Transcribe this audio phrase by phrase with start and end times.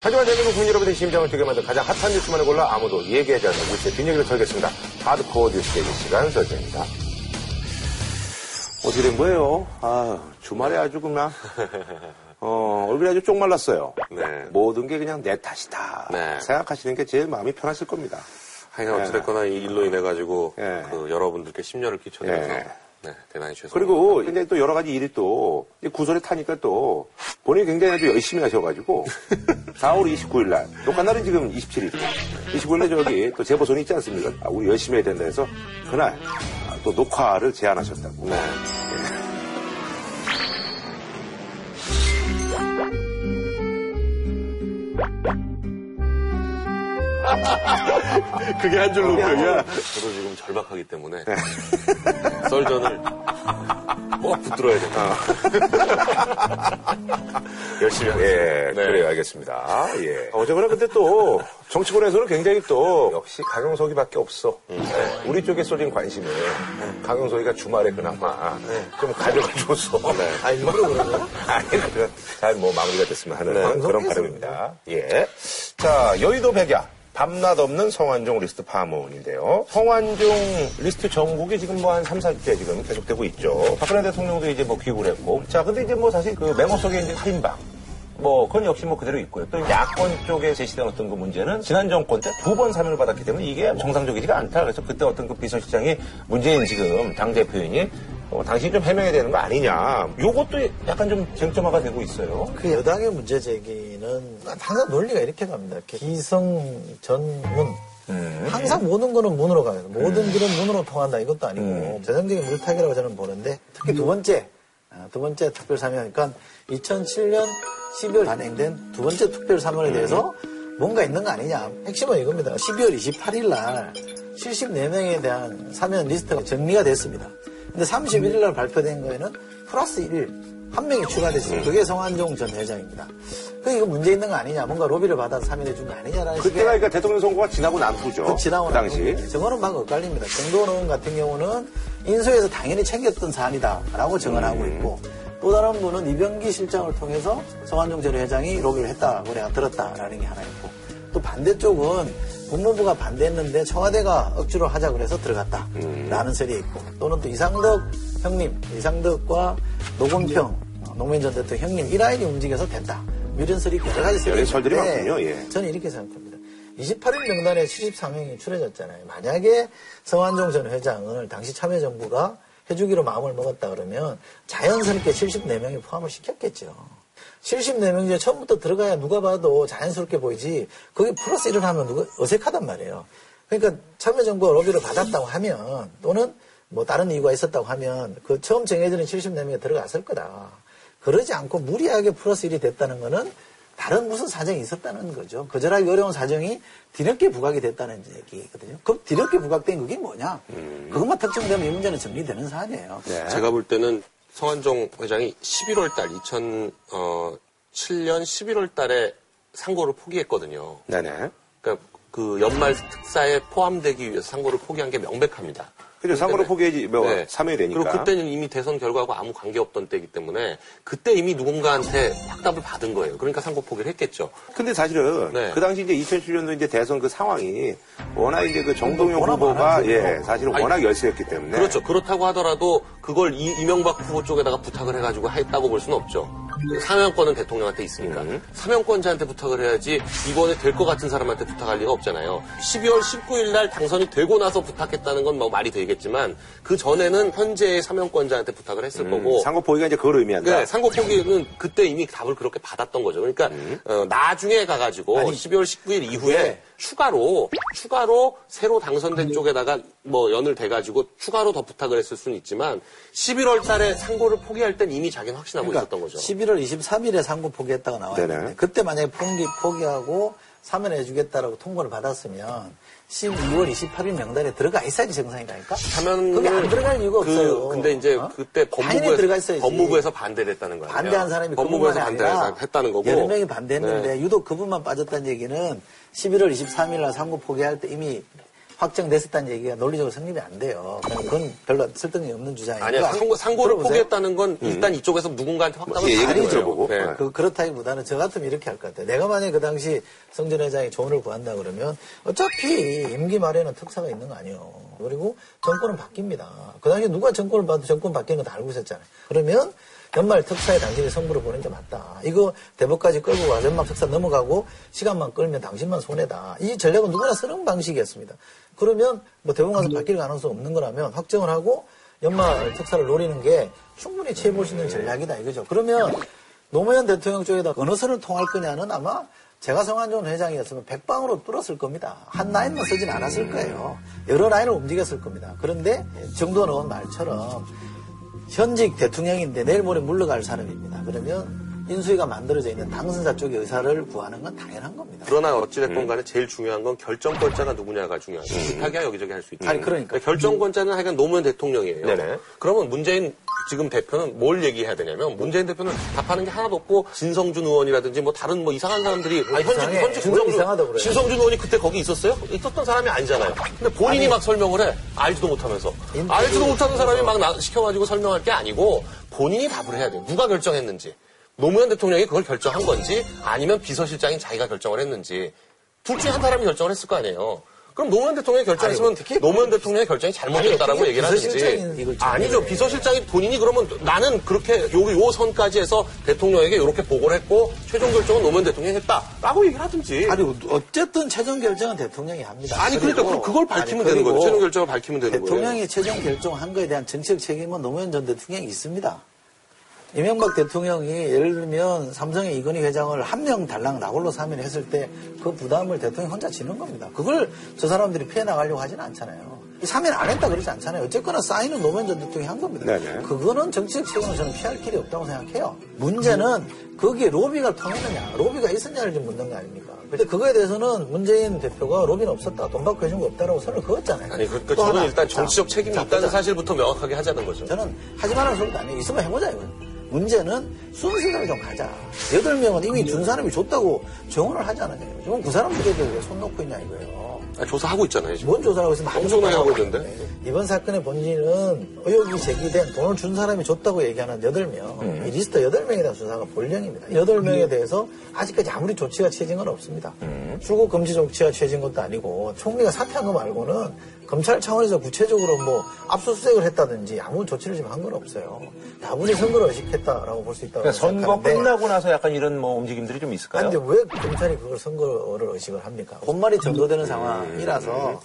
[0.00, 3.94] 하지만 대한민국 국민 여러분의 심장을 뛰게 만든 가장 핫한 뉴스만을 골라 아무도 얘기하지 않는 뉴스의
[3.94, 4.68] 뒷얘기를 털겠습니다.
[5.04, 6.82] 하드코어 뉴스 얘기 시간 설정입니다.
[8.86, 9.66] 어떻게 된 거예요?
[9.80, 11.32] 아, 주말에 아주 그냥,
[12.38, 13.94] 어, 얼굴이 아주 쪽말랐어요.
[14.12, 14.44] 네.
[14.50, 16.10] 모든 게 그냥 내 탓이다.
[16.12, 16.40] 네.
[16.42, 18.18] 생각하시는 게 제일 마음이 편하실 겁니다.
[18.70, 20.84] 하여간 어찌됐거나 이 일로 인해 가지고 예.
[20.88, 22.66] 그 여러분들께 심려를 끼쳐드려서 예.
[23.02, 23.72] 네, 대단히 죄송합니다.
[23.74, 27.08] 그리고 이제 또 여러 가지 일이 또 구설에 타니까 또
[27.44, 29.04] 본인이 굉장히 아주 열심히 하셔가지고
[29.78, 31.92] 4월 29일 날 녹화 날은 지금 27일이고
[32.54, 34.30] 29일 날 저기 또 제보선이 있지 않습니까?
[34.44, 35.46] 아, 우리 열심히 해야 된다 해서
[35.90, 36.18] 그날
[36.68, 38.28] 아, 또 녹화를 제안하셨다고.
[38.28, 38.36] 네.
[48.62, 49.62] 그게 한 줄로 표야.
[49.64, 51.24] 저도 지금 절박하기 때문에
[52.50, 53.00] 썰전을
[54.22, 55.14] 꼭 붙들어야 된다.
[57.80, 58.42] 열심히 하겠습니다.
[58.42, 58.74] 예, 네.
[58.74, 59.88] 그래요, 알겠습니다.
[60.00, 60.30] 예.
[60.32, 64.58] 어쨌거나 근데 또 정치권에서는 굉장히 또 역시 강용석이밖에 없어.
[64.66, 64.78] 네,
[65.26, 66.28] 우리 쪽에 쏠린 관심을
[67.04, 68.58] 강용석이가 주말에 그나마
[69.00, 70.00] 좀 가져가줘서.
[70.42, 71.28] 아, 일부러 그러죠?
[71.46, 74.74] 아니, 그, 잘뭐 마무리가 됐으면 하는 그런 방송에서 바람입니다.
[74.88, 75.28] 예.
[75.76, 76.97] 자, 여의도 백야.
[77.22, 79.66] 밤낮 없는 성완종 리스트 파문인데요.
[79.70, 80.28] 성완종
[80.78, 83.76] 리스트 전국이 지금 뭐 한 3, 4주째 지금 계속되고 있죠.
[83.80, 85.42] 박근혜 대통령도 이제 뭐 귀국을 했고.
[85.48, 87.56] 자, 근데 이제 뭐 사실 그 메모 속에 이제 살인방.
[88.18, 89.46] 뭐, 그건 역시 뭐 그대로 있고요.
[89.50, 93.44] 또 야권 쪽에 제시된 어떤 그 문제는 지난 정권 때 두 번 사면을 받았기 때문에
[93.44, 94.62] 이게 정상적이지가 않다.
[94.62, 95.96] 그래서 그때 어떤 그 비서실장이
[96.28, 97.90] 문재인 지금 당 대표인이
[98.30, 100.08] 어, 당신이 좀 해명해야 되는 거 아니냐.
[100.18, 102.46] 요것도 약간 좀 쟁점화가 되고 있어요.
[102.54, 105.78] 그 여당의 문제 제기는 항상 논리가 이렇게 갑니다.
[105.86, 107.68] 기성, 전문.
[108.48, 109.82] 항상 모든 거는 문으로 가요.
[109.88, 111.18] 모든 길은 문으로 통한다.
[111.18, 114.46] 이것도 아니고 전형적인 물타기라고 저는 보는데 특히 두 번째,
[114.90, 116.38] 아, 두 번째 특별 사면, 그러니까
[116.70, 117.46] 2007년
[118.00, 120.32] 12월 단행된 두 번째 특별 사면에 대해서
[120.78, 121.70] 뭔가 있는 거 아니냐.
[121.86, 122.54] 핵심은 이겁니다.
[122.54, 123.92] 12월 28일 날
[124.38, 127.28] 74명에 대한 사면 리스트가 정리가 됐습니다.
[127.72, 129.32] 근데 31일 날 발표된 거에는
[129.66, 130.28] 플러스 1,
[130.72, 131.62] 한 명이 추가됐어요.
[131.62, 133.06] 그게 성한종 전 회장입니다.
[133.64, 136.88] 그 이거 문제 있는 거 아니냐, 뭔가 로비를 받아서 사면해 준 거 아니냐라는 그때가 그러니까
[136.88, 138.24] 대통령 선거가 지나고 난 후죠.
[138.24, 139.28] 그 지나고 그 당시.
[139.30, 140.26] 저거는 막 엇갈립니다.
[140.26, 141.68] 정도원 의원 같은 경우는
[142.06, 144.72] 인수에서 당연히 챙겼던 사안이다라고 정언하고 음.
[144.76, 144.98] 있고
[145.40, 150.42] 또 다른 분은 이병기 실장을 통해서 성한종 전 회장이 로비를 했다고 내가 들었다라는 게 하나
[150.42, 150.68] 있고
[151.12, 152.12] 또 반대쪽은
[152.48, 155.68] 국무부가 반대했는데 청와대가 억지로 하자 그래서 들어갔다
[156.08, 157.82] 라는 설이 있고 또는 또 이상덕
[158.22, 159.56] 형님, 이상덕과
[159.98, 163.02] 노건평 어, 노무현 전 대통령 형님 이 라인이 움직여서 됐다.
[163.38, 165.48] 이런 설이 여러 가지 설이 있는데 많군요, 예.
[165.48, 166.38] 저는 이렇게 생각합니다.
[166.78, 169.06] 28일 명단에 74명이 추려졌잖아요.
[169.06, 169.68] 만약에
[170.04, 172.38] 성한종 전 회장을 당시 참여정부가
[172.70, 176.74] 해주기로 마음을 먹었다 그러면 자연스럽게 74명이 포함을 시켰겠죠.
[177.42, 183.06] 74명 중에 처음부터 들어가야 누가 봐도 자연스럽게 보이지 거기 플러스 1을 하면 누가 어색하단 말이에요.
[183.48, 186.34] 그러니까 참여정부가 로비를 받았다고 하면 또는
[186.68, 190.50] 뭐 다른 이유가 있었다고 하면 그 처음 정해지는 74명이 들어갔을 거다.
[191.00, 193.32] 그러지 않고 무리하게 플러스 1이 됐다는 거는
[193.76, 195.46] 다른 무슨 사정이 있었다는 거죠.
[195.46, 196.60] 거절하기 어려운 사정이
[196.94, 198.76] 뒤늦게 부각이 됐다는 얘기거든요.
[198.82, 200.40] 그럼 뒤늦게 부각된 그게 뭐냐?
[200.90, 203.02] 그것만 특정되면 이 문제는 정리되는 사안이에요.
[203.06, 203.28] 네.
[203.28, 204.02] 제가 볼 때는
[204.38, 209.12] 성한종 회장이 11월 달, 2007년 11월 달에
[209.52, 210.78] 상고를 포기했거든요.
[210.86, 211.30] 네네.
[211.60, 215.72] 그러니까 그 연말 특사에 포함되기 위해서 상고를 포기한 게 명백합니다.
[216.00, 216.16] 그죠.
[216.16, 216.48] 상고를 때문에.
[216.48, 217.26] 포기해지, 뭐, 네.
[217.28, 217.82] 사면이 되니까.
[217.82, 223.18] 그리고 그때는 이미 대선 결과하고 아무 관계없던 때이기 때문에 그때 이미 누군가한테 확답을 받은 거예요.
[223.18, 224.30] 그러니까 상고 포기를 했겠죠.
[224.54, 225.50] 근데 사실은 네.
[225.54, 227.74] 그 당시 이제 2007년도 이제 대선 그 상황이
[228.14, 229.86] 워낙 이제 그 정동영 워낙 후보가.
[229.86, 231.52] 예, 사실은 아니, 워낙 열세였기 때문에.
[231.56, 231.82] 그렇죠.
[231.82, 236.47] 그렇다고 하더라도 그걸 이, 이명박 후보 쪽에다가 부탁을 해가지고 했다고 볼 수는 없죠.
[236.82, 238.22] 사면권은 대통령한테 있으니까.
[238.22, 238.42] 음.
[238.52, 242.42] 사면권자한테 부탁을 해야지 이번에 될 것 같은 사람한테 부탁할 리가 없잖아요.
[242.60, 248.50] 12월 19일 날 당선이 되고 나서 부탁했다는 건 뭐 말이 되겠지만 그 전에는 현재의 사면권자한테
[248.52, 250.58] 부탁을 했을 음, 거고 상고 포기가 이제 그걸 의미한다.
[250.58, 253.20] 네, 상고 포기는 그때 이미 답을 그렇게 받았던 거죠.
[253.20, 253.78] 그러니까 음.
[253.84, 256.62] 어, 나중에 가가지고 아니, 12월 19일 이후에 네.
[256.78, 262.80] 추가로 추가로 새로 당선된 쪽에다가 뭐 연을 대가지고 추가로 더 부탁을 했을 수는 있지만
[263.12, 266.18] 11월달에 상고를 포기할 땐 이미 자기는 확신하고 있었던 거죠.
[266.18, 268.32] 11월 23일에 상고 포기했다가 나와 네네.
[268.32, 272.76] 있는데 그때 만약에 포기, 포기하고 사면해주겠다라고 통보를 받았으면
[273.08, 275.76] 12월 28일 명단에 들어가 있어야지 정상이라니까.
[275.76, 277.68] 사면을 그게 안 들어갈 이유가 그, 없어요.
[277.68, 278.30] 근데 이제 어?
[278.36, 279.62] 그때 법무부에서 들어가 있어야지.
[279.62, 280.92] 법무부에서 반대를 했다는 거예요.
[280.92, 284.20] 반대한 사람이 법무부에서 반대했다는 거고 여러 명이 반대했는데 네.
[284.20, 285.80] 유독 그분만 빠졌다는 얘기는
[286.14, 288.22] 11월 23일 날 상고 포기할 때 이미
[288.78, 291.00] 확정됐었다는 얘기가 논리적으로 성립이 안 돼요.
[291.02, 292.86] 그냥 그건 별로 설득력이 없는 주장이니까.
[292.86, 293.88] 아니야 상고, 상고를 들어보세요.
[293.88, 296.48] 포기했다는 건 일단 이쪽에서 누군가한테 확답을 예, 얘기.
[296.48, 296.86] 들어보고.
[296.86, 297.04] 네.
[297.16, 299.06] 그, 그렇다기보다는 저 같으면 이렇게 할 것 같아요.
[299.08, 300.00] 내가 만약에 그 당시
[300.30, 304.72] 성전 회장이 조언을 구한다 그러면 어차피 임기 말에는 특사가 있는 거 아니에요.
[304.98, 306.46] 그리고 정권은 바뀝니다.
[306.80, 309.04] 그 당시에 누가 정권을 봐도 정권 바뀌는 거 다 알고 있었잖아요.
[309.28, 309.72] 그러면
[310.16, 312.20] 연말 특사에 당신이 선물을 보낸 게 맞다.
[312.24, 316.56] 이거 대법까지 끌고 와 연말 특사 넘어가고 시간만 끌면 당신만 손해다.
[316.60, 318.34] 이 전략은 누구나 쓰는 방식이었습니다.
[318.76, 321.86] 그러면 뭐 대법원 가서 바뀔 가능성 없는 거라면 확정을 하고
[322.22, 325.64] 연말 특사를 노리는 게 충분히 취해볼 수 있는 전략이다 이거죠.
[325.68, 326.14] 그러면
[326.70, 329.24] 노무현 대통령 쪽에다 어느 선을 통할 거냐는 아마
[329.60, 332.18] 제가 성한종 회장이었으면 백방으로 뚫었을 겁니다.
[332.26, 333.98] 한 라인만 쓰진 않았을 거예요.
[334.28, 335.54] 여러 라인을 움직였을 겁니다.
[335.60, 336.04] 그런데
[336.36, 337.66] 정도는 말처럼
[338.48, 341.02] 현직 대통령인데 내일 모레 물러갈 사람입니다.
[341.04, 345.24] 그러면 인수위가 만들어져 있는 당선자 쪽의 의사를 구하는 건 당연한 겁니다.
[345.28, 348.52] 그러나 어찌됐건 간에 제일 중요한 건 결정권자가 누구냐가 중요하죠.
[348.54, 349.70] 비슷하게 여기저기 할 수 있다.
[349.70, 350.18] 아니, 그러니까.
[350.18, 352.04] 결정권자는 하여간 노무현 대통령이에요.
[352.06, 352.38] 네네.
[352.58, 353.34] 그러면 문재인
[353.70, 358.64] 지금 대표는 뭘 얘기해야 되냐면 문재인 대표는 답하는 게 하나도 없고 진성준 의원이라든지 뭐 다른
[358.64, 359.80] 뭐 이상한 사람들이 아니 현직.
[360.00, 360.96] 현직 그래요.
[360.98, 362.36] 진성준 의원이 그때 거기 있었어요?
[362.50, 363.54] 있었던 사람이 아니잖아요.
[363.78, 364.94] 근데 본인이 막 설명을 해.
[365.16, 365.92] 알지도 못하면서.
[366.28, 370.24] 알지도 못하는 사람이 막 나- 시켜가지고 설명할 게 아니고 본인이 답을 해야 돼요.
[370.26, 371.14] 누가 결정했는지.
[371.58, 375.52] 노무현 대통령이 그걸 결정한 건지 아니면 비서실장인 자기가 결정을 했는지
[376.04, 377.60] 둘 중에 한 사람이 결정을 했을 거 아니에요.
[377.94, 381.28] 그럼 노무현 대통령이 결정했으면 노무현 대통령의 결정이 잘못됐다라고 얘기를
[381.98, 382.64] 이걸 아니죠.
[382.64, 388.44] 비서실장이 본인이 그러면 나는 그렇게 요, 요 선까지 해서 대통령에게 이렇게 보고를 했고 최종 결정은
[388.44, 392.80] 노무현 대통령이 했다라고 얘기를 하든지 아니 어쨌든 최종 결정은 대통령이 합니다.
[392.80, 394.44] 아니 그러니까 그- 그걸 밝히면 아니, 되는 거죠.
[394.44, 395.44] 최종 결정을 밝히면 되는 거예요.
[395.44, 399.20] 대통령이 최종 결정한 거에 대한 정치적 책임은 노무현 전 대통령이 있습니다.
[400.14, 405.08] 이명박 대통령이 예를 들면 삼성의 이건희 회장을 한 명 달랑 나홀로 사면 했을 때
[405.42, 407.08] 그 부담을 대통령이 혼자 지는 겁니다.
[407.14, 409.58] 그걸 저 사람들이 피해 나가려고 하지는 않잖아요.
[409.84, 411.04] 사면 안 했다 그러지 않잖아요.
[411.04, 412.84] 어쨌거나 사인은 노무현 전 대통령이 한 겁니다.
[412.86, 413.22] 네네.
[413.22, 415.76] 그거는 정치적 책임을 저는 피할 길이 없다고 생각해요.
[415.98, 416.66] 문제는
[416.96, 419.92] 거기에 로비가 통했느냐, 로비가 있었냐를 좀 묻는 거 아닙니까?
[420.10, 424.32] 근데 그거에 대해서는 문재인 대표가 로비는 없었다, 돈 받고 해준 거 없다라고 선을 그었잖아요.
[424.32, 425.04] 아니 그러니까 또 저는.
[425.04, 426.28] 일단 정치적 자, 책임이 자, 있다는.
[426.30, 427.64] 사실부터 명확하게 하자는 거죠.
[427.66, 428.98] 저는 하지 말라는 소리도 아니에요.
[428.98, 429.87] 있으면 해보자, 이건.
[430.10, 431.88] 문제는 순서대로 좀 가자.
[432.34, 434.98] 여덟 명은 이미 준 사람이 줬다고 정언을 하잖아요.
[435.22, 437.40] 지금 그 사람들에게 왜 손 놓고 있냐 이거예요.
[437.58, 438.36] 아니, 조사하고 있잖아요.
[438.36, 438.50] 지금.
[438.50, 440.16] 뭔 조사를 하고 있으면 엄청나게 하고 있는데.
[440.44, 445.26] 이번 사건의 본질은 의혹이 제기된 돈을 준 사람이 줬다고 얘기하는 8명.
[445.26, 447.08] 이 리스트 8명에 대한 수사가 본령입니다.
[447.08, 450.12] 8명에 대해서 아직까지 아무리 조치가 취해진 건 없습니다.
[450.60, 453.92] 출국 금지 조치가 취해진 것도 아니고 총리가 사퇴한 거 말고는
[454.28, 458.60] 검찰 차원에서 구체적으로 뭐 압수수색을 했다든지 아무 조치를 지금 한 건 없어요.
[459.02, 463.32] 다분히 선거를 의식했다라고 볼 수 있다고 그러니까 선거 끝나고 나서 약간 이런 뭐 움직임들이 좀
[463.32, 463.66] 있을까요?
[463.66, 466.18] 아니, 근데 왜 검찰이 그걸 선거를 의식을 합니까?
[466.24, 468.20] 본말이 전도되는 상황이라서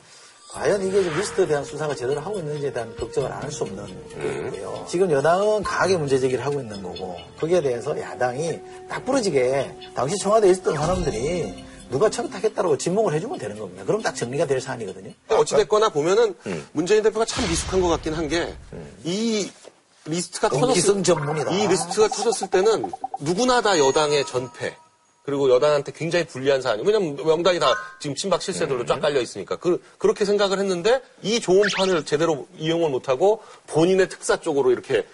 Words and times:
과연 0.51 0.85
이게 0.85 1.03
좀 1.03 1.17
리스트에 1.17 1.47
대한 1.47 1.63
수사가 1.63 1.95
제대로 1.95 2.21
하고 2.21 2.37
있는지에 2.37 2.71
대한 2.71 2.95
걱정을 2.95 3.31
안 3.31 3.41
할 3.41 3.51
수 3.51 3.63
없는 3.63 3.83
거고요. 3.87 4.85
지금 4.87 5.09
여당은 5.09 5.63
강하게 5.63 5.97
문제 5.97 6.19
제기를 6.19 6.45
하고 6.45 6.59
있는 6.59 6.83
거고 6.83 7.15
거기에 7.39 7.61
대해서 7.61 7.99
야당이 7.99 8.59
딱 8.87 9.03
부러지게 9.03 9.75
당시 9.95 10.15
청와대에 10.19 10.51
있었던 10.51 10.75
사람들이 10.75 11.65
누가 11.93 12.09
청탁했다고 12.09 12.75
지목을 12.79 13.13
해주면 13.13 13.37
되는 13.37 13.57
겁니다. 13.57 13.85
그럼 13.85 14.01
딱 14.01 14.15
정리가 14.15 14.47
될 14.47 14.59
사안이거든요. 14.59 15.13
어찌됐거나 15.29 15.89
보면은 15.89 16.33
음. 16.47 16.67
문재인 16.71 17.03
대표가 17.03 17.23
참 17.23 17.47
미숙한 17.47 17.81
것 17.81 17.87
같긴 17.89 18.15
한 18.15 18.27
게이 18.27 19.51
리스트가 20.05 20.49
터졌을 20.49 21.03
전문이다. 21.03 21.51
이 21.51 21.67
리스트가 21.67 22.07
터졌을 22.07 22.49
때는 22.49 22.91
누구나 23.19 23.61
다 23.61 23.77
여당의 23.77 24.25
전패 24.25 24.75
그리고 25.23 25.51
여당한테 25.51 25.91
굉장히 25.93 26.25
불리한 26.25 26.63
사안이 26.63 26.81
왜냐면 26.83 27.15
명단이 27.15 27.59
다 27.59 27.75
지금 27.99 28.15
친박 28.15 28.37
음. 28.37 28.41
실세들로 28.41 28.87
쫙 28.87 28.99
깔려 28.99 29.21
있으니까 29.21 29.57
그, 29.57 29.79
그렇게 29.99 30.25
생각을 30.25 30.57
했는데 30.57 30.99
이 31.21 31.39
좋은 31.39 31.61
판을 31.77 32.05
제대로 32.05 32.47
이용을 32.57 32.89
못하고 32.89 33.43
본인의 33.67 34.09
특사 34.09 34.37
쪽으로 34.41 34.71
이렇게 34.71 35.05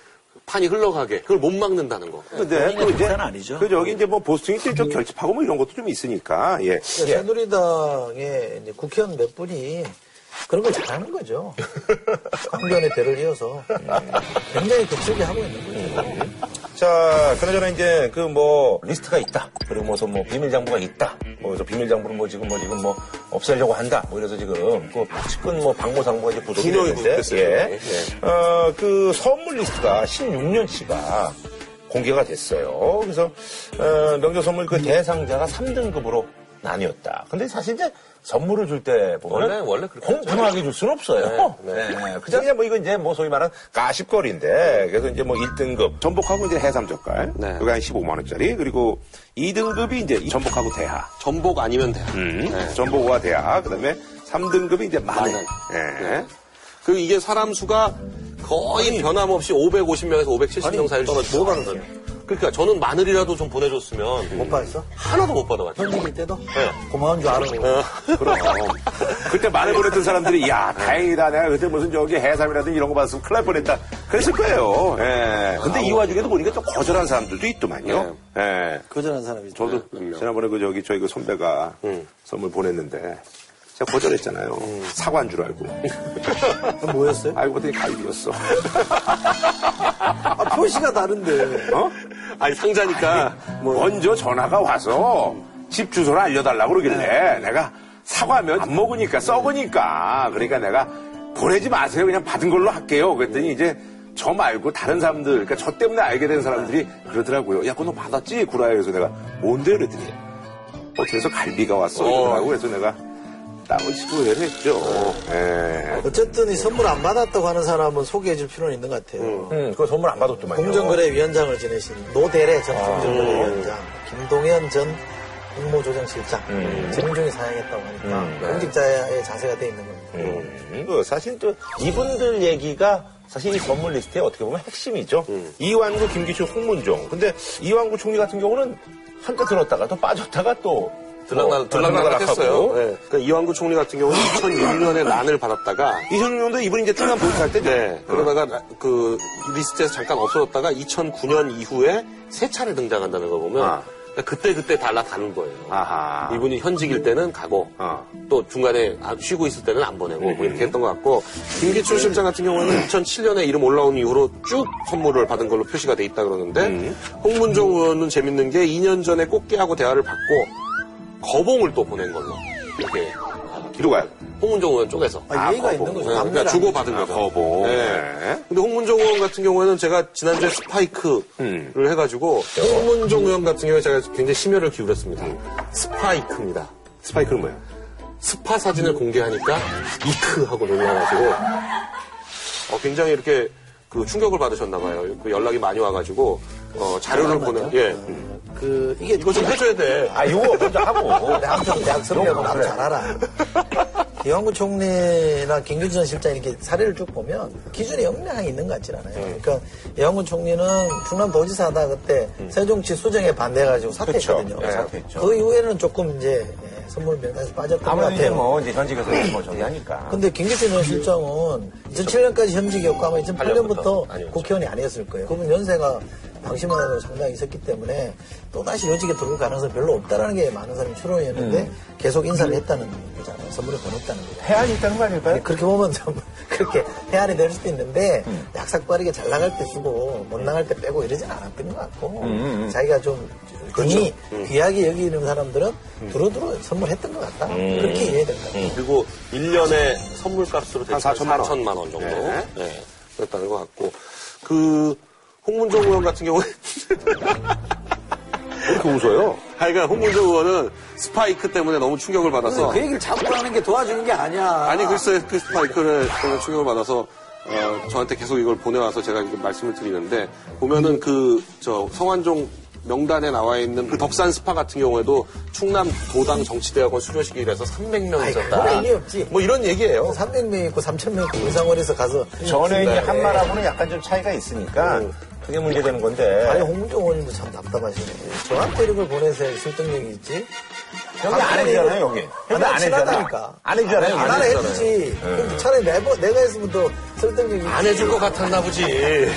판이 0.49 0.65
흘러가게 0.65 1.21
그걸 1.21 1.37
못 1.37 1.53
막는다는 1.53 2.11
거. 2.11 2.23
근데 2.27 2.75
또 2.75 2.89
이제 2.89 3.05
아니죠. 3.05 3.59
그 3.59 3.69
저기 3.69 3.91
이제 3.91 4.07
뭐 4.07 4.17
보수층이 4.17 4.75
좀 4.75 4.89
결집하고 4.89 5.35
뭐 5.35 5.43
이런 5.43 5.57
것도 5.57 5.73
좀 5.75 5.87
있으니까 5.87 6.57
예. 6.63 6.79
새누리당의 6.81 8.61
이제 8.63 8.73
국회의원 8.75 9.15
몇 9.15 9.35
분이 9.35 9.83
그런 10.47 10.63
걸 10.63 10.73
잘하는 10.73 11.11
거죠. 11.11 11.53
강변의 12.51 12.89
대를 12.95 13.19
이어서 13.19 13.63
굉장히 14.53 14.87
격하게 14.87 15.23
하고 15.23 15.39
있는 15.39 15.93
거죠. 15.93 16.48
자, 16.79 17.35
그나저나 17.41 17.67
이제 17.69 18.09
그 18.13 18.21
뭐 18.29 18.79
리스트가 18.83 19.17
있다. 19.17 19.49
그리고 19.67 19.83
무슨 19.83 20.11
뭐 20.11 20.23
비밀 20.23 20.49
장부가 20.49 20.77
있다. 20.77 21.17
뭐 21.41 21.53
비밀 21.57 21.89
장부를 21.89 22.15
뭐 22.15 22.25
지금 22.25 22.47
뭐 22.47 22.57
지금 22.57 22.81
뭐 22.81 22.95
없애려고 23.31 23.73
한다. 23.73 24.01
뭐 24.09 24.17
이래서 24.19 24.37
지금 24.37 24.53
그 24.93 25.05
측근 25.29 25.57
뭐 25.59 25.73
박모 25.73 26.01
상무가 26.03 26.31
이제 26.31 26.39
명이 26.39 26.61
됐는데, 26.61 26.93
구속됐어요. 26.93 27.39
예. 27.41 27.71
예. 27.73 28.25
어, 28.25 28.73
그 28.77 29.11
선물 29.13 29.57
리스트가 29.57 30.05
16년치가 30.05 31.31
공개가 31.89 32.23
됐어요. 32.23 32.99
그래서 33.01 33.23
어, 33.77 34.17
명절 34.21 34.41
선물 34.41 34.65
그 34.65 34.81
대상자가 34.81 35.47
3등급으로 35.47 36.25
나뉘었다. 36.61 37.25
근데 37.29 37.45
사실 37.47 37.73
이제 37.73 37.91
선물을 38.23 38.67
줄 38.67 38.83
때 38.83 39.17
보면 39.21 39.41
원래- 39.49 39.59
원래 39.65 39.87
그렇게 39.87 40.05
공평하게 40.13 40.61
줄 40.63 40.73
수는 40.73 40.93
없어요. 40.93 41.55
네, 41.63 41.73
네, 41.73 41.87
그냥 41.95 42.21
그냥 42.21 42.55
뭐 42.55 42.65
이거 42.65 42.75
이제 42.77 42.97
뭐 42.97 43.13
소위 43.13 43.29
말하는 43.29 43.51
가십거리인데 43.73 44.87
그래서 44.91 45.09
이제 45.09 45.23
뭐 45.23 45.35
1등급 45.35 45.99
전복하고 46.01 46.45
이제 46.47 46.59
해삼 46.59 46.87
젓갈. 46.87 47.33
네. 47.35 47.57
그게 47.59 47.71
한 47.71 47.79
15만 47.79 48.09
원짜리. 48.09 48.55
그리고 48.55 48.99
2등급이 49.37 49.93
이제 50.03 50.27
전복하고 50.27 50.71
대하. 50.75 51.05
전복 51.21 51.59
아니면 51.59 51.91
돼. 51.93 51.99
음. 52.15 52.49
네. 52.51 52.73
전복과 52.73 53.21
대하. 53.21 53.61
그다음에 53.61 53.95
3등급이 54.29 54.83
이제 54.87 54.99
마늘. 54.99 55.31
예. 55.33 56.01
네. 56.07 56.25
그 56.83 56.97
이게 56.97 57.19
사람 57.19 57.53
수가 57.53 57.93
거의 58.43 59.01
변함없이 59.01 59.53
550명에서 59.53 60.25
570명 60.27 60.87
사이를 60.87 61.05
떨어지고 61.05 61.43
뭐가 61.43 61.63
거예요. 61.63 61.98
그러니까 62.29 62.51
저는 62.51 62.79
마늘이라도 62.79 63.35
좀 63.35 63.49
보내줬으면 63.49 64.37
못 64.37 64.47
받았어? 64.51 64.83
하나도 64.93 65.33
못 65.33 65.47
받아봤죠. 65.47 65.81
현직일 65.81 66.13
때도? 66.13 66.37
네. 66.37 66.71
고마운 66.91 67.19
줄 67.21 67.27
알고. 67.27 67.55
그럼. 68.19 68.37
그때 69.31 69.49
마늘 69.49 69.73
보냈던 69.73 70.03
사람들이, 70.03 70.47
야, 70.47 70.71
다행이다. 70.73 71.31
내가 71.31 71.49
그때 71.49 71.65
무슨 71.67 71.91
저기 71.91 72.17
해삼이라든지 72.17 72.77
이런 72.77 72.87
거 72.89 72.93
받았으면 72.93 73.23
큰일 73.23 73.33
날 73.33 73.45
뻔했다. 73.45 73.79
그랬을 74.09 74.31
거예요. 74.33 74.95
예. 74.99 75.57
근데 75.59 75.83
이 75.83 75.91
와중에도 75.91 76.29
보니까 76.29 76.51
좀 76.51 76.63
거절한 76.63 77.07
사람들도 77.07 77.47
있더만요. 77.47 78.15
예. 78.37 78.79
거절한 78.89 79.23
사람이 79.23 79.51
저도. 79.55 79.81
지난번에 80.19 80.49
그 80.49 80.59
저기 80.59 80.83
저희 80.83 80.99
그 80.99 81.07
선배가 81.07 81.77
음. 81.83 82.07
선물 82.25 82.51
보냈는데 82.51 83.17
제가 83.79 83.91
거절했잖아요. 83.91 84.55
사과인 84.93 85.29
줄 85.31 85.41
알고. 85.41 85.65
뭐였어요? 86.91 87.33
알고 87.35 87.53
보더니 87.55 87.73
갈비였어. 87.73 88.31
아, 89.99 90.55
표시가 90.55 90.91
다른데. 90.93 91.71
어? 91.73 91.89
아니 92.39 92.55
상자니까 92.55 93.35
먼저 93.61 94.15
전화가 94.15 94.61
와서 94.61 95.35
집 95.69 95.91
주소를 95.91 96.19
알려달라고 96.19 96.73
그러길래 96.73 97.39
내가 97.39 97.71
사과면 98.03 98.61
안 98.61 98.75
먹으니까 98.75 99.19
썩으니까. 99.19 100.29
그러니까 100.33 100.57
내가 100.57 100.87
보내지 101.35 101.69
마세요. 101.69 102.05
그냥 102.05 102.23
받은 102.23 102.49
걸로 102.49 102.69
할게요. 102.71 103.15
그랬더니 103.15 103.51
이제 103.51 103.77
저 104.15 104.33
말고 104.33 104.71
다른 104.73 104.99
사람들 104.99 105.31
그러니까 105.31 105.55
저 105.55 105.77
때문에 105.77 106.01
알게 106.01 106.27
된 106.27 106.41
사람들이 106.41 106.87
그러더라고요. 107.09 107.65
야 107.67 107.73
그거 107.73 107.85
너 107.85 107.91
받았지? 107.91 108.45
구라야 108.45 108.69
그래서 108.71 108.91
내가 108.91 109.09
뭔데? 109.41 109.73
그랬더니 109.77 110.05
어 110.97 111.03
그래서 111.09 111.29
갈비가 111.29 111.75
왔어? 111.75 112.03
그러더라고. 112.03 112.47
그래서 112.47 112.67
내가 112.67 112.95
치고 113.77 114.15
후회를 114.17 114.41
했죠 114.41 115.15
예. 115.31 116.01
어쨌든 116.03 116.49
이 116.51 116.55
선물 116.55 116.87
안 116.87 117.01
받았다고 117.03 117.47
하는 117.47 117.63
사람은 117.63 118.03
소개해 118.03 118.35
줄 118.35 118.47
필요는 118.47 118.73
있는 118.75 118.89
것 118.89 119.05
같아요. 119.05 119.49
음, 119.51 119.71
그거 119.71 119.85
선물 119.85 120.09
안 120.09 120.19
받았더만요. 120.19 120.63
공정거래위원장을 120.63 121.57
지내신 121.59 121.95
노대래 122.13 122.61
전 122.63 122.75
공정거래위원장, 122.75 123.77
김동현 124.09 124.69
전 124.69 124.95
공모조정실장, 125.55 126.91
정중히 126.93 127.29
사양했다고 127.31 127.81
하니까 127.81 128.47
공직자의 128.51 129.23
자세가 129.23 129.57
돼 129.59 129.67
있는 129.69 129.85
겁니다. 129.85 130.09
음, 130.15 130.85
그 130.87 131.03
사실 131.03 131.37
또 131.37 131.53
이분들 131.81 132.41
얘기가 132.41 133.05
사실 133.27 133.53
이 133.53 133.59
선물 133.59 133.93
리스트의 133.93 134.23
어떻게 134.23 134.43
보면 134.43 134.59
핵심이죠. 134.61 135.25
이완구, 135.59 136.07
김기춘, 136.09 136.47
홍문종. 136.47 137.09
근데 137.09 137.33
이완구 137.61 137.97
총리 137.97 138.17
같은 138.17 138.39
경우는 138.39 138.75
한때 139.21 139.43
들었다가 139.45 139.87
또 139.87 139.95
빠졌다가 139.95 140.55
또 140.63 140.91
들락날, 141.29 141.61
어, 141.61 141.69
들락날락 141.69 142.21
했어요. 142.21 142.35
들락날락하고. 142.35 142.75
네. 142.75 142.97
그러니까 143.07 143.17
이완구 143.17 143.53
총리 143.53 143.75
같은 143.75 143.99
경우는 143.99 144.19
2006년에 144.41 145.03
난을 145.07 145.37
받았다가 145.37 145.95
2006년도 146.11 146.63
이분이 146.63 146.83
이제 146.83 146.93
충남 146.93 147.17
보직할 147.19 147.51
때죠 147.51 147.69
네. 147.69 148.03
그러다가 148.07 148.45
나- 148.45 148.61
그 148.79 149.17
리스트에서 149.55 149.93
잠깐 149.93 150.17
없어졌다가 150.17 150.71
2009년 150.73 151.59
이후에 151.59 152.05
세 152.29 152.49
차례 152.49 152.73
등장한다는 152.73 153.29
거 153.29 153.37
보면 153.37 153.63
아. 153.63 153.81
그때 154.25 154.53
그때 154.53 154.77
달라가는 154.77 155.33
거예요. 155.33 155.53
아하 155.69 156.29
이분이 156.35 156.57
현직일 156.59 157.01
때는 157.03 157.31
가고 157.31 157.71
어. 157.77 158.05
또 158.27 158.45
중간에 158.49 158.97
아- 159.01 159.15
쉬고 159.17 159.47
있을 159.47 159.63
때는 159.63 159.81
안 159.81 159.97
보내고 159.97 160.31
뭐 160.31 160.45
이렇게 160.45 160.65
했던 160.65 160.81
것 160.81 160.87
같고 160.89 161.23
김기춘 161.61 161.97
실장 161.99 162.25
같은 162.25 162.43
경우는 162.43 162.85
2007년에 162.87 163.47
이름 163.47 163.63
올라온 163.63 163.95
이후로 163.95 164.29
쭉 164.45 164.65
선물을 164.89 165.25
받은 165.25 165.47
걸로 165.47 165.63
표시가 165.63 165.95
돼 165.95 166.03
있다 166.05 166.23
그러는데 166.25 166.93
홍문종 167.23 167.69
의원은 167.75 168.09
재밌는 168.09 168.49
게 168.49 168.65
2년 168.65 169.05
전에 169.05 169.25
꽃게하고 169.25 169.77
대하를 169.77 170.01
받고 170.03 170.19
거봉을 171.21 171.73
또 171.73 171.83
보낸 171.83 172.11
걸로 172.13 172.33
이렇게 172.77 173.11
기록할 173.75 174.09
홍문종 174.41 174.71
의원 174.71 174.89
쪽에서 174.89 175.23
아, 175.29 175.51
예의가 175.51 175.69
아, 175.69 175.71
있는 175.73 175.93
거죠. 175.93 176.09
네, 176.09 176.15
그러니까 176.15 176.43
남들 176.43 176.47
주고 176.47 176.67
안 176.67 176.73
받은 176.73 176.95
아, 176.95 176.99
거죠. 176.99 177.13
거봉. 177.13 177.63
네. 177.63 177.75
네. 177.75 178.43
근데 178.47 178.61
홍문종 178.61 178.99
의원 178.99 179.19
같은 179.19 179.43
경우에는 179.43 179.77
제가 179.77 180.13
지난주에 180.13 180.49
스파이크를 180.49 181.23
음. 181.39 181.73
해가지고 181.75 182.41
홍문종 182.41 183.25
의원 183.25 183.43
같은 183.43 183.67
경우에 183.67 183.81
제가 183.81 184.01
굉장히 184.13 184.33
심혈을 184.33 184.71
기울였습니다. 184.71 185.25
스파이크입니다. 185.71 186.69
스파이크는 187.01 187.41
뭐예요? 187.41 187.57
스파 188.19 188.57
사진을 188.57 188.93
공개하니까 188.95 189.57
이크 190.05 190.43
하고 190.43 190.65
놀라가지고 190.65 191.23
어, 192.71 192.79
굉장히 192.81 193.13
이렇게 193.13 193.49
그 193.87 194.05
충격을 194.05 194.37
받으셨나 194.37 194.77
봐요. 194.77 195.05
그 195.23 195.31
연락이 195.31 195.57
많이 195.57 195.79
와가지고 195.79 196.39
어, 196.75 196.97
자료를 197.01 197.39
보내. 197.39 197.61
예. 197.73 197.95
그, 198.55 198.95
이게. 198.99 199.13
이거 199.15 199.31
좀 199.31 199.45
해줘야 199.45 199.75
돼. 199.75 200.09
아, 200.13 200.25
이거 200.25 200.55
먼저 200.57 200.79
하고. 200.79 201.39
대학생, 201.39 201.83
대학생이라고 201.83 202.41
나도. 202.41 202.61
잘 202.63 202.79
알아. 202.79 203.17
이완구 204.25 204.51
총리나 204.51 205.61
김규전 205.61 206.05
실장 206.05 206.33
이렇게 206.35 206.53
사례를 206.59 206.93
쭉 206.93 207.05
보면 207.13 207.53
기준이 207.71 208.03
영명하게 208.03 208.49
있는 208.49 208.67
것 208.67 208.73
같진 208.73 208.95
않아요. 208.95 209.13
그러니까 209.13 209.59
이완구 209.97 210.25
총리는 210.25 210.65
충남 211.07 211.31
도지사 211.31 211.67
하다 211.67 211.87
그때 211.87 212.27
세종시 212.49 212.95
수정에 212.95 213.33
반대해가지고 213.33 213.93
사퇴했거든요. 213.93 214.55
그쵸. 214.57 214.67
네, 214.67 214.71
사퇴했죠. 214.73 215.21
그 215.21 215.35
이후에는 215.35 215.77
조금 215.77 216.17
이제 216.17 216.45
예, 216.45 216.89
선물 216.89 217.17
명단에서 217.17 217.53
빠졌던 217.53 217.79
것 217.85 217.89
아무래도 217.89 218.13
이제 218.15 218.23
같아요. 218.25 218.35
뭐 218.35 218.59
이제 218.59 218.71
현직에서 218.73 219.09
뭐 219.31 219.41
저기 219.41 219.61
하니까. 219.61 220.07
근데 220.11 220.29
김기춘 220.29 220.69
전 220.69 220.83
실장은 220.83 221.71
2007년까지 221.93 222.51
현직이었고 222.51 223.05
아마 223.05 223.17
2008년부터 223.19 224.09
아니었죠. 224.09 224.31
국회의원이 224.33 224.67
아니었을 224.67 225.07
거예요. 225.07 225.27
그분 225.27 225.49
연세가 225.49 225.97
당시만 226.43 226.81
해도 226.83 226.99
상당히 226.99 227.33
있었기 227.33 227.61
때문에 227.61 228.13
또다시 228.51 228.87
요직에 228.87 229.13
들어올 229.13 229.37
가능성이 229.37 229.71
별로 229.73 229.93
없다는 229.95 230.35
게 230.35 230.49
많은 230.49 230.75
사람이 230.75 230.95
추론이었는데 230.95 231.69
계속 231.97 232.25
인사를 232.25 232.53
했다는 232.53 232.89
거잖아요. 233.17 233.51
선물을 233.51 233.79
보냈다는 233.79 234.21
거죠. 234.25 234.41
해안이 234.43 234.73
있다는 234.75 234.97
거 234.97 235.03
아닐까요? 235.05 235.43
그렇게 235.43 235.61
보면 235.65 235.91
좀 235.91 236.19
그렇게 236.49 236.83
해안이 237.11 237.35
될 237.37 237.51
수도 237.51 237.69
있는데 237.69 238.23
약삭 238.55 238.87
빠르게 238.87 239.11
잘 239.11 239.29
나갈 239.29 239.55
때 239.57 239.65
주고 239.65 240.25
못 240.29 240.39
나갈 240.41 240.67
때 240.67 240.75
빼고 240.75 241.03
이러진 241.03 241.29
않았던 241.29 241.67
것 241.69 241.75
같고 241.77 242.23
자기가 242.71 243.01
좀 243.01 243.29
괜히 243.75 244.13
귀하게 244.47 244.87
여기는 244.89 245.25
사람들은 245.25 245.71
두루두루 246.11 246.61
선물했던 246.63 247.13
것 247.13 247.19
같다. 247.19 247.47
그렇게 247.53 248.05
이해될 248.05 248.35
것 248.35 248.45
같아요. 248.47 248.71
그리고 248.75 249.05
1년에 249.31 249.97
선물값으로 250.23 250.85
한 250.85 250.99
대충 250.99 251.27
4천만 251.27 251.39
원. 251.39 251.41
4천만 251.41 251.67
원 251.77 251.91
정도. 251.91 251.99
네. 251.99 252.47
네. 252.55 252.83
그랬다는 253.17 253.47
것 253.47 253.57
같고. 253.59 253.91
그, 254.43 254.95
홍문종 255.47 255.83
의원 255.83 256.03
같은 256.03 256.25
경우에. 256.25 256.43
왜 258.67 258.73
이렇게 258.73 258.89
웃어요? 258.89 259.37
하여간 259.57 259.87
홍문종 259.89 260.25
의원은 260.25 260.69
스파이크 260.95 261.51
때문에 261.51 261.79
너무 261.79 261.97
충격을 261.97 262.31
받아서. 262.31 262.69
그 262.69 262.79
얘기를 262.79 262.99
자꾸 262.99 263.33
하는 263.33 263.51
게 263.51 263.61
도와주는 263.61 264.05
게 264.05 264.11
아니야. 264.11 264.65
아니, 264.69 264.85
글쎄, 264.85 265.21
그 265.27 265.39
스파이크를 265.39 266.07
때문에 266.21 266.39
충격을 266.41 266.65
받아서. 266.65 267.07
어, 267.45 267.87
저한테 267.89 268.15
계속 268.15 268.37
이걸 268.37 268.57
보내와서 268.57 269.01
제가 269.01 269.21
이거 269.21 269.37
말씀을 269.37 269.73
드리는데, 269.73 270.29
보면은 270.59 270.99
그, 270.99 271.41
저, 271.61 271.87
성완종 271.91 272.47
명단에 272.83 273.31
나와 273.31 273.57
있는 273.57 273.89
그 273.89 273.97
덕산 273.97 274.31
스파 274.31 274.53
같은 274.53 274.81
경우에도 274.81 275.25
충남 275.51 275.89
도당 276.11 276.43
정치대학원 276.43 277.01
수료식이라서 277.01 277.63
300명 277.63 278.19
아이, 278.19 278.29
있었다. 278.31 278.49
그건 278.63 278.67
의미 278.75 278.91
없지. 278.91 279.27
뭐 279.29 279.41
이런 279.41 279.63
얘기예요. 279.65 280.11
300명 280.15 280.67
있고 280.67 280.81
3,000명 280.81 281.25
있고 281.25 281.45
의상원에서 281.45 281.95
가서 281.95 282.25
전에 282.45 282.83
이제 282.83 282.93
네. 282.93 282.99
한 282.99 283.21
말하고는 283.21 283.63
약간 283.63 283.89
좀 283.89 284.01
차이가 284.01 284.31
있으니까 284.31 285.01
그게 285.49 285.59
문제되는 285.59 285.99
건데. 285.99 286.47
아니 286.47 286.61
홍문종 286.61 287.01
의원님도 287.01 287.31
참 287.33 287.51
답답하시네. 287.51 288.05
저한테 288.47 288.83
이런 288.83 288.95
걸 288.97 289.07
보내서 289.07 289.45
설득력이 289.57 290.09
있지. 290.11 290.45
여기 291.25 291.41
안 291.41 291.59
해주잖아요, 291.59 292.01
여기. 292.01 292.19
아, 292.49 292.57
나안 292.57 292.75
해주잖아. 292.75 292.97
친하다니까. 293.05 293.55
안 293.63 293.79
해주잖아요. 293.79 294.15
안 294.15 294.43
해주지. 294.43 295.17
그럼 295.21 295.57
차라리 295.57 295.83
내가, 295.83 296.15
내가 296.17 296.39
했으면 296.39 296.71
더 296.71 296.87
설득력이 297.17 297.67
안 297.67 297.83
해줄 297.85 298.07
것 298.09 298.19
같았나 298.19 298.61
보지. 298.61 298.85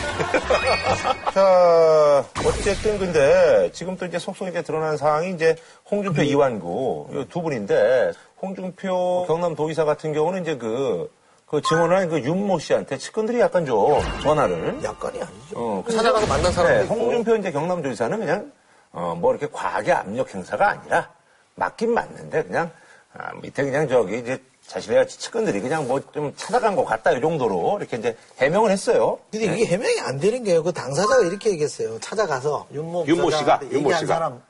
자, 1.33 2.25
어쨌든 2.47 2.99
근데 2.99 3.71
지금 3.73 3.97
또 3.97 4.05
이제 4.05 4.19
속속 4.19 4.49
이제 4.49 4.61
드러난 4.63 4.99
상황이 4.99 5.33
이제 5.33 5.57
홍준표, 5.91 6.23
이완구 6.23 7.09
이두 7.27 7.41
분인데 7.41 8.13
홍준표 8.43 9.25
경남도의사 9.27 9.87
같은 9.87 10.13
경우는 10.13 10.43
이제 10.43 10.57
그, 10.59 11.11
그 11.53 11.61
증언한 11.61 12.09
그 12.09 12.19
윤모 12.21 12.59
씨한테 12.61 12.97
측근들이 12.97 13.39
약간 13.39 13.67
좀 13.67 14.01
전화를 14.23 14.83
약간이 14.83 15.21
아니죠. 15.21 15.55
어, 15.55 15.85
찾아가서 15.87 16.27
만난 16.27 16.51
사람도 16.51 16.79
네, 16.79 16.85
있고. 16.85 16.95
홍준표 16.95 17.37
이제 17.37 17.53
경남도지사는 17.53 18.19
그냥 18.19 18.51
어, 18.91 19.15
뭐 19.21 19.33
이렇게 19.33 19.47
과하게 19.53 19.93
압력 19.93 20.35
행사가 20.35 20.71
아니라 20.71 21.11
맞긴 21.55 21.93
맞는데 21.93 22.45
그냥 22.45 22.71
아, 23.13 23.33
밑에 23.43 23.65
그냥 23.65 23.87
저기 23.87 24.19
이제 24.21 24.43
자신의 24.67 25.07
측근들이 25.09 25.61
그냥 25.61 25.87
뭐 25.87 26.01
좀 26.15 26.33
찾아간 26.37 26.75
것 26.75 26.87
같다 26.87 27.13
이 27.13 27.21
정도로 27.21 27.77
이렇게 27.81 27.99
이제 27.99 28.17
해명을 28.39 28.71
했어요. 28.71 29.19
근데 29.31 29.45
이게 29.55 29.67
해명이 29.67 30.01
안 30.01 30.19
되는 30.19 30.43
게요. 30.45 30.63
그 30.63 30.73
당사자가 30.73 31.21
이렇게 31.27 31.51
얘기했어요. 31.51 32.01
찾아가서 32.01 32.67
윤모 32.73 33.05
윤모 33.07 33.31
씨가, 33.31 33.61
윤모 33.71 33.93
씨가. 33.93 34.07
사람 34.15 34.41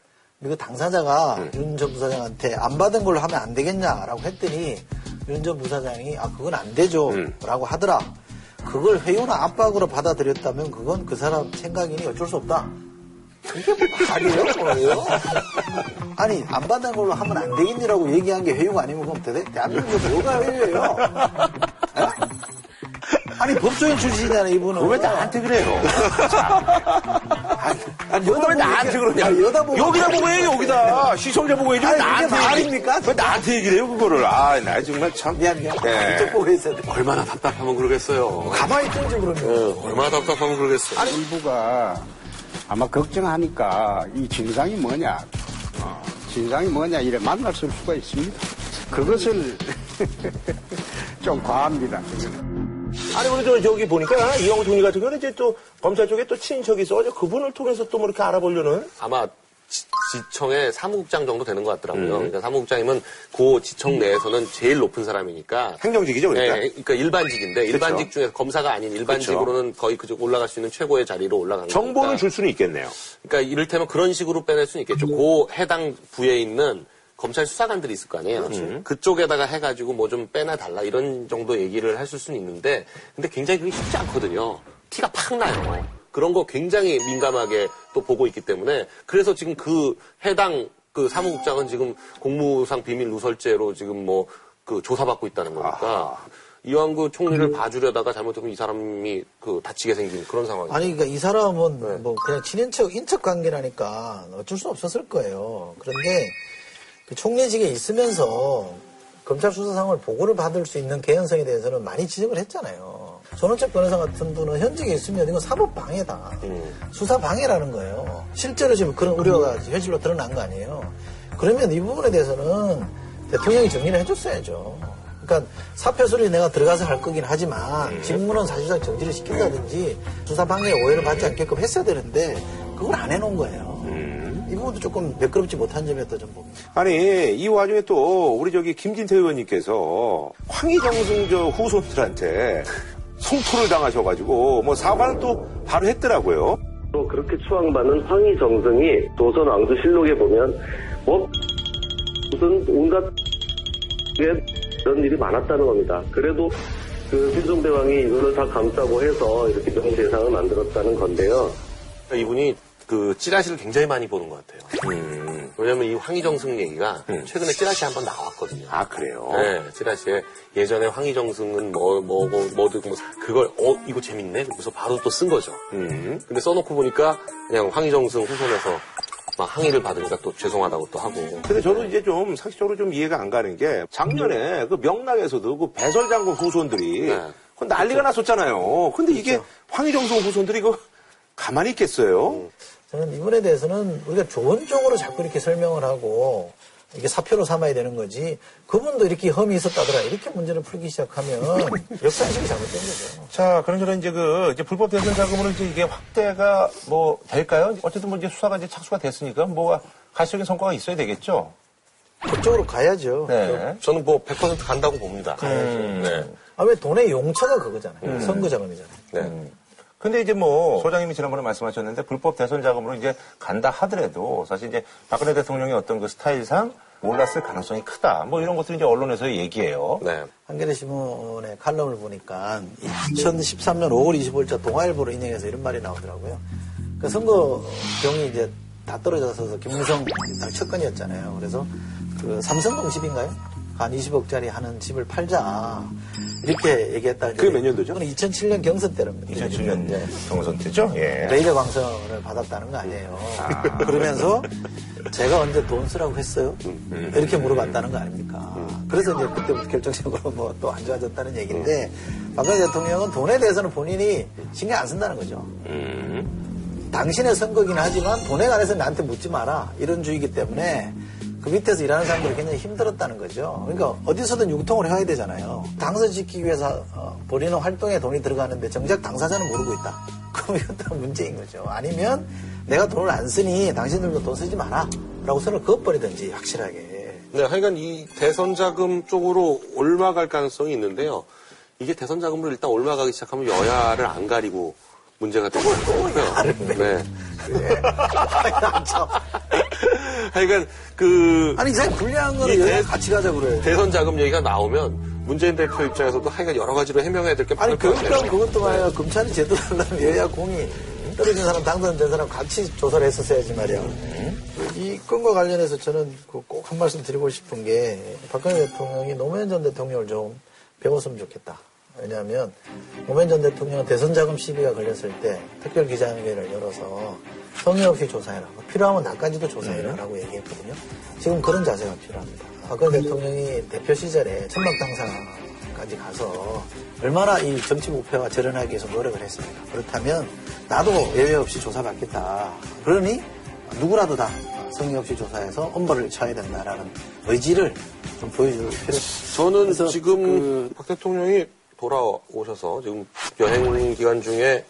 그 0.40 0.56
당사자가 0.56 1.48
윤전 1.52 1.92
부사장한테 1.94 2.54
안 2.54 2.78
받은 2.78 3.02
걸로 3.02 3.18
하면 3.18 3.40
안 3.40 3.54
되겠냐라고 3.54 4.20
했더니 4.20 4.80
윤 5.28 5.42
전 5.42 5.56
부사장이 5.58 6.16
아 6.18 6.30
그건 6.36 6.54
안 6.54 6.74
되죠라고 6.74 7.64
하더라. 7.66 8.00
그걸 8.64 8.98
회유나 9.00 9.34
압박으로 9.44 9.86
받아들였다면 9.86 10.70
그건 10.70 11.04
그 11.06 11.16
사람 11.16 11.50
생각이니 11.52 12.06
어쩔 12.06 12.26
수 12.26 12.36
없다. 12.36 12.68
이게 13.56 13.74
뭐 13.74 13.88
말이에요, 14.08 14.44
뭐예요? 14.56 15.04
아니 16.16 16.44
안 16.46 16.68
받은 16.68 16.92
걸로 16.92 17.12
하면 17.12 17.36
안 17.36 17.56
되겠니라고 17.56 18.12
얘기한 18.12 18.44
게 18.44 18.52
회유가 18.54 18.82
아니면 18.82 19.04
그럼 19.06 19.20
대, 19.22 19.42
대한민국에 19.44 20.08
뭐가 20.10 20.42
회유예요? 20.42 20.96
에? 23.32 23.36
아니 23.38 23.54
법조인 23.56 23.96
출신이잖아요 23.98 24.54
이분은. 24.54 24.86
왜 24.88 24.98
나한테 24.98 25.40
그래요? 25.40 25.80
아니, 28.10 28.28
왜 28.28 28.54
나한테 28.54 28.98
그러냐? 28.98 29.26
야, 29.26 29.40
여다 29.42 29.62
보고. 29.64 29.78
여기다 29.78 30.08
보고 30.08 30.28
해, 30.28 30.44
여기다. 30.44 31.16
시청자 31.16 31.56
보고 31.56 31.74
해야지. 31.74 31.86
왜 31.86 31.92
아니, 31.92 31.96
이게 31.96 32.04
나한테 32.04 32.36
얘기- 32.36 32.46
말입니까? 32.46 33.00
왜 33.06 33.14
나한테 33.14 33.54
얘기를 33.56 33.76
해요, 33.78 33.88
그거를. 33.88 34.24
아, 34.26 34.60
나 34.60 34.82
정말 34.82 35.12
참. 35.14 35.38
미안, 35.38 35.58
미안. 35.58 35.74
예. 35.86 36.14
이쪽 36.16 36.32
보고 36.32 36.50
있어야 36.50 36.76
돼. 36.76 36.82
얼마나 36.90 37.24
답답하면 37.24 37.74
그러겠어요. 37.76 38.50
가만히 38.50 38.86
있든지 38.88 39.16
그러면. 39.16 39.34
네, 39.34 39.82
얼마나 39.82 40.10
답답하면 40.10 40.56
그러겠어요. 40.58 41.08
일부가 41.16 41.96
아마 42.68 42.86
걱정하니까 42.86 44.04
이 44.14 44.28
진상이 44.28 44.74
뭐냐, 44.76 45.18
어, 45.80 46.02
진상이 46.32 46.68
뭐냐 46.68 47.00
이래 47.00 47.18
만날 47.18 47.54
수가 47.54 47.94
있습니다. 47.94 48.32
그것을 48.90 49.56
좀 51.22 51.42
과합니다. 51.42 52.00
아니, 53.16 53.28
우리 53.28 53.44
저, 53.44 53.60
저기 53.60 53.86
보니까 53.86 54.36
이영호 54.36 54.64
총리 54.64 54.82
같은 54.82 55.00
경우는 55.00 55.18
이제 55.18 55.32
또 55.34 55.56
검찰 55.80 56.06
쪽에 56.08 56.26
또 56.26 56.36
친인척이 56.36 56.82
있어가지고 56.82 57.14
그분을 57.14 57.52
통해서 57.52 57.88
또 57.88 57.98
뭐 57.98 58.08
이렇게 58.08 58.22
알아보려는. 58.22 58.84
아마 58.98 59.26
지, 59.68 59.84
지청의 60.12 60.72
사무국장 60.72 61.24
정도 61.24 61.44
되는 61.44 61.62
것 61.64 61.70
같더라고요. 61.80 62.08
그러니까 62.16 62.40
사무국장이면 62.40 63.02
그 63.34 63.60
지청 63.62 63.98
내에서는 63.98 64.46
제일 64.52 64.78
높은 64.78 65.04
사람이니까. 65.04 65.76
행정직이죠, 65.84 66.28
그러니까. 66.30 66.54
네, 66.56 66.68
그러니까 66.68 66.94
일반직인데 66.94 67.66
일반직 67.66 68.10
중에서 68.10 68.32
검사가 68.32 68.72
아닌 68.72 68.92
일반직으로는 68.92 69.74
거의 69.76 69.96
그쪽 69.96 70.20
올라갈 70.22 70.48
수 70.48 70.58
있는 70.60 70.70
최고의 70.70 71.06
자리로 71.06 71.38
올라간 71.38 71.68
거니까. 71.68 71.72
정보는 71.80 72.16
줄 72.18 72.30
수는 72.30 72.50
있겠네요. 72.50 72.90
그러니까 73.26 73.50
이를테면 73.50 73.86
그런 73.86 74.12
식으로 74.12 74.44
빼낼 74.44 74.66
수는 74.66 74.82
있겠죠. 74.82 75.06
그 75.06 75.46
해당 75.54 75.96
부에 76.10 76.38
있는 76.38 76.84
검찰 77.22 77.46
수사관들이 77.46 77.92
있을 77.94 78.08
거 78.08 78.18
아니에요. 78.18 78.82
그쪽에다가 78.84 79.44
해가지고 79.44 79.92
뭐 79.92 80.08
좀 80.12 80.28
빼놔 80.30 80.56
달라 80.56 80.82
이런 80.82 81.28
정도 81.28 81.56
얘기를 81.58 81.98
하실 81.98 82.18
수는 82.18 82.38
있는데 82.40 82.84
근데 83.14 83.28
굉장히 83.28 83.60
그게 83.60 83.70
쉽지 83.70 83.96
않거든요. 83.96 84.60
티가 84.90 85.10
팍 85.12 85.38
나요. 85.38 85.86
그런 86.10 86.34
거 86.34 86.44
굉장히 86.44 86.98
민감하게 86.98 87.68
또 87.94 88.02
보고 88.02 88.26
있기 88.26 88.42
때문에 88.42 88.86
그래서 89.06 89.34
지금 89.34 89.54
그 89.54 89.96
해당 90.26 90.68
그 90.92 91.08
사무국장은 91.08 91.68
지금 91.68 91.94
공무상 92.20 92.82
비밀 92.82 93.08
누설죄로 93.08 93.72
지금 93.72 94.04
뭐 94.04 94.26
그 94.64 94.80
조사받고 94.82 95.26
있다는 95.26 95.54
거니까 95.54 96.24
이왕구 96.64 97.10
총리를 97.10 97.50
봐주려다가 97.52 98.12
잘못하면 98.12 98.50
이 98.50 98.56
사람이 98.56 99.24
그 99.40 99.60
다치게 99.62 99.94
생긴 99.94 100.24
그런 100.24 100.46
상황이죠. 100.46 100.72
아니, 100.74 100.92
그러니까 100.92 101.04
이 101.06 101.18
사람은 101.18 101.80
네. 101.80 101.96
뭐 101.96 102.14
그냥 102.14 102.40
친인척, 102.44 102.94
인척 102.94 103.22
관계라니까 103.22 104.28
어쩔 104.34 104.56
수 104.56 104.68
없었을 104.68 105.08
거예요. 105.08 105.74
그런데 105.80 106.28
그 106.28 106.32
총리직에 107.14 107.66
있으면서 107.68 108.70
검찰 109.24 109.52
수사 109.52 109.72
상황을 109.72 109.98
보고를 109.98 110.34
받을 110.34 110.66
수 110.66 110.78
있는 110.78 111.00
개연성에 111.00 111.44
대해서는 111.44 111.84
많이 111.84 112.06
지적을 112.06 112.38
했잖아요. 112.38 113.20
손원책 113.36 113.72
변호사 113.72 113.96
같은 113.96 114.34
분은 114.34 114.58
현직에 114.58 114.94
있으면 114.94 115.28
이건 115.28 115.40
사법 115.40 115.74
방해다. 115.74 116.38
수사 116.90 117.16
방해라는 117.18 117.70
거예요. 117.70 118.24
실제로 118.34 118.74
지금 118.74 118.94
그런 118.94 119.14
우려가 119.14 119.56
현실로 119.58 119.98
드러난 119.98 120.34
거 120.34 120.40
아니에요. 120.40 120.82
그러면 121.38 121.70
이 121.72 121.80
부분에 121.80 122.10
대해서는 122.10 122.84
대통령이 123.30 123.70
정리를 123.70 123.98
해줬어야죠. 124.00 124.78
그러니까 125.24 125.50
사표 125.76 126.06
수리 126.06 126.28
내가 126.28 126.50
들어가서 126.50 126.84
할 126.84 127.00
거긴 127.00 127.24
하지만 127.24 128.02
직무는 128.02 128.44
사실상 128.46 128.80
정지를 128.80 129.12
시킨다든지 129.12 129.96
수사 130.24 130.44
방해 130.44 130.72
오해를 130.72 131.04
받지 131.04 131.24
않게끔 131.26 131.58
했어야 131.58 131.84
되는데 131.84 132.36
그걸 132.76 132.96
안 132.96 133.10
해놓은 133.10 133.36
거예요. 133.36 133.82
이 134.52 134.54
부분도 134.54 134.78
조금 134.78 135.14
매끄럽지 135.18 135.56
못한 135.56 135.86
점이었다 135.86 136.18
좀 136.18 136.28
봅니다. 136.34 136.60
아니, 136.74 137.34
이 137.34 137.48
와중에 137.48 137.80
또 137.82 138.36
우리 138.38 138.52
저기 138.52 138.74
김진태 138.74 139.16
의원님께서 139.16 140.30
황희정승 140.46 141.28
저 141.30 141.48
후손들한테 141.48 142.62
성토를 143.16 143.68
당하셔가지고 143.70 144.62
뭐 144.62 144.74
사과를 144.74 145.18
또 145.20 145.46
바로 145.64 145.88
했더라고요. 145.88 146.58
또 146.92 147.08
그렇게 147.08 147.38
추앙받는 147.48 148.02
황희정승이 148.02 149.16
조선왕조 149.16 149.74
실록에 149.80 150.14
보면 150.14 150.54
뭐 151.06 151.26
무슨 152.30 152.62
온갖 152.68 153.02
게 154.18 154.24
이런 154.82 154.98
일이 154.98 155.16
많았다는 155.16 155.64
겁니다. 155.64 156.02
그래도 156.10 156.50
그 157.10 157.30
세종대왕이 157.32 158.02
이거를 158.02 158.34
다 158.34 158.44
감싸고 158.44 159.02
해서 159.02 159.48
이렇게 159.48 159.70
명대상을 159.70 160.30
만들었다는 160.30 160.94
건데요. 160.96 161.50
이분이 162.14 162.54
그 162.92 163.14
찌라시를 163.16 163.56
굉장히 163.56 163.86
많이 163.86 164.06
보는 164.06 164.28
것 164.28 164.46
같아요. 164.46 164.60
왜냐면 165.56 165.86
이 165.86 165.94
황희정승 165.94 166.60
얘기가 166.60 167.02
최근에 167.24 167.50
찌라시 167.52 167.86
한번 167.86 168.04
나왔거든요. 168.04 168.66
아, 168.70 168.86
그래요? 168.86 169.30
네, 169.34 169.62
찌라시에 169.72 170.22
예전에 170.54 170.88
황희정승은 170.88 171.72
뭐, 171.72 172.02
뭐, 172.02 172.28
뭐, 172.28 172.46
뭐도 172.54 172.82
뭐, 172.84 172.94
그걸, 173.24 173.46
어, 173.46 173.82
이거 173.86 173.98
재밌네? 173.98 174.44
그래서 174.44 174.70
바로 174.70 175.00
또 175.00 175.08
쓴 175.08 175.30
거죠. 175.30 175.52
음. 175.72 176.20
근데 176.28 176.38
써놓고 176.38 176.74
보니까 176.74 177.18
그냥 177.48 177.70
황희정승 177.72 178.24
후손에서 178.24 178.78
막 179.38 179.56
항의를 179.56 179.82
받으니까 179.82 180.18
또 180.20 180.34
죄송하다고 180.36 180.88
또 180.90 180.98
하고. 180.98 181.14
근데 181.40 181.62
저도 181.62 181.84
이제 181.84 182.02
좀 182.02 182.36
상식적으로 182.36 182.76
좀 182.76 182.92
이해가 182.92 183.18
안 183.18 183.30
가는 183.30 183.56
게 183.56 183.86
작년에 183.90 184.66
그 184.66 184.74
명락에서도 184.74 185.56
그 185.56 185.72
배설 185.72 186.10
장군 186.10 186.34
후손들이 186.34 187.06
네. 187.06 187.30
그 187.58 187.64
난리가 187.64 188.02
났었잖아요. 188.02 188.92
근데 188.94 189.14
이게 189.14 189.40
황희정성 189.70 190.18
후손들이 190.18 190.58
이거 190.58 190.76
가만히 191.36 191.70
있겠어요? 191.70 192.50
저는 192.92 193.14
이분에 193.14 193.40
대해서는 193.40 194.02
우리가 194.06 194.28
좋은 194.28 194.66
쪽으로 194.66 194.96
자꾸 194.98 195.22
이렇게 195.22 195.40
설명을 195.40 195.82
하고 195.82 196.52
이게 196.94 197.08
사표로 197.08 197.46
삼아야 197.46 197.72
되는 197.72 197.96
거지 197.96 198.38
그분도 198.66 199.06
이렇게 199.06 199.30
혐의 199.30 199.56
있었다더라 199.56 200.02
이렇게 200.02 200.28
문제를 200.28 200.60
풀기 200.62 200.90
시작하면 200.90 201.40
역사인식이 202.04 202.46
잘못된 202.46 202.72
거죠. 202.72 203.28
자, 203.30 203.62
그런저런 203.64 203.98
이제 203.98 204.10
그 204.10 204.50
이제 204.52 204.62
불법 204.62 204.90
대선 204.90 205.14
자금으로 205.14 205.50
이제 205.50 205.64
이게 205.64 205.84
확대가 205.84 206.68
뭐 206.86 207.18
될까요? 207.28 207.74
어쨌든 207.80 208.10
뭐 208.10 208.18
이제 208.18 208.28
수사가 208.28 208.58
이제 208.58 208.68
착수가 208.68 208.98
됐으니까 208.98 209.46
뭐가 209.46 209.80
가시적인 210.12 210.44
성과가 210.44 210.74
있어야 210.74 210.94
되겠죠. 210.94 211.50
그쪽으로 212.20 212.66
가야죠. 212.66 213.24
네. 213.26 213.74
저는 213.80 214.04
뭐 214.04 214.22
100% 214.22 214.58
간다고 214.62 214.98
봅니다. 214.98 215.34
네. 215.40 216.24
아, 216.56 216.64
왜 216.64 216.74
돈의 216.74 217.10
용처가 217.10 217.58
그거잖아요. 217.58 218.20
선거 218.20 218.50
자금이잖아요. 218.50 218.92
네. 219.12 219.50
근데 220.02 220.20
이제 220.20 220.32
뭐 220.32 220.82
소장님이 220.82 221.14
지난번에 221.14 221.42
말씀하셨는데 221.44 222.02
불법 222.02 222.36
대선 222.36 222.60
자금으로 222.60 222.94
이제 222.94 223.14
간다 223.38 223.70
하더라도 223.70 224.44
사실 224.48 224.68
이제 224.68 224.84
박근혜 225.08 225.32
대통령의 225.32 225.74
어떤 225.74 226.00
그 226.00 226.08
스타일상 226.08 226.74
올랐을 227.02 227.42
가능성이 227.42 227.84
크다. 227.84 228.24
뭐 228.28 228.40
이런 228.40 228.56
것들이 228.56 228.76
이제 228.76 228.84
언론에서 228.84 229.30
얘기해요. 229.30 230.00
네. 230.02 230.24
한겨레 230.46 230.74
신문의 230.74 231.56
칼럼을 231.58 231.96
보니까 231.96 232.62
2013년 233.14 233.90
5월 233.90 234.20
25일자 234.20 234.60
동아일보로 234.60 235.12
인용해서 235.12 235.46
이런 235.46 235.62
말이 235.62 235.80
나오더라고요. 235.80 236.36
그 237.00 237.08
선거 237.08 237.62
병이 238.02 238.26
이제 238.26 238.50
다 238.84 238.98
떨어져서 239.00 239.58
김무성 239.60 240.04
첫 240.52 240.68
건이었잖아요. 240.68 241.36
그래서 241.38 241.64
그 242.20 242.42
삼성동 242.42 242.90
집인가요? 242.90 243.32
한 243.82 243.92
20억짜리 243.92 244.48
하는 244.48 244.78
집을 244.80 245.04
팔자. 245.04 245.82
이렇게 246.44 246.94
얘기했다. 246.94 247.28
그게 247.34 247.50
몇 247.50 247.60
년도죠? 247.60 247.94
그건 247.94 248.08
2007년 248.08 248.62
경선 248.62 248.94
때랍니다. 248.94 249.32
2007년 249.32 249.86
네. 249.86 250.04
경선 250.28 250.58
때죠. 250.58 250.92
예. 250.96 251.26
레이저 251.30 251.54
광선을 251.54 252.22
받았다는 252.22 252.70
거 252.70 252.78
아니에요. 252.78 253.18
그러면서 253.78 254.42
제가 255.12 255.40
언제 255.40 255.64
돈 255.66 255.88
쓰라고 255.88 256.16
했어요? 256.16 256.56
이렇게 257.14 257.36
물어봤다는 257.36 257.92
거 257.92 257.98
아닙니까? 257.98 258.56
그래서 258.88 259.14
이제 259.14 259.24
그때부터 259.26 259.68
결정적으로 259.68 260.30
뭐 260.32 260.54
또 260.60 260.70
안 260.70 260.84
좋아졌다는 260.84 261.36
얘기인데 261.36 261.90
박근혜 262.36 262.58
대통령은 262.58 263.10
돈에 263.12 263.38
대해서는 263.38 263.70
본인이 263.70 264.26
신경 264.52 264.78
안 264.78 264.86
쓴다는 264.86 265.16
거죠. 265.16 265.44
당신의 266.90 267.34
선거긴 267.36 267.76
하지만 267.78 268.22
돈에 268.24 268.46
관해서 268.48 268.74
나한테 268.74 269.02
묻지 269.02 269.28
마라 269.28 269.72
이런 269.78 270.02
주의이기 270.02 270.32
때문에 270.32 270.92
그 271.42 271.48
밑에서 271.48 271.82
일하는 271.82 272.06
사람들이 272.06 272.36
굉장히 272.36 272.58
힘들었다는 272.58 273.18
거죠. 273.18 273.62
그러니까 273.66 273.98
어디서든 274.06 274.48
융통을 274.48 274.86
해야 274.86 275.04
되잖아요. 275.04 275.64
당선 275.78 276.10
지키기 276.12 276.44
위해서 276.44 276.84
어, 276.94 277.20
본인은 277.26 277.58
활동에 277.58 277.98
돈이 277.98 278.22
들어가는데 278.22 278.70
정작 278.70 279.02
당사자는 279.02 279.48
모르고 279.48 279.74
있다. 279.74 279.94
그럼 280.32 280.56
이것도 280.58 280.94
문제인 280.94 281.36
거죠. 281.36 281.64
아니면 281.66 282.26
내가 282.66 282.86
돈을 282.86 283.10
안 283.10 283.28
쓰니 283.28 283.74
당신들도 283.74 284.22
돈 284.22 284.36
쓰지 284.36 284.54
마라. 284.54 284.88
라고 285.26 285.40
선을 285.40 285.62
그어버리든지 285.62 286.30
확실하게. 286.30 287.20
네, 287.32 287.42
하여간 287.44 287.76
이 287.76 288.06
대선 288.18 288.54
자금 288.54 289.04
쪽으로 289.06 289.60
올라갈 289.74 290.28
가능성이 290.28 290.72
있는데요. 290.74 291.24
이게 291.78 291.94
대선 291.94 292.20
자금으로 292.20 292.50
일단 292.50 292.70
올라가기 292.70 293.12
시작하면 293.12 293.48
여야를 293.48 294.06
안 294.06 294.26
가리고 294.28 294.74
문제가 295.18 295.48
되고 295.48 295.70
있고요. 295.70 296.76
네. 296.76 297.04
참. 298.86 299.06
하여간 300.32 300.66
그 300.96 301.54
아니 301.58 301.70
이상 301.70 301.90
불리한 301.96 302.36
거는 302.38 302.56
대- 302.56 302.82
같이 302.82 303.10
가자 303.10 303.30
그래. 303.32 303.60
대선 303.62 303.90
자금 303.90 304.18
얘기가 304.18 304.40
나오면 304.40 305.24
문재인 305.26 305.54
대표 305.56 305.82
입장에서도 305.84 306.28
하여간 306.28 306.56
여러 306.56 306.72
가지로 306.74 307.02
해명해야 307.02 307.34
될게 307.34 307.54
아니 307.58 307.74
많을 307.74 307.78
것 307.78 307.88
그것도 307.94 308.10
같아요. 308.10 308.30
그것도 308.30 308.60
말이야 308.60 308.90
검찰이 308.92 309.32
제대로 309.32 309.56
하려면 309.56 310.02
여야 310.02 310.26
공이 310.26 310.68
떨어진 311.16 311.44
사람 311.44 311.62
당선된 311.62 312.10
사람 312.10 312.28
같이 312.28 312.74
조사를 312.76 313.06
했었어야지 313.06 313.52
말이야. 313.54 313.82
이 314.76 314.98
건과 315.06 315.34
관련해서 315.34 315.76
저는 315.76 316.14
꼭 316.26 316.62
한 316.64 316.78
말씀 316.78 317.02
드리고 317.02 317.28
싶은 317.28 317.64
게 317.64 318.16
박근혜 318.30 318.66
대통령이 318.66 319.14
노무현 319.14 319.48
전 319.48 319.62
대통령을 319.62 320.06
좀 320.06 320.40
배웠으면 320.80 321.18
좋겠다. 321.18 321.58
왜냐하면 322.00 322.50
노무현 323.06 323.28
전 323.28 323.42
대통령은 323.42 323.84
대선 323.84 324.14
자금 324.14 324.38
시비가 324.38 324.72
걸렸을 324.72 325.12
때 325.20 325.38
특별 325.62 325.86
기자회견을 325.86 326.50
열어서 326.52 327.18
성의 327.62 327.84
없이 327.86 328.08
조사해라. 328.08 328.46
필요하면 328.72 329.02
나까지도 329.02 329.48
조사해라라고 329.48 330.20
얘기했거든요. 330.20 330.74
지금 331.20 331.40
그런 331.40 331.64
자세가 331.64 331.94
필요합니다. 331.96 332.44
박근혜 332.68 333.00
대통령이 333.00 333.68
대표 333.68 333.94
시절에 333.94 334.48
천막 334.48 334.72
당사까지 334.78 335.96
가서 335.96 336.64
얼마나 337.02 337.38
이 337.38 337.60
정치 337.62 337.90
목표와 337.90 338.28
절연하기 338.28 338.70
위해서 338.70 338.86
노력을 338.88 339.20
했습니까? 339.20 339.62
그렇다면 339.72 340.28
나도 340.68 340.92
예외 341.16 341.34
없이 341.34 341.60
조사받겠다. 341.60 342.52
그러니 342.84 343.22
누구라도 343.78 344.16
다 344.16 344.28
성의 344.76 344.96
없이 344.96 345.14
조사해서 345.14 345.70
엄벌을 345.74 346.08
쳐야 346.10 346.34
된다라는 346.34 346.90
의지를 347.26 347.74
좀 348.20 348.30
보여줄 348.30 348.70
필요. 348.70 348.98
저는 349.36 349.64
그래서 349.64 349.86
지금 349.88 350.70
박 350.74 350.86
대통령이 350.86 351.46
돌아오셔서 351.76 352.80
지금 352.82 353.06
여행 353.40 353.94
기간 353.94 354.22
중에 354.22 354.64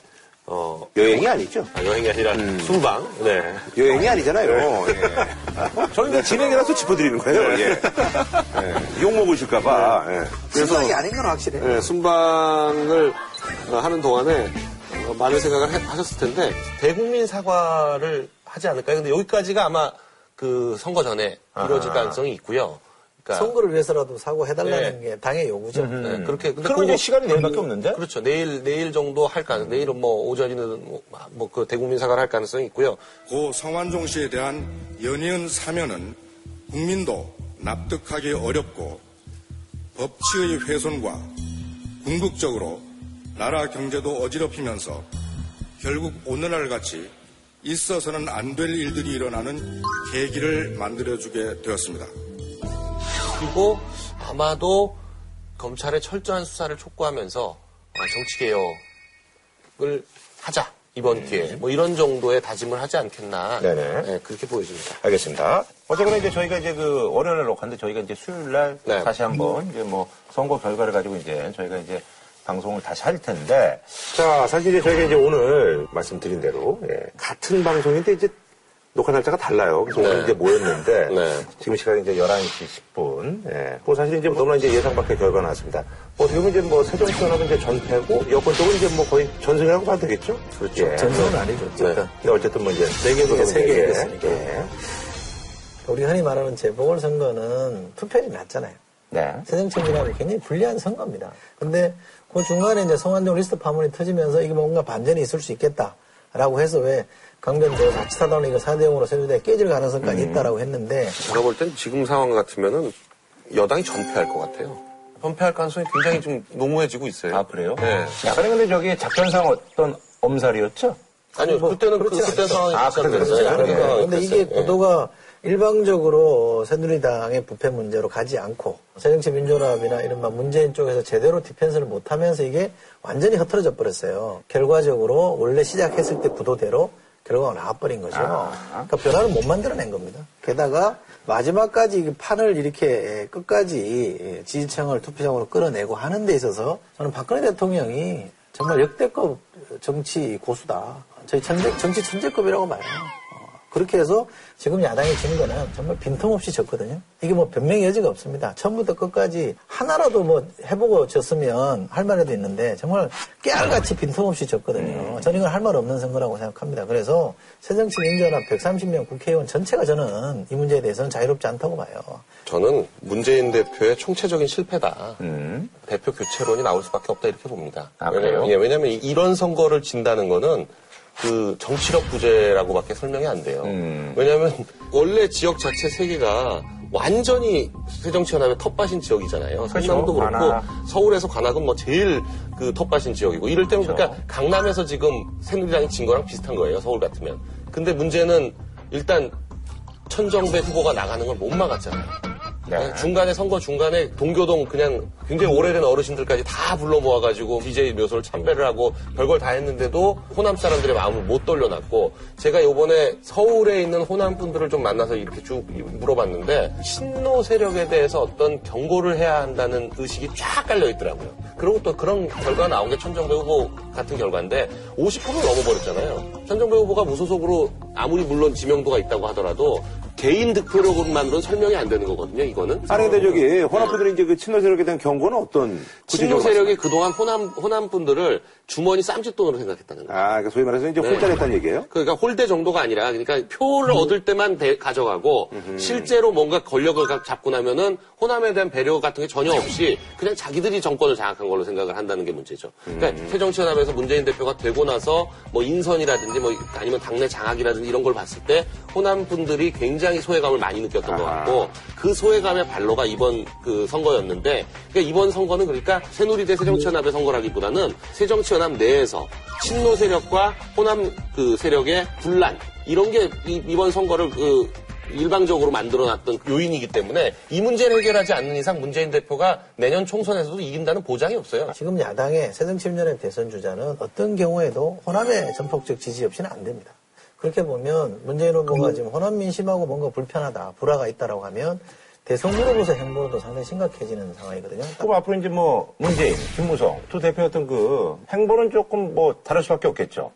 어, 0.46 0.88
여행이 0.96 1.26
아니죠. 1.26 1.64
아, 1.72 1.85
여행이 1.85 2.11
아니라 2.11 2.35
순방. 2.64 3.09
네. 3.20 3.55
여행이 3.78 4.09
아니잖아요. 4.09 4.85
예. 4.88 4.94
저는 5.94 6.11
그냥 6.11 6.22
진행이라서 6.24 6.74
짚어드리는 6.74 7.18
거예요. 7.18 7.42
예. 7.61 7.70
예. 7.70 9.02
욕 9.02 9.12
먹으실까봐. 9.14 10.05
예. 10.09 10.24
그래서 10.52 10.74
생각이 10.74 10.92
아닌 10.94 11.12
건 11.12 11.26
확실해. 11.26 11.61
네, 11.61 11.81
순방을 11.81 13.14
어, 13.70 13.76
하는 13.78 14.00
동안에 14.00 14.50
어, 15.09 15.14
많은 15.14 15.38
생각을 15.40 15.72
해- 15.72 15.85
하셨을 15.85 16.18
텐데 16.18 16.52
대국민 16.81 17.26
사과를 17.26 18.28
하지 18.44 18.68
않을까요? 18.68 18.96
근데 18.96 19.11
여기까지가 19.11 19.64
아마 19.66 19.92
그 20.35 20.76
선거 20.78 21.05
전에 21.05 21.38
이루어질 21.64 21.92
가능성이 21.92 22.33
있고요. 22.35 22.81
그러니까 23.22 23.44
선거를 23.44 23.72
위해서라도 23.72 24.18
사고 24.18 24.46
해달라는 24.46 25.00
네. 25.00 25.11
게 25.11 25.16
당의 25.16 25.48
요구죠. 25.48 25.87
네, 25.87 26.24
그렇게 26.24 26.52
근데 26.52 26.62
그러면 26.62 26.85
이제 26.87 26.96
시간이 26.96 27.26
내일밖에 27.28 27.58
없는데? 27.58 27.92
그렇죠. 27.94 28.20
내일 28.20 28.62
내일 28.64 28.92
정도 28.92 29.26
할 29.26 29.44
가능. 29.44 29.68
내일은 29.68 30.00
뭐 30.00 30.28
오전이든 30.28 31.00
뭐그 31.32 31.66
대국민 31.68 31.98
사과를 31.98 32.20
할 32.20 32.28
가능성이 32.28 32.66
있고요. 32.66 32.96
고 33.28 33.52
성완종 33.52 34.06
씨에 34.06 34.28
대한 34.28 34.68
연이은 35.02 35.48
사면은 35.48 36.14
국민도 36.70 37.32
납득하기 37.58 38.32
어렵고 38.32 39.00
법치의 39.96 40.68
훼손과 40.68 41.20
궁극적으로 42.04 42.80
나라 43.37 43.68
경제도 43.70 44.16
어지럽히면서 44.16 45.04
결국 45.80 46.12
오늘날 46.24 46.68
같이 46.68 47.08
있어서는 47.62 48.28
안 48.28 48.56
될 48.56 48.68
일들이 48.70 49.11
일어나는 49.12 49.82
계기를 50.12 50.74
만들어주게 50.76 51.62
되었습니다. 51.62 52.06
그리고 53.42 53.76
아마도 54.20 54.96
검찰의 55.59 56.00
철저한 56.00 56.44
수사를 56.44 56.76
촉구하면서 56.76 57.44
어, 57.44 57.59
정치 58.14 58.38
개혁을 58.38 60.05
하자 60.40 60.70
이번 60.94 61.24
기회에 61.24 61.57
뭐 61.57 61.68
이런 61.68 61.96
정도의 61.96 62.40
다짐을 62.40 62.81
하지 62.81 62.98
않겠나 62.98 63.59
네네. 63.61 64.02
네, 64.02 64.20
그렇게 64.22 64.46
보여집니다. 64.46 64.96
알겠습니다. 65.02 65.64
어쨌거나 65.88 66.18
이제 66.18 66.31
저희가 66.31 66.59
이제 66.59 66.72
그 66.72 67.11
월요일에 67.11 67.42
녹화인데 67.42 67.78
저희가 67.78 68.00
이제 68.00 68.14
수요일 68.14 68.52
날 68.52 68.78
네. 68.85 69.02
다시 69.02 69.22
한번 69.22 69.68
이제 69.70 69.83
뭐 69.83 70.09
선거 70.31 70.61
결과를 70.61 70.92
가지고 70.92 71.16
이제 71.16 71.52
저희가 71.57 71.78
이제 71.78 72.00
방송을 72.44 72.81
다시 72.81 73.02
할 73.02 73.18
텐데 73.18 73.83
자 74.16 74.46
사실 74.46 74.72
이제 74.72 74.83
저희가 74.83 75.02
이제 75.02 75.14
오늘 75.14 75.88
말씀드린 75.90 76.40
대로 76.40 76.78
예, 76.88 77.07
같은 77.16 77.64
방송인데 77.64 78.12
이제 78.12 78.28
녹화 78.94 79.11
날짜가 79.11 79.38
달라요. 79.38 79.85
그래서 79.85 80.00
오늘 80.00 80.18
네. 80.18 80.22
이제 80.24 80.33
모였는데 80.35 81.09
네. 81.09 81.46
지금 81.59 81.76
시각이 81.76 82.02
이제 82.02 82.14
11시 82.16 82.66
10분. 82.94 83.50
예. 83.50 83.78
뭐 83.87 83.94
사실 83.94 84.18
이제 84.18 84.28
너무나 84.28 84.57
이제 84.57 84.72
예상 84.72 84.94
밖의 84.94 85.16
결과가 85.16 85.40
나왔습니다. 85.40 85.83
뭐 86.18 86.28
지금 86.28 86.48
이제 86.48 86.61
뭐 86.61 86.85
새정치연합은 86.85 87.46
이제 87.46 87.59
전패고 87.59 88.31
여권 88.31 88.55
쪽은 88.55 88.74
이제 88.76 88.88
뭐 88.94 89.07
거의 89.07 89.31
전승이라고 89.40 89.85
봐도 89.87 90.00
되겠죠? 90.00 90.38
그렇죠. 90.59 90.85
예. 90.85 90.96
전선은 90.96 91.38
아니죠. 91.38 91.64
네. 91.64 91.70
어쨌든. 91.72 92.09
근데 92.20 92.28
어쨌든 92.28 92.62
뭐 92.62 92.72
이제 92.72 92.85
개 92.85 93.44
세개 93.46 93.72
예. 93.72 93.85
이겼으니까. 93.85 94.28
예. 94.28 94.64
우리 95.87 96.05
흔히 96.05 96.22
말하는 96.22 96.55
재보궐 96.55 97.00
선거는 97.00 97.92
투표율이 97.96 98.28
낮잖아요. 98.28 98.74
네. 99.09 99.35
새정치민주연합이 99.46 100.12
굉장히 100.18 100.38
불리한 100.40 100.78
선거입니다. 100.78 101.33
근데 101.59 101.94
그 102.33 102.42
중간에 102.42 102.83
이제 102.83 102.96
성완종 102.96 103.37
리스트 103.37 103.57
파문이 103.57 103.90
터지면서 103.92 104.42
이게 104.42 104.52
뭔가 104.52 104.83
반전이 104.83 105.20
있을 105.22 105.40
수 105.40 105.52
있겠다라고 105.52 106.61
해서 106.61 106.78
왜 106.78 107.07
강변도 107.46 107.90
자치사단을 107.90 108.48
이거 108.50 108.59
4대0으로 108.59 109.05
세주대 109.05 109.42
깨질 109.42 109.68
가능성까지 109.68 110.22
있다라고 110.22 110.61
했는데 110.61 111.09
제가 111.11 111.42
볼 111.42 111.57
땐 111.57 111.72
지금 111.76 112.07
상황 112.07 112.31
같으면은 112.31 112.92
여당이 113.55 113.83
전패할 113.83 114.28
것 114.28 114.38
같아요. 114.38 114.78
전패할 115.20 115.52
가능성이 115.52 115.85
굉장히 115.92 116.20
좀 116.20 116.46
농후해지고 116.52 117.09
있어요. 117.09 117.37
아, 117.37 117.42
그래요? 117.44 117.74
네. 117.81 118.07
약간의 118.24 118.50
근데 118.50 118.66
저기 118.68 118.96
작전상 118.96 119.46
어떤 119.48 119.96
엄살이었죠? 120.20 120.94
아니요, 121.37 121.59
뭐 121.59 121.70
그때는 121.70 121.98
그, 121.98 122.05
그렇지 122.11 122.31
그때 122.31 122.42
않죠. 122.42 122.55
상황이 122.55 122.74
아, 122.76 122.90
그렇지 122.90 123.16
않았어요. 123.16 123.48
않아요. 123.48 123.57
그러니까 123.66 123.96
근데 123.96 124.20
이게. 124.20 124.44
구도가 124.44 125.09
일방적으로 125.42 126.64
새누리당의 126.64 127.44
부패 127.46 127.70
문제로 127.70 128.09
가지 128.09 128.38
않고 128.38 128.78
새정치민주연합이나 128.98 130.02
이른바 130.02 130.28
문재인 130.31 130.72
쪽에서 130.74 131.02
제대로 131.02 131.42
디펜스를 131.42 131.87
못하면서 131.87 132.44
이게 132.44 132.70
완전히 133.02 133.35
흐트러져 133.35 133.74
버렸어요. 133.74 134.44
결과적으로 134.46 135.37
원래 135.40 135.64
시작했을 135.64 136.20
때 136.20 136.28
구도대로 136.28 136.90
결과가 137.24 137.54
나와버린 137.54 138.02
거죠. 138.02 138.18
그러니까 138.70 138.96
변화를 138.96 139.28
못 139.28 139.46
만들어낸 139.46 139.90
겁니다. 139.90 140.20
게다가 140.42 140.98
마지막까지 141.26 141.98
이 142.00 142.14
판을 142.14 142.56
이렇게 142.56 143.28
끝까지 143.30 144.42
지지층을 144.44 145.02
투표장으로 145.02 145.48
끌어내고 145.48 145.94
하는 145.94 146.26
데 146.26 146.35
있어서 146.35 146.78
저는 146.96 147.12
박근혜 147.12 147.42
대통령이 147.42 148.26
정말 148.52 148.80
역대급 148.80 149.38
정치 149.80 150.37
고수다. 150.38 150.96
저희 151.26 151.40
천재, 151.40 151.74
정치 151.78 152.02
천재급이라고 152.02 152.68
봐요. 152.68 152.80
어, 153.72 153.74
그렇게 153.74 153.98
해서 153.98 154.26
지금 154.58 154.82
야당이 154.82 155.16
진 155.16 155.37
거는 155.38 155.54
정말 155.74 155.96
빈틈없이 155.98 156.52
졌거든요. 156.52 157.00
이게 157.22 157.32
뭐 157.32 157.48
변명의 157.48 157.85
여지가 157.87 158.08
없습니다. 158.11 158.54
처음부터 158.54 158.94
끝까지 158.94 159.56
하나라도 159.66 160.22
뭐 160.22 160.46
해보고 160.66 161.06
졌으면 161.06 161.88
할 161.90 162.04
말에도 162.04 162.32
있는데 162.35 162.76
정말 162.76 163.08
깨알같이 163.42 163.96
빈틈없이 163.96 164.46
졌거든요. 164.46 165.20
저는 165.20 165.40
이건 165.40 165.50
할 165.50 165.62
말 165.62 165.76
없는 165.76 166.00
선거라고 166.00 166.37
생각합니다. 166.38 166.87
그래서 166.87 167.35
새정치민주연합 167.61 168.42
130명 168.50 169.08
국회의원 169.08 169.46
전체가 169.46 169.85
저는 169.85 170.46
이 170.50 170.54
문제에 170.56 170.80
대해서는 170.82 171.08
자유롭지 171.08 171.46
않다고 171.46 171.76
봐요. 171.76 171.94
저는 172.46 172.87
문재인 173.00 173.52
대표의 173.52 173.96
총체적인 173.96 174.46
실패다. 174.48 175.16
음. 175.20 175.70
대표 175.87 176.11
교체론이 176.12 176.62
나올 176.64 176.82
수밖에 176.82 177.06
없다 177.12 177.28
이렇게 177.28 177.48
봅니다. 177.48 177.90
아, 178.00 178.11
왜냐면? 178.11 178.48
예, 178.48 178.54
왜냐면 178.56 178.88
이- 178.90 178.94
이런 178.96 179.35
선거를 179.37 179.82
진다는 179.82 180.28
거는 180.28 180.66
그 181.20 181.57
정치력 181.59 182.09
부재라고밖에 182.11 182.94
설명이 182.94 183.27
안 183.27 183.42
돼요. 183.42 183.62
음. 183.64 184.12
왜냐하면 184.16 184.53
원래 184.90 185.29
지역 185.29 185.59
자체 185.59 185.88
세계가 185.88 186.62
완전히 186.90 187.70
새정치연합의 187.88 188.59
텃밭인 188.59 189.01
지역이잖아요. 189.01 189.68
성남도 189.68 190.12
그렇고 190.14 190.31
관악. 190.38 190.64
서울에서 190.88 191.29
관악은 191.29 191.64
뭐 191.64 191.75
제일 191.75 192.20
그 192.59 192.72
텃밭인 192.75 193.14
지역이고 193.14 193.48
이럴 193.48 193.66
때면 193.68 193.87
그렇죠. 193.87 193.96
그러니까 193.96 194.27
강남에서 194.27 194.85
지금 194.85 195.11
새누리당이 195.40 195.88
진 195.88 196.05
거랑 196.07 196.25
비슷한 196.27 196.55
거예요. 196.55 196.81
서울 196.81 197.01
같으면. 197.01 197.40
근데 197.70 197.92
문제는 197.94 198.55
일단 198.90 199.31
천정배 200.11 200.59
후보가 200.59 200.92
나가는 200.92 201.25
걸 201.27 201.35
못 201.37 201.55
막았잖아요. 201.55 202.05
네. 202.68 202.94
중간에 202.94 203.35
선거 203.35 203.59
중간에 203.59 204.11
동교동 204.12 204.66
그냥 204.66 205.11
굉장히 205.27 205.55
오래된 205.55 205.83
어르신들까지 205.83 206.44
다 206.44 206.77
불러 206.77 207.01
모아가지고 207.01 207.61
DJ 207.61 207.92
묘소를 207.94 208.22
참배를 208.22 208.64
하고 208.64 208.94
별걸 209.16 209.40
다 209.40 209.51
했는데도 209.51 210.18
호남 210.37 210.57
사람들의 210.57 210.94
마음을 210.94 211.22
못 211.22 211.44
돌려놨고 211.44 212.12
제가 212.37 212.62
요번에 212.62 213.16
서울에 213.22 213.83
있는 213.83 214.03
호남 214.03 214.38
분들을 214.38 214.70
좀 214.70 214.83
만나서 214.83 215.16
이렇게 215.16 215.42
쭉 215.42 215.64
물어봤는데 215.70 216.77
신노 216.85 217.42
세력에 217.42 217.88
대해서 217.88 218.20
어떤 218.20 218.62
경고를 218.62 219.16
해야 219.16 219.42
한다는 219.42 219.90
의식이 219.96 220.29
쫙 220.37 220.64
깔려 220.66 220.88
있더라고요. 220.90 221.31
그리고 221.57 221.83
또 221.83 221.96
그런 221.96 222.29
결과가 222.29 222.68
나온 222.68 222.88
게 222.88 222.96
천정배 222.96 223.35
후보 223.35 223.70
같은 223.94 224.16
결과인데 224.16 224.68
50%를 224.96 225.42
넘어버렸잖아요. 225.44 226.44
천정배 226.46 226.77
후보가 226.77 227.05
무소속으로 227.05 227.70
아무리 227.94 228.22
물론 228.22 228.55
지명도가 228.55 228.98
있다고 228.98 229.27
하더라도 229.29 229.83
개인 230.22 230.52
득표력만으로는 230.54 231.40
설명이 231.42 231.74
안 231.74 231.88
되는 231.88 232.06
거거든요, 232.06 232.44
이거는. 232.44 232.82
아니 232.88 233.11
근데 233.11 233.26
저기 233.26 233.58
호남분들이 233.62 234.12
이제 234.12 234.24
그 234.24 234.37
친노 234.37 234.61
세력에 234.61 234.85
대한 234.85 234.96
경고는 234.96 235.37
어떤 235.37 235.85
친노 236.06 236.38
세력이 236.38 236.76
그동안 236.76 237.11
호남, 237.11 237.48
호남 237.48 237.88
분들을 237.88 238.40
주머니 238.68 239.02
쌈짓돈으로 239.02 239.58
생각했다는 239.58 240.06
거예요. 240.06 240.16
아, 240.22 240.28
그러니까 240.28 240.50
소위 240.50 240.64
말해서 240.64 240.88
이제 240.88 241.00
네. 241.00 241.08
홀짜냈다는 241.08 241.56
얘기예요? 241.56 241.87
그러니까 241.90 242.14
홀대 242.14 242.46
정도가 242.46 242.80
아니라 242.82 243.11
그러니까 243.11 243.40
표를 243.52 243.94
얻을 243.94 244.24
때만 244.24 244.58
대- 244.58 244.78
가져가고 244.78 245.50
실제로 245.76 246.30
뭔가 246.30 246.62
권력을 246.62 247.04
가- 247.08 247.24
잡고 247.24 247.50
나면은 247.50 247.98
호남에 248.20 248.52
대한 248.54 248.70
배려 248.70 249.00
같은 249.00 249.24
게 249.24 249.26
전혀 249.26 249.52
없이 249.52 249.98
그냥 250.16 250.37
자기들이 250.37 250.80
정권을 250.80 251.16
장악한 251.16 251.48
걸로 251.48 251.64
생각을 251.64 251.96
한다는 251.96 252.24
게 252.24 252.30
문제죠. 252.30 252.70
그러니까 252.85 253.12
새정치연합에서 253.28 253.92
문재인 253.92 254.24
대표가 254.24 254.56
되고 254.56 254.85
나서 254.85 255.28
뭐 255.52 255.64
인선이라든지 255.64 256.38
뭐 256.38 256.52
아니면 256.76 257.00
당내 257.00 257.26
장악이라든지 257.26 257.88
이런 257.88 258.04
걸 258.04 258.14
봤을 258.14 258.40
때 258.46 258.64
호남 258.94 259.26
분들이 259.26 259.72
굉장히 259.72 260.12
소외감을 260.20 260.59
많이 260.59 260.81
느꼈던 260.83 261.16
것 261.16 261.25
같고 261.25 261.70
그 261.96 262.12
소외감의 262.14 262.68
발로가 262.68 263.05
이번 263.07 263.44
그 263.62 263.87
선거였는데 263.87 264.66
그러니까 264.90 265.01
이번 265.11 265.31
선거는 265.31 265.66
그러니까 265.66 266.01
새누리 266.11 266.44
대 266.46 266.57
새정치연합의 266.57 267.12
선거라기보다는 267.12 267.94
새정치연합 268.12 268.72
내에서 268.72 269.27
친노 269.64 269.96
세력과 269.96 270.55
호남 270.77 271.11
그 271.35 271.57
세력의 271.57 272.07
분란 272.20 272.59
이런 272.87 273.11
게 273.11 273.31
이- 273.46 273.62
이번 273.66 273.90
선거를 273.90 274.31
그 274.31 274.72
일방적으로 275.11 275.70
만들어놨던 275.70 276.38
요인이기 276.48 276.88
때문에 276.88 277.35
이 277.51 277.61
문제를 277.61 277.98
해결하지 277.98 278.33
않는 278.33 278.57
이상 278.57 278.81
문재인 278.81 279.11
대표가 279.11 279.61
내년 279.77 280.07
총선에서도 280.07 280.59
이긴다는 280.59 281.03
보장이 281.03 281.35
없어요. 281.37 281.70
지금 281.75 282.01
야당의 282.01 282.53
새정치민주연합 282.55 283.20
대선 283.20 283.51
주자는 283.51 283.96
어떤 283.98 284.37
경우에도 284.37 285.01
호남의 285.07 285.53
전폭적 285.57 286.01
지지 286.01 286.25
없이는 286.25 286.51
안 286.51 286.64
됩니다. 286.64 286.92
그렇게 287.42 287.64
보면 287.64 288.20
문재인 288.24 288.55
후보가 288.55 288.92
지금 288.92 289.11
호남 289.11 289.37
민 289.37 289.50
심하고 289.50 289.85
뭔가 289.85 290.09
불편하다, 290.11 290.74
불화가 290.78 291.09
있다라고 291.09 291.44
하면 291.46 291.81
대선 292.24 292.52
후보로서 292.55 292.92
행보도 292.92 293.40
상당히 293.40 293.66
심각해지는 293.66 294.33
상황이거든요. 294.35 294.85
그럼 294.96 295.14
앞으로 295.16 295.38
이제 295.40 295.48
뭐 295.48 295.92
문재인, 295.98 296.37
김무성 296.55 297.02
두 297.09 297.18
대표였던 297.18 297.66
그 297.66 298.16
행보는 298.33 298.70
조금 298.70 299.12
뭐 299.16 299.35
다를 299.42 299.64
수밖에 299.64 299.88
없겠죠. 299.88 300.31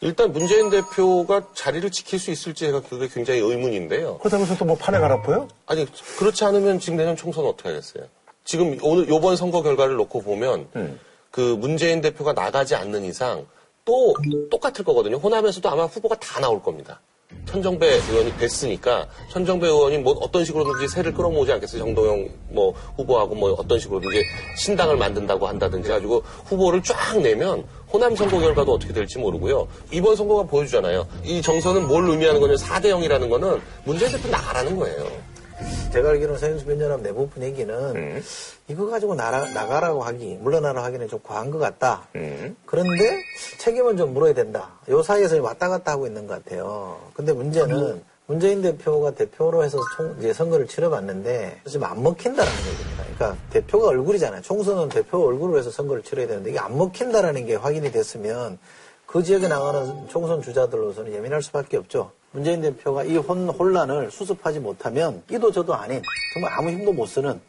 일단 0.00 0.32
문재인 0.32 0.70
대표가 0.70 1.46
자리를 1.54 1.88
지킬 1.92 2.18
수 2.18 2.32
있을지가 2.32 2.80
그게 2.82 3.06
굉장히 3.06 3.38
의문인데요. 3.38 4.18
그렇다면서 4.18 4.56
또 4.56 4.64
뭐 4.64 4.76
판에 4.76 4.98
갈아퍼요? 4.98 5.46
아니 5.66 5.86
그렇지 6.18 6.44
않으면 6.44 6.80
지금 6.80 6.96
내년 6.96 7.14
총선 7.14 7.44
어떻게 7.46 7.68
하겠어요? 7.68 8.06
지금 8.42 8.76
오늘 8.82 9.08
요번 9.08 9.36
선거 9.36 9.62
결과를 9.62 9.94
놓고 9.94 10.22
보면 10.22 10.66
그 11.30 11.40
문재인 11.40 12.00
대표가 12.00 12.32
나가지 12.32 12.74
않는 12.74 13.04
이상 13.04 13.46
또 13.90 14.14
똑같을 14.48 14.84
거거든요. 14.84 15.16
호남에서도 15.16 15.68
아마 15.68 15.86
후보가 15.86 16.16
다 16.20 16.40
나올 16.40 16.62
겁니다. 16.62 17.00
천정배 17.46 17.86
의원이 17.86 18.36
됐으니까 18.38 19.08
천정배 19.30 19.66
의원이 19.66 19.98
뭐 19.98 20.12
어떤 20.20 20.44
식으로든지 20.44 20.86
새를 20.88 21.12
끌어모으지 21.12 21.52
않겠어요. 21.52 21.82
정동영 21.82 22.28
뭐 22.50 22.72
후보하고 22.96 23.34
뭐 23.34 23.50
어떤 23.52 23.78
식으로든지 23.80 24.22
신당을 24.56 24.96
만든다고 24.96 25.46
한다든지 25.46 25.88
가지고 25.88 26.22
후보를 26.44 26.82
쫙 26.84 27.20
내면 27.20 27.64
호남 27.92 28.14
선거 28.14 28.38
결과도 28.38 28.74
어떻게 28.74 28.92
될지 28.92 29.18
모르고요. 29.18 29.66
이번 29.90 30.14
선거가 30.14 30.44
보여주잖아요. 30.44 31.06
이 31.24 31.42
정선은 31.42 31.88
뭘 31.88 32.08
의미하는 32.08 32.40
거냐면 32.40 32.58
4대 32.58 32.86
0이라는 32.86 33.28
거는 33.28 33.60
문재인 33.84 34.12
대표 34.12 34.28
나가라는 34.28 34.76
거예요. 34.76 35.08
제가 35.92 36.10
알기로는 36.10 36.64
변연합 36.64 37.00
내부 37.02 37.28
분위기는 37.28 38.22
이거 38.68 38.86
가지고 38.86 39.14
나라, 39.14 39.44
나가라고 39.52 40.02
하기, 40.04 40.38
물러나라고 40.40 40.84
하기는 40.86 41.08
좀 41.08 41.18
과한 41.22 41.50
것 41.50 41.58
같다. 41.58 42.06
그런데 42.66 43.22
책임은 43.58 43.96
좀 43.96 44.14
물어야 44.14 44.32
된다. 44.34 44.70
요 44.88 45.02
사이에서 45.02 45.40
왔다 45.42 45.68
갔다 45.68 45.92
하고 45.92 46.06
있는 46.06 46.26
것 46.26 46.42
같아요. 46.44 47.00
근데 47.14 47.32
문제는 47.32 48.02
문재인 48.26 48.62
대표가 48.62 49.10
대표로 49.10 49.64
해서 49.64 49.78
총, 49.96 50.14
이제 50.20 50.32
선거를 50.32 50.68
치러봤는데 50.68 51.62
지금 51.66 51.84
안 51.84 52.00
먹힌다라는 52.00 52.58
얘기입니다. 52.60 53.02
그러니까 53.16 53.36
대표가 53.50 53.88
얼굴이잖아요. 53.88 54.42
총선은 54.42 54.88
대표 54.90 55.26
얼굴로 55.26 55.58
해서 55.58 55.72
선거를 55.72 56.04
치러야 56.04 56.28
되는데 56.28 56.50
이게 56.50 56.58
안 56.60 56.78
먹힌다라는 56.78 57.46
게 57.46 57.56
확인이 57.56 57.90
됐으면 57.90 58.58
그 59.04 59.24
지역에 59.24 59.48
나가는 59.48 60.06
총선 60.06 60.40
주자들로서는 60.40 61.12
예민할 61.12 61.42
수밖에 61.42 61.76
없죠. 61.76 62.12
문재인 62.32 62.60
대표가 62.60 63.04
이 63.04 63.16
혼, 63.16 63.48
혼란을 63.48 64.10
수습하지 64.10 64.60
못하면 64.60 65.22
이도 65.30 65.50
저도 65.50 65.74
아닌 65.74 66.00
정말 66.32 66.52
아무 66.52 66.70
힘도 66.70 66.92
못 66.92 67.06
쓰는 67.06 67.40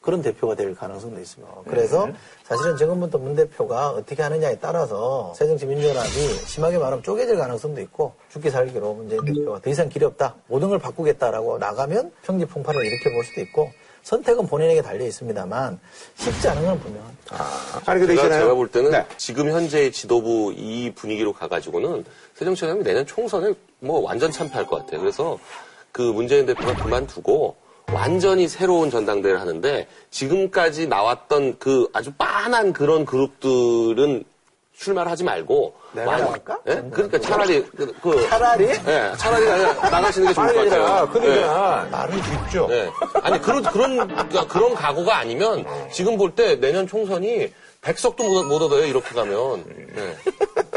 그런 0.00 0.20
대표가 0.20 0.54
될 0.54 0.74
가능성도 0.74 1.18
있습니다. 1.18 1.54
그래서 1.66 2.08
사실은 2.42 2.76
지금부터 2.76 3.16
문 3.16 3.34
대표가 3.34 3.90
어떻게 3.90 4.22
하느냐에 4.22 4.58
따라서 4.60 5.32
새정치민주연합이 5.34 6.10
심하게 6.46 6.76
말하면 6.76 7.02
쪼개질 7.02 7.36
가능성도 7.38 7.80
있고 7.82 8.14
죽기 8.30 8.50
살기로 8.50 8.92
문재인 8.94 9.24
대표가 9.24 9.60
더 9.60 9.70
이상 9.70 9.88
길이 9.88 10.04
없다. 10.04 10.34
모든 10.46 10.68
걸 10.68 10.78
바꾸겠다라고 10.78 11.56
나가면 11.56 12.12
평지 12.22 12.44
풍파를 12.44 12.84
일으켜 12.84 13.10
볼 13.14 13.24
수도 13.24 13.40
있고 13.40 13.70
선택은 14.04 14.46
본인에게 14.46 14.82
달려 14.82 15.04
있습니다만 15.06 15.80
쉽지 16.16 16.48
않은 16.48 16.64
건 16.64 16.78
분명합니다. 16.78 17.36
아니 17.86 18.00
근데 18.00 18.16
제가. 18.16 18.38
제가 18.38 18.54
볼 18.54 18.68
때는 18.68 18.90
네. 18.90 19.04
지금 19.16 19.50
현재의 19.50 19.90
지도부 19.92 20.52
이 20.56 20.92
분위기로 20.94 21.32
가가지고는 21.32 22.04
새정치연합이 22.34 22.84
내년 22.84 23.06
총선에 23.06 23.54
뭐 23.80 24.00
완전 24.00 24.30
참패할 24.30 24.66
것 24.66 24.76
같아요. 24.80 25.00
그래서 25.00 25.38
그 25.90 26.02
문재인 26.02 26.44
대표가 26.44 26.74
그만두고 26.74 27.56
완전히 27.92 28.46
새로운 28.46 28.90
전당대회를 28.90 29.40
하는데 29.40 29.86
지금까지 30.10 30.86
나왔던 30.86 31.58
그 31.58 31.88
아주 31.92 32.12
빤한 32.12 32.72
그런 32.74 33.04
그룹들은 33.06 34.24
출마를 34.76 35.10
하지 35.10 35.22
말고 35.24 35.74
내가 35.92 36.16
나갈까? 36.18 36.58
예? 36.68 36.82
그러니까 36.90 37.18
차라리 37.20 37.64
그, 37.76 37.92
그 38.02 38.26
차라리 38.28 38.64
예, 38.68 39.12
차라리 39.16 39.44
그냥 39.44 39.76
나가시는 39.90 40.28
게 40.28 40.34
좋을 40.34 40.46
것 40.48 40.54
같아요. 40.64 41.08
예. 41.24 41.34
있잖아 41.36 41.88
말을 41.90 42.14
깊죠. 42.20 42.66
네. 42.68 42.90
아니 43.22 43.40
그런 43.40 43.62
그런 43.62 43.96
그러니까 44.08 44.46
그런 44.48 44.74
각오가 44.74 45.16
아니면 45.18 45.64
지금 45.92 46.16
볼 46.18 46.34
때 46.34 46.56
내년 46.58 46.86
총선이 46.88 47.52
백석도 47.82 48.24
못, 48.24 48.42
못 48.44 48.62
얻어요 48.62 48.84
이렇게 48.86 49.14
가면. 49.14 49.64
네. 49.94 50.16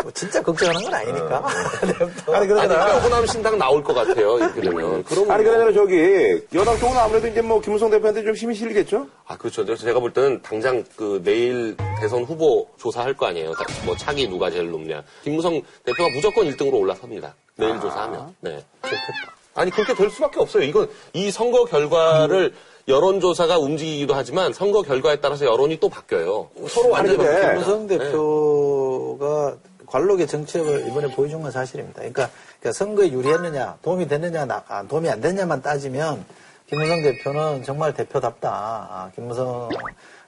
뭐 0.04 0.12
진짜 0.14 0.44
걱정하는 0.44 0.84
건 0.84 0.94
아니니까. 0.94 1.46
아니 1.82 1.94
아니 2.38 2.48
그러잖아. 2.48 2.68
그러니까 2.68 3.00
호남 3.00 3.26
신당 3.26 3.58
나올 3.58 3.84
것 3.84 3.94
같아요 3.96 4.38
이렇게 4.38 4.62
되면. 4.62 5.04
그러면 5.10 5.32
아니 5.32 5.44
뭐- 5.44 5.54
그러면 5.54 5.74
저기 5.74 6.46
여당 6.54 6.78
쪽은 6.78 6.96
아무래도 6.98 7.28
이제 7.28 7.42
뭐 7.42 7.60
김무성 7.62 7.90
대표한테 7.90 8.24
좀 8.24 8.36
힘이 8.36 8.54
실리겠죠? 8.54 9.08
아 9.26 9.38
그렇죠. 9.38 9.66
그래서 9.66 9.84
제가 9.86 10.00
볼 10.00 10.14
때는 10.14 10.42
당장 10.44 10.84
그 10.98 11.22
내일 11.24 11.76
대선 12.00 12.24
후보 12.24 12.68
조사할 12.78 13.14
거 13.16 13.26
아니에요. 13.28 13.54
다- 13.54 13.66
뭐 13.86 13.96
차기 13.96 14.28
누가 14.28 14.50
제일 14.50 14.70
높냐. 14.72 15.04
김무성 15.24 15.62
대표가 15.84 16.10
무조건 16.14 16.46
1등으로 16.46 16.74
올라섭니다. 16.80 17.34
내일 17.56 17.80
조사하면. 17.80 18.36
네. 18.42 18.64
아니 19.56 19.72
그렇게 19.72 19.96
될 19.96 20.10
수밖에 20.12 20.40
없어요. 20.40 20.64
이건 20.64 20.88
이 21.14 21.32
선거 21.32 21.66
결과를 21.66 22.54
여론조사가 22.88 23.58
움직이기도 23.58 24.14
하지만 24.14 24.54
선거 24.54 24.82
결과에 24.84 25.18
따라서 25.20 25.46
여론이 25.46 25.80
또 25.80 25.90
바뀌어요. 25.90 26.50
서로 26.70 26.90
완전히 26.90 27.18
바뀝니다. 27.18 27.50
김무성 27.54 27.88
네. 27.88 27.98
대표가 27.98 29.56
관록의 29.88 30.28
정책을 30.28 30.88
이번에 30.88 31.14
보여준 31.16 31.42
건 31.42 31.50
사실입니다. 31.52 32.00
그러니까, 32.00 32.30
그러니까 32.60 32.72
선거에 32.78 33.12
유리했느냐, 33.12 33.78
도움이 33.82 34.08
됐느냐, 34.08 34.46
나- 34.46 34.64
아, 34.68 34.84
도움이 34.84 35.10
안 35.10 35.20
됐냐만 35.22 35.62
따지면 35.62 36.24
김무성 36.70 37.02
대표는 37.02 37.64
정말 37.64 37.94
대표답다. 37.94 38.50
아, 38.52 39.12
김무성 39.16 39.70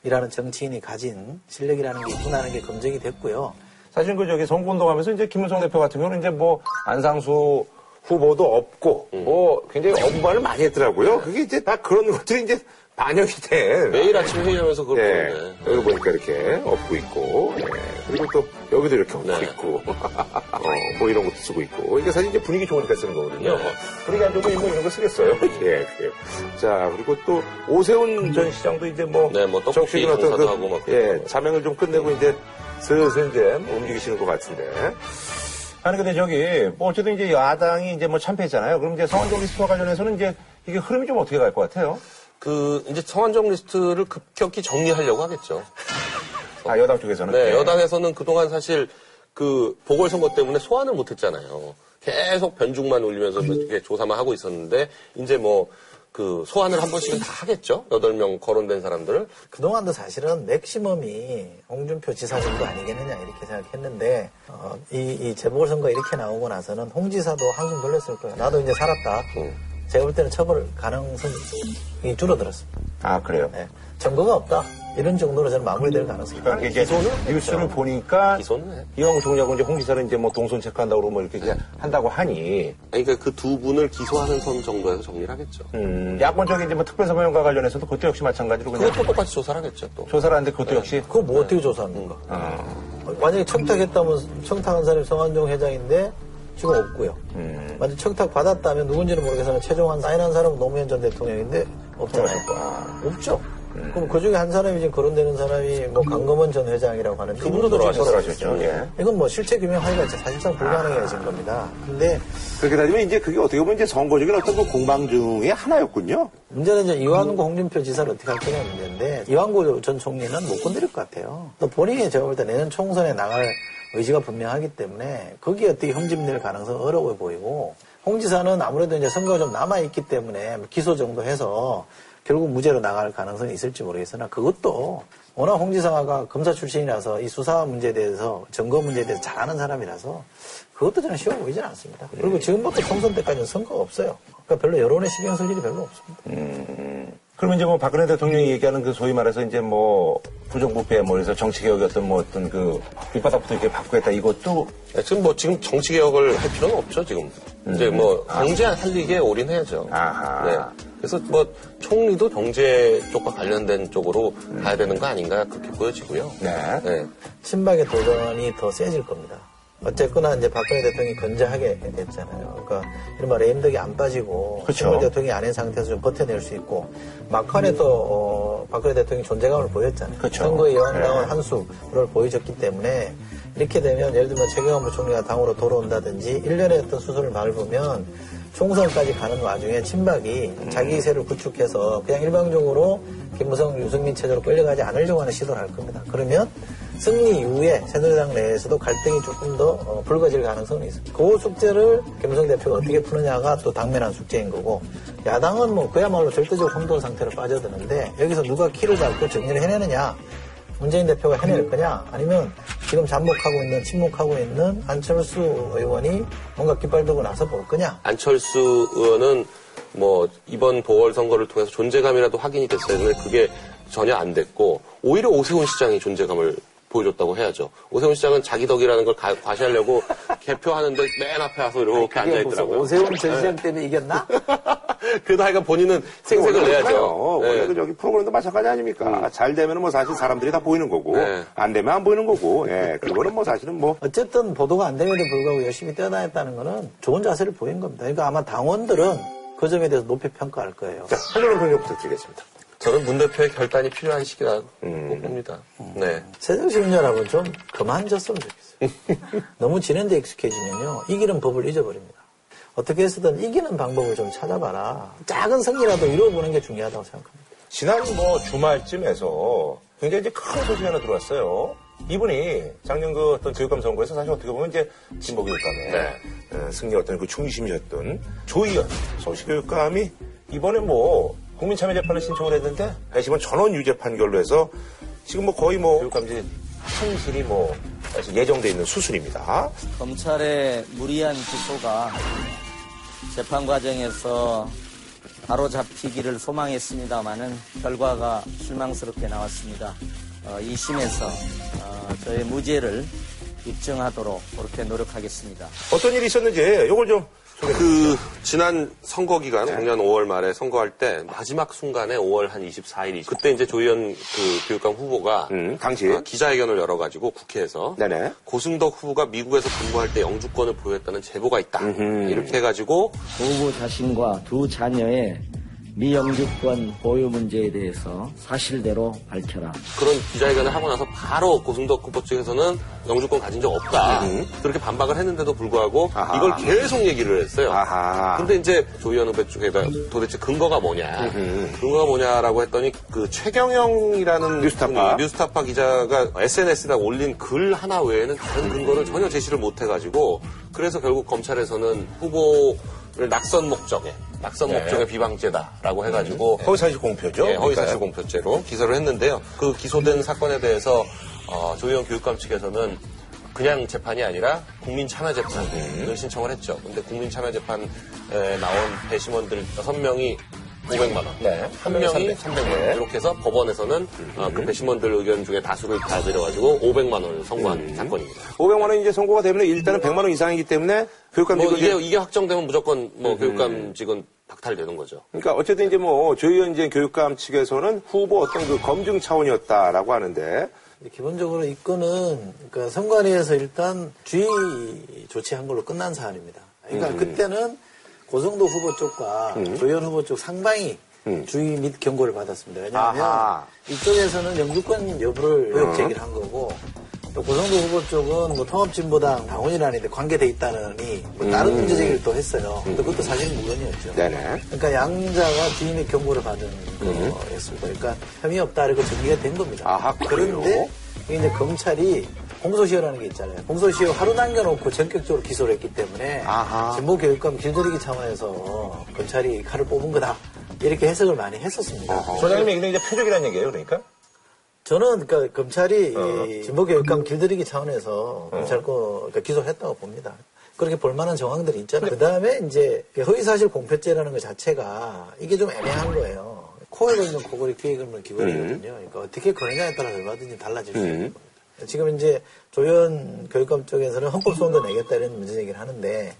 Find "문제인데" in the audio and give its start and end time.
118.63-119.25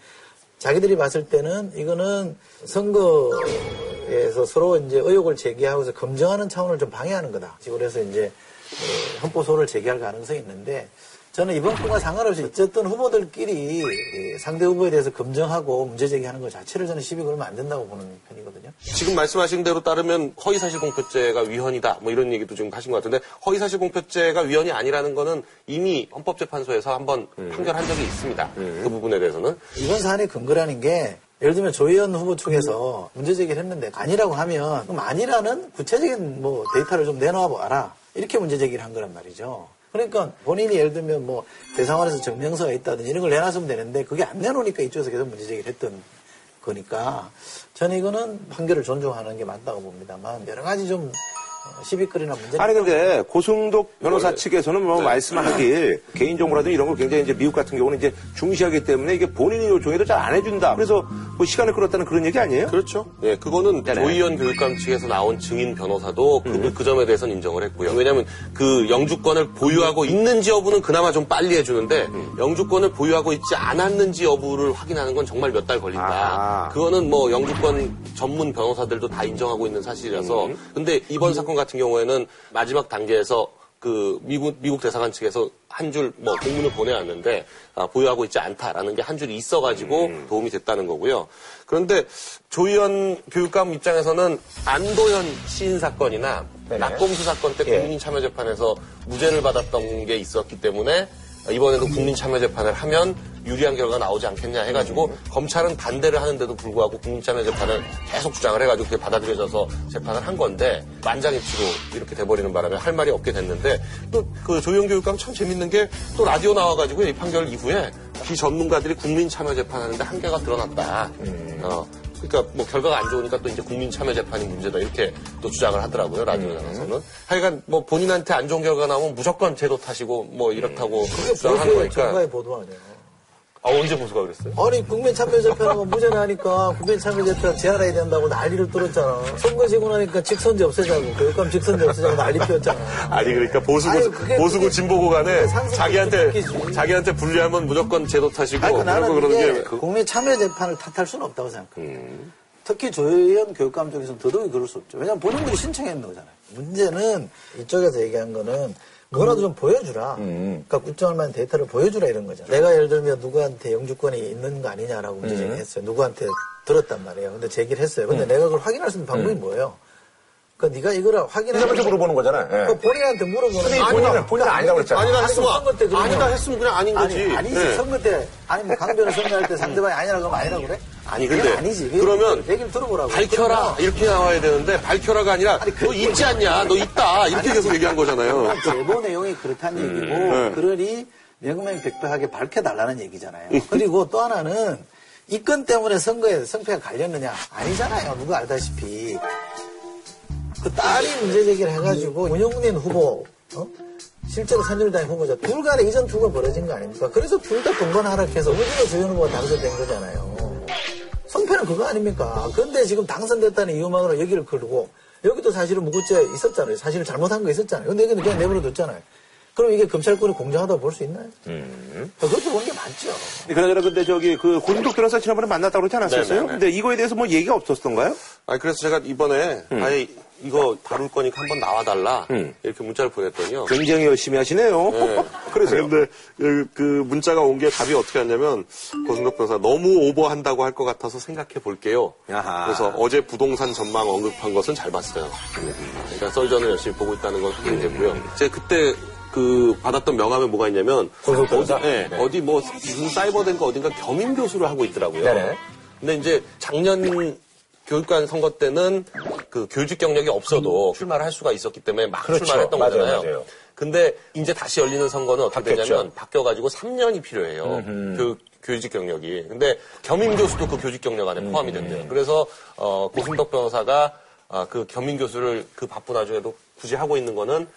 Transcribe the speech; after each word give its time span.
자기들이 0.59 0.97
봤을 0.97 1.25
때는 1.25 1.71
이거는 1.75 2.35
선거에서 2.65 4.45
서로 4.45 4.77
이제 4.77 4.99
의혹을 4.99 5.35
제기하고서 5.35 5.93
검증하는 5.93 6.49
차원을 6.49 6.77
좀 6.77 6.89
방해하는 6.89 7.31
거다. 7.31 7.57
그래서 7.63 8.01
이제 8.01 8.25
어, 8.25 9.19
헌법 9.23 9.45
소원을 9.45 9.67
제기할 9.67 9.99
가능성이 9.99 10.39
있는데 10.39 10.89
저는 11.31 11.55
이번 11.55 11.75
건과 11.75 11.99
상관없이 11.99 12.43
어쨌든 12.43 12.85
후보들끼리 12.87 13.51
이 13.53 14.37
상대 14.39 14.65
후보에 14.65 14.89
대해서 14.89 15.09
검증하고 15.11 15.85
문제 15.85 16.07
제기하는 16.07 16.41
것 16.41 16.51
자체를 16.51 16.87
저는 16.87 17.01
시비 17.01 17.23
걸면 17.23 17.41
안 17.47 17.55
된다고 17.55 17.87
보는 17.87 18.05
편이거든요. 18.27 18.71
지금 18.81 19.15
말씀하신 19.15 19.63
대로 19.63 19.81
따르면 19.81 20.33
허위사실 20.43 20.79
공표죄가 20.79 21.41
위헌이다 21.41 21.99
뭐 22.01 22.11
이런 22.11 22.33
얘기도 22.33 22.55
지금 22.55 22.71
하신 22.73 22.91
것 22.91 22.97
같은데 22.97 23.19
허위사실 23.45 23.79
공표죄가 23.79 24.41
위헌이 24.41 24.71
아니라는 24.71 25.15
거는 25.15 25.43
이미 25.67 26.09
헌법재판소에서 26.13 26.93
한번 26.93 27.27
판결한 27.35 27.87
적이 27.87 28.01
있습니다. 28.03 28.51
그 28.55 28.89
부분에 28.89 29.19
대해서는 29.19 29.55
이번 29.77 29.99
사안의 29.99 30.27
근거라는 30.27 30.81
게 30.81 31.19
예를 31.41 31.53
들면 31.53 31.71
조희연 31.71 32.13
후보 32.15 32.35
측에서 32.35 33.11
문제 33.13 33.33
제기를 33.35 33.61
했는데 33.61 33.91
아니라고 33.93 34.33
하면 34.33 34.83
그럼 34.87 34.99
아니라는 34.99 35.71
구체적인 35.71 36.41
뭐 36.41 36.65
데이터를 36.73 37.05
좀 37.05 37.17
내놔 37.19 37.47
봐라 37.47 37.93
이렇게 38.15 38.37
문제 38.39 38.57
제기를 38.57 38.83
한 38.83 38.93
거란 38.93 39.13
말이죠. 39.13 39.69
그러니까 39.91 40.31
본인이 40.43 40.75
예를 40.75 40.93
들면 40.93 41.25
뭐 41.25 41.45
대상원에서 41.75 42.21
증명서가 42.21 42.71
있다든지 42.71 43.09
이런 43.09 43.21
걸 43.21 43.31
내놨으면 43.31 43.67
되는데 43.67 44.03
그게 44.03 44.23
안 44.23 44.39
내놓으니까 44.39 44.83
이쪽에서 44.83 45.09
계속 45.09 45.27
문제 45.27 45.45
제기를 45.45 45.71
했던 45.71 46.01
거니까. 46.61 47.31
저는 47.73 47.97
이거는 47.97 48.49
판결을 48.49 48.83
존중하는 48.83 49.37
게 49.37 49.45
맞다고 49.45 49.81
봅니다만 49.81 50.47
여러 50.47 50.61
가지 50.63 50.87
좀 50.87 51.07
어, 51.07 51.11
시비거리나 51.83 52.35
문제 52.35 52.57
아니 52.57 52.73
근데 52.73 53.23
고승덕 53.27 53.99
변호사 53.99 54.35
측에서는 54.35 54.83
뭐 54.83 55.01
말씀하길 55.01 56.03
개인 56.13 56.37
정보라든지 56.37 56.73
이런 56.73 56.87
걸 56.87 56.97
굉장히 56.97 57.23
이제 57.23 57.33
미국 57.33 57.53
같은 57.55 57.77
경우는 57.77 57.97
이제 57.97 58.13
중시하기 58.35 58.83
때문에 58.83 59.15
이게 59.15 59.25
본인이 59.31 59.67
요청해도 59.67 60.05
잘 60.05 60.19
안 60.19 60.35
해준다. 60.35 60.75
그래서 60.75 61.05
뭐 61.37 61.45
시간을 61.45 61.73
끌었다는 61.73 62.05
그런 62.05 62.25
얘기 62.25 62.37
아니에요? 62.37 62.67
그렇죠. 62.67 63.05
예, 63.23 63.37
그거는 63.37 63.83
네네. 63.83 64.01
조희연 64.03 64.37
교육감 64.37 64.75
측에서 64.77 65.07
나온 65.07 65.39
증인 65.39 65.73
변호사도 65.75 66.43
그, 66.43 66.73
그 66.73 66.83
점에 66.83 67.05
대해서는 67.05 67.35
인정을 67.35 67.63
했고요. 67.63 67.91
왜냐하면 67.93 68.25
그 68.53 68.89
영주권을 68.89 69.51
보유하고 69.53 70.03
있는지 70.03 70.49
여부는 70.49 70.81
그나마 70.81 71.13
좀 71.13 71.25
빨리 71.25 71.55
해주는데 71.55 72.07
영주권을 72.37 72.91
보유하고 72.91 73.31
있지 73.31 73.55
않았는지 73.55 74.25
여부를 74.25 74.73
확인하는 74.73 75.15
건 75.15 75.25
정말 75.25 75.51
몇 75.51 75.65
달 75.65 75.79
걸린다. 75.79 76.03
아하. 76.05 76.69
그거는 76.69 77.09
뭐 77.09 77.31
영주권 77.31 77.97
전문 78.15 78.51
변호사들도 78.51 79.07
다 79.07 79.23
인정하고 79.23 79.65
있는 79.67 79.81
사실이라서. 79.81 80.49
근데 80.73 80.99
이번 81.09 81.33
사건 81.33 81.48
같은 81.55 81.79
경우에는 81.79 82.27
마지막 82.51 82.89
단계에서 82.89 83.47
그 83.79 84.19
미국 84.23 84.57
미국 84.59 84.81
대사관 84.81 85.11
측에서 85.13 85.49
한 85.69 85.91
줄 85.93 86.11
뭐 86.17 86.35
공문을 86.35 86.71
보내왔는데 86.71 87.45
아, 87.75 87.87
보유하고 87.87 88.25
있지 88.25 88.37
않다라는 88.37 88.93
게 88.95 89.01
한 89.01 89.17
줄이 89.17 89.37
있어가지고 89.37 90.11
도움이 90.27 90.49
됐다는 90.49 90.85
거고요. 90.85 91.27
그런데 91.65 92.05
조희연 92.49 93.21
교육감 93.31 93.73
입장에서는 93.73 94.37
안도현 94.65 95.25
시인 95.47 95.79
사건이나 95.79 96.45
네네. 96.67 96.79
낙검수 96.79 97.23
사건 97.23 97.55
때 97.55 97.63
예. 97.67 97.79
국민참여재판에서 97.79 98.75
무죄를 99.07 99.41
받았던 99.41 100.05
게 100.07 100.17
있었기 100.17 100.59
때문에 100.59 101.07
이번에도 101.51 101.87
국민참여재판을 101.87 102.73
하면 102.73 103.15
유리한 103.45 103.75
결과가 103.75 103.97
나오지 103.99 104.27
않겠냐 104.27 104.63
해가지고 104.63 105.11
검찰은 105.31 105.77
반대를 105.77 106.21
하는데도 106.21 106.55
불구하고 106.55 106.97
국민참여재판을 106.99 107.83
계속 108.11 108.33
주장을 108.33 108.61
해가지고 108.61 108.89
그게 108.89 108.97
받아들여져서 109.01 109.67
재판을 109.91 110.25
한 110.25 110.37
건데 110.37 110.85
만장일치로 111.03 111.63
이렇게 111.95 112.15
돼버리는 112.15 112.51
바람에 112.53 112.75
할 112.75 112.93
말이 112.93 113.09
없게 113.11 113.31
됐는데 113.31 113.81
또 114.11 114.25
그 114.43 114.61
조영 114.61 114.87
교육감 114.87 115.17
참 115.17 115.33
재밌는 115.33 115.69
게 115.69 115.89
또 116.17 116.25
라디오 116.25 116.53
나와가지고 116.53 117.03
이 117.03 117.13
판결 117.13 117.47
이후에 117.47 117.91
비전문가들이 118.23 118.95
국민참여재판 118.95 119.81
하는데 119.81 120.03
한계가 120.03 120.37
드러났다. 120.39 121.09
어, 121.61 121.87
그러니까 122.21 122.51
뭐 122.53 122.65
결과가 122.65 122.99
안 122.99 123.09
좋으니까 123.09 123.41
또 123.41 123.49
이제 123.49 123.61
국민 123.61 123.89
참여 123.89 124.13
재판이 124.13 124.45
문제다 124.45 124.79
이렇게 124.79 125.13
또 125.41 125.49
주장을 125.49 125.81
하더라고요 125.81 126.25
라디오 126.25 126.53
나가서는. 126.53 127.01
하여간 127.27 127.63
뭐 127.65 127.85
본인한테 127.85 128.33
안 128.33 128.47
좋은 128.47 128.61
결과 128.61 128.87
나오면 128.87 129.15
무조건 129.15 129.55
제도 129.55 129.77
탓이고 129.77 130.25
뭐 130.25 130.51
이렇다고 130.51 131.05
주장하는 131.05 131.57
보수의 131.59 131.75
거니까. 131.77 132.03
정가의 132.05 132.29
보도 132.29 132.55
아니에요. 132.57 132.98
아 133.61 133.69
언제 133.71 133.97
보수가 133.97 134.21
그랬어요? 134.21 134.53
아니 134.57 134.87
국민 134.87 135.13
참여재판하고 135.13 135.83
무죄나니까 135.83 136.75
국민 136.77 136.97
참여재판 136.97 137.57
재활해야 137.57 137.91
된다고 137.91 138.29
난리를 138.29 138.71
떨었잖아. 138.71 139.21
선거 139.37 139.67
지고 139.67 139.89
나니까 139.89 140.21
직선제 140.23 140.63
없애자고 140.63 141.13
교육감 141.15 141.51
직선제 141.51 141.85
없애자고 141.89 142.15
난리 142.15 142.39
피웠잖아. 142.39 142.79
아니 143.09 143.33
그러니까 143.33 143.59
보수고 143.59 143.97
아니, 143.97 144.09
그게- 144.09 144.37
보수고 144.37 144.63
그게- 144.63 144.71
진보고 144.75 145.09
간에 145.09 145.45
자기한테. 145.75 146.31
자기한테 146.73 147.13
불리하면 147.15 147.65
무조건 147.67 148.07
제도 148.07 148.29
탓이고 148.29 148.65
아니, 148.65 148.77
그 148.77 148.81
나는 148.83 149.13
그러는 149.13 149.37
게 149.37 149.63
그- 149.63 149.77
국민 149.77 150.05
참여재판을 150.05 150.77
탓할 150.77 151.05
수는 151.05 151.25
없다고 151.25 151.49
생각해요. 151.49 151.89
음. 151.99 152.31
특히 152.63 152.89
조혜연 152.91 153.53
교육감 153.55 153.91
쪽에서는 153.91 154.19
더더욱 154.19 154.51
그럴 154.53 154.67
수 154.69 154.77
없죠. 154.77 154.99
왜냐하면 154.99 155.19
본인들이 155.19 155.57
신청했는 155.57 156.01
거잖아요. 156.07 156.31
문제는 156.51 157.29
이쪽에서 157.59 157.99
얘기한 158.03 158.31
거는 158.31 158.73
뭐라도 159.11 159.41
좀 159.41 159.55
보여주라. 159.55 160.15
음. 160.19 160.63
그러니까 160.67 160.77
국정할 160.79 161.15
만한 161.15 161.33
데이터를 161.33 161.65
보여주라 161.65 162.07
이런 162.07 162.27
거잖아요. 162.27 162.51
내가 162.51 162.73
예를 162.73 162.89
들면 162.89 163.19
누구한테 163.19 163.73
영주권이 163.73 164.19
있는 164.19 164.61
거 164.61 164.69
아니냐라고 164.69 165.15
문제 165.15 165.35
음. 165.35 165.39
제기했어요. 165.49 165.83
누구한테 165.83 166.27
들었단 166.65 167.03
말이에요. 167.03 167.31
근데 167.31 167.49
제기를 167.49 167.81
했어요. 167.81 168.07
근데 168.07 168.25
내가 168.27 168.45
그걸 168.45 168.59
확인할 168.59 168.91
수 168.91 168.97
있는 168.97 169.07
방법이 169.07 169.33
뭐예요? 169.35 169.73
그러니까 170.57 170.77
네가 170.89 170.93
이거를 170.99 171.21
확인하면 171.21 171.55
이사람한테 171.57 171.83
물어보는 171.83 172.15
거잖아요. 172.15 172.47
예. 172.51 172.65
그 172.67 172.77
본인한테 172.79 173.25
물어보는 173.25 173.61
거야. 173.79 173.89
본인은, 173.91 174.25
본인은 174.27 174.51
아니라고 174.51 174.75
그랬잖아. 174.77 175.01
아니다 175.01 175.17
아니, 175.17 175.27
했으면 175.27 175.53
선거 175.53 175.71
때 175.71 175.87
그러면- 175.87 176.05
아니다 176.05 176.25
했으면 176.27 176.59
그냥 176.59 176.75
아닌 176.75 176.95
거지. 176.95 177.15
아니, 177.23 177.37
아니지. 177.37 177.55
네. 177.55 177.75
선거 177.77 177.97
때, 177.97 178.27
아니, 178.47 178.63
뭐, 178.65 178.75
강변을 178.75 179.11
선거할 179.13 179.47
때 179.47 179.57
상대방이 179.57 179.93
아니라고 179.93 180.25
하면 180.25 180.39
아니라고 180.39 180.67
그래? 180.67 180.79
아니, 181.11 181.27
근데 181.27 181.53
아니지. 181.53 181.89
그러면 181.89 182.39
얘기를 182.47 182.71
들어보라고. 182.71 183.09
밝혀라 183.09 183.75
이렇게 183.79 184.05
나와야 184.05 184.39
되는데 184.41 184.81
밝혀라가 184.81 185.33
아니라 185.33 185.57
아니, 185.61 185.71
그- 185.73 185.85
너 185.85 185.93
있지 185.93 186.23
않냐 186.23 186.65
너 186.65 186.75
있다 186.75 187.27
이렇게 187.27 187.53
계속 187.53 187.73
얘기한 187.73 187.95
거잖아요. 187.95 188.53
제보 188.63 189.01
내용이 189.01 189.33
그렇다는 189.35 189.81
얘기고, 189.97 190.05
네. 190.15 190.51
그러니 190.55 191.07
명명백백하게 191.39 192.29
밝혀달라는 192.31 192.99
얘기잖아요. 193.01 193.49
그리고 193.69 194.09
또 194.09 194.21
하나는 194.21 194.77
이 195.29 195.43
건 195.43 195.63
때문에 195.65 195.99
선거에 195.99 196.43
성패가 196.43 196.79
갈렸느냐? 196.79 197.33
아니잖아요. 197.51 198.15
누가 198.17 198.37
알다시피. 198.39 199.17
그 200.63 200.71
딸이 200.73 201.07
문제 201.21 201.45
제기를 201.45 201.71
해가지고 201.71 202.27
문영민 202.27 202.75
후보, 202.75 203.25
어? 203.55 203.67
실제로 204.29 204.61
새누리당 204.63 205.05
후보자 205.05 205.35
둘 205.37 205.63
간에 205.63 205.83
이전 205.83 206.05
투가 206.05 206.29
벌어진 206.31 206.67
거 206.67 206.73
아닙니까? 206.73 207.09
그래서 207.11 207.37
둘 207.37 207.63
다 207.63 207.71
동반 207.77 208.05
하락해서 208.05 208.51
오히려 208.51 208.85
조현 208.89 209.09
후보가 209.11 209.29
당선된 209.31 209.77
거잖아요. 209.77 210.35
성패는 211.29 211.65
그거 211.65 211.85
아닙니까? 211.85 212.49
그런데 212.55 212.83
지금 212.85 213.05
당선됐다는 213.05 213.75
이유만으로 213.75 214.19
여기를 214.19 214.45
걸고 214.45 214.89
여기도 215.23 215.51
사실은 215.51 215.83
무고죄 215.83 216.23
있었잖아요. 216.33 216.75
사실은 216.77 217.05
잘못한 217.05 217.43
거 217.43 217.51
있었잖아요. 217.51 217.87
근데 217.87 218.03
여기는 218.03 218.23
그냥 218.23 218.39
내버려뒀잖아요. 218.39 218.99
그럼 219.53 219.73
이게 219.73 219.85
검찰권이 219.85 220.33
공정하다고 220.35 220.79
볼 220.79 220.91
수 220.93 221.03
있나요? 221.03 221.27
그렇게 221.43 222.49
보는 222.49 222.65
게 222.65 222.71
맞죠. 222.73 223.09
그러나 223.47 223.81
근데 223.81 224.05
저기 224.05 224.37
그 224.37 224.59
고승덕 224.59 224.95
변호사 224.95 225.19
지난번에 225.19 225.47
만났다고 225.47 225.81
그러지 225.81 225.95
않았었어요? 225.97 226.41
네네네. 226.43 226.47
근데 226.47 226.69
이거에 226.69 226.95
대해서 226.95 227.13
뭐 227.15 227.27
얘기가 227.27 227.55
없었던가요? 227.55 228.15
아니 228.45 228.59
그래서 228.59 228.77
제가 228.79 228.99
이번에 229.03 229.65
아예 229.71 230.07
이거 230.43 230.77
다룰 230.83 231.07
거니까 231.09 231.41
한번 231.41 231.59
나와달라 231.59 232.27
음. 232.31 232.53
이렇게 232.63 232.83
문자를 232.83 233.11
보냈더니요. 233.11 233.65
굉장히 233.65 234.05
열심히 234.05 234.37
하시네요. 234.37 234.91
네. 234.91 235.23
그래서요. 235.51 235.87
근데 235.89 236.11
그, 236.37 236.67
그 236.73 236.81
문자가 237.07 237.41
온 237.41 237.59
게 237.59 237.69
답이 237.69 237.93
어떻게 237.93 238.19
왔냐면 238.19 238.65
고승덕 239.07 239.35
변호사 239.37 239.57
너무 239.57 240.07
오버한다고 240.09 240.63
할 240.63 240.71
것 240.71 240.85
같아서 240.85 241.19
생각해 241.19 241.55
볼게요. 241.63 242.13
야하. 242.29 242.65
그래서 242.67 242.93
어제 242.97 243.19
부동산 243.21 243.73
전망 243.73 244.07
언급한 244.07 244.53
것은 244.53 244.75
잘 244.75 244.91
봤어요. 244.91 245.29
그러니까 245.55 246.29
썰전을 246.31 246.69
열심히 246.69 246.95
보고 246.95 247.13
있다는 247.15 247.41
건 247.41 247.51
확인됐고요. 247.51 248.35
제가 248.37 248.53
그때 248.55 248.93
그 249.33 249.75
받았던 249.83 250.15
명함에 250.15 250.45
뭐가 250.47 250.69
있냐면 250.69 251.09
고승덕 251.23 251.49
변호사? 251.49 251.75
어디, 251.75 251.83
네, 251.85 252.09
어디 252.17 252.41
뭐 252.41 252.61
무슨 252.61 253.09
사이버den가 253.09 253.65
어딘가 253.65 253.89
겸임 253.89 254.35
교수를 254.35 254.67
하고 254.67 254.85
있더라고요. 254.85 255.21
네네. 255.23 255.57
근데 255.99 256.15
이제 256.15 256.43
작년 256.59 257.01
교육관 257.89 258.27
선거 258.27 258.51
때는 258.51 259.03
그 259.49 259.67
교직 259.69 259.97
경력이 259.97 260.29
없어도 260.29 260.93
출마를 260.95 261.25
할 261.25 261.31
수가 261.31 261.51
있었기 261.51 261.79
때문에 261.79 262.05
막 262.05 262.23
그렇죠. 262.23 262.45
출마를 262.45 262.63
했던 262.65 262.79
맞아요, 262.79 262.91
거잖아요. 262.91 263.21
맞아요. 263.23 263.45
근데 263.73 264.15
이제 264.35 264.53
다시 264.53 264.79
열리는 264.79 265.09
선거는 265.09 265.45
어떻게 265.45 265.71
바뀌었죠. 265.71 265.83
되냐면 265.89 266.13
바뀌어가지고 266.13 266.67
3년이 266.69 267.23
필요해요. 267.23 267.83
교육, 268.15 268.39
교직 268.61 268.93
경력이. 268.93 269.47
근데 269.49 269.79
겸임 270.03 270.35
교수도 270.35 270.67
그 270.67 270.77
교직 270.77 271.01
경력 271.01 271.27
안에 271.29 271.41
포함이 271.49 271.71
된대요. 271.71 272.05
그래서 272.07 272.45
어, 272.75 273.09
고승덕 273.11 273.49
변호사가 273.49 274.13
아, 274.49 274.67
그 274.69 274.85
겸임 274.87 275.17
교수를 275.17 275.65
그 275.75 275.87
바쁜 275.87 276.15
와중에도 276.15 276.55
굳이 276.79 276.95
하고 276.95 277.17
있는 277.17 277.33
거는 277.33 277.67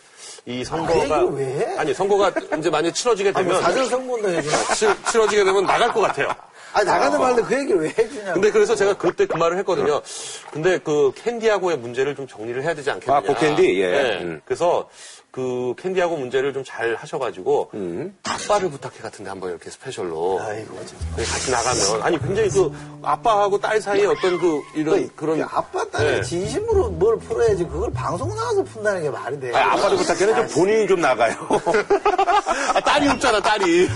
이 0.44 0.62
선거가 0.64 0.92
그 0.92 1.00
얘기를 1.00 1.28
왜 1.32 1.44
해? 1.60 1.76
아니 1.78 1.94
선거가 1.94 2.32
이제 2.58 2.68
만약 2.68 2.92
치러지게 2.94 3.30
뭐 3.32 3.42
되면 3.42 3.62
사전 3.62 3.88
성분도 3.88 4.28
해주나? 4.28 4.74
치, 4.74 4.86
치러지게 5.10 5.44
되면 5.44 5.64
나갈 5.64 5.92
것 5.92 6.00
같아요. 6.00 6.28
아니, 6.72 6.86
나가는 6.86 7.18
말도 7.18 7.44
그 7.44 7.58
얘기를 7.58 7.80
왜 7.82 7.88
해주냐고. 7.90 8.34
근데 8.34 8.50
그래서 8.50 8.74
제가 8.74 8.96
그때 8.96 9.26
그 9.26 9.36
말을 9.36 9.58
했거든요. 9.58 10.00
근데 10.50 10.78
그 10.78 11.12
캔디하고의 11.14 11.78
문제를 11.78 12.14
좀 12.16 12.26
정리를 12.26 12.62
해야 12.62 12.74
되지 12.74 12.90
않겠느냐. 12.90 13.18
아, 13.18 13.20
고캔디? 13.20 13.80
예. 13.80 13.90
네. 13.90 14.22
음. 14.22 14.40
그래서 14.44 14.88
그 15.32 15.74
캔디하고 15.78 16.16
문제를 16.18 16.52
좀 16.52 16.62
잘 16.64 16.94
하셔가지고 16.94 17.70
음. 17.74 18.16
아빠를 18.22 18.70
부탁해 18.70 18.98
같은데 19.02 19.28
한번 19.30 19.50
이렇게 19.50 19.68
스페셜로 19.68 20.40
아이고, 20.40 20.78
진짜. 20.86 21.04
네, 21.16 21.24
같이 21.24 21.50
나가면 21.50 22.02
아니 22.02 22.18
굉장히 22.20 22.48
그 22.50 22.70
아빠하고 23.02 23.58
딸 23.58 23.80
사이에 23.80 24.06
어떤 24.06 24.38
그 24.38 24.60
이런 24.76 25.10
그런 25.16 25.38
그 25.38 25.44
아빠 25.50 25.84
딸이 25.90 26.10
네. 26.12 26.22
진심으로 26.22 26.90
뭘 26.90 27.18
풀어야지 27.18 27.64
그걸 27.64 27.90
방송 27.92 28.28
나가서 28.28 28.62
푼다는 28.64 29.02
게 29.02 29.10
말이 29.10 29.40
돼. 29.40 29.52
아니, 29.52 29.80
아빠를 29.80 29.96
부탁해는 29.96 30.36
좀 30.36 30.48
본인이 30.48 30.86
좀 30.86 31.00
나가요. 31.00 31.34
아, 32.74 32.80
딸이 32.80 33.08
웃잖아 33.08 33.40
딸이 33.40 33.88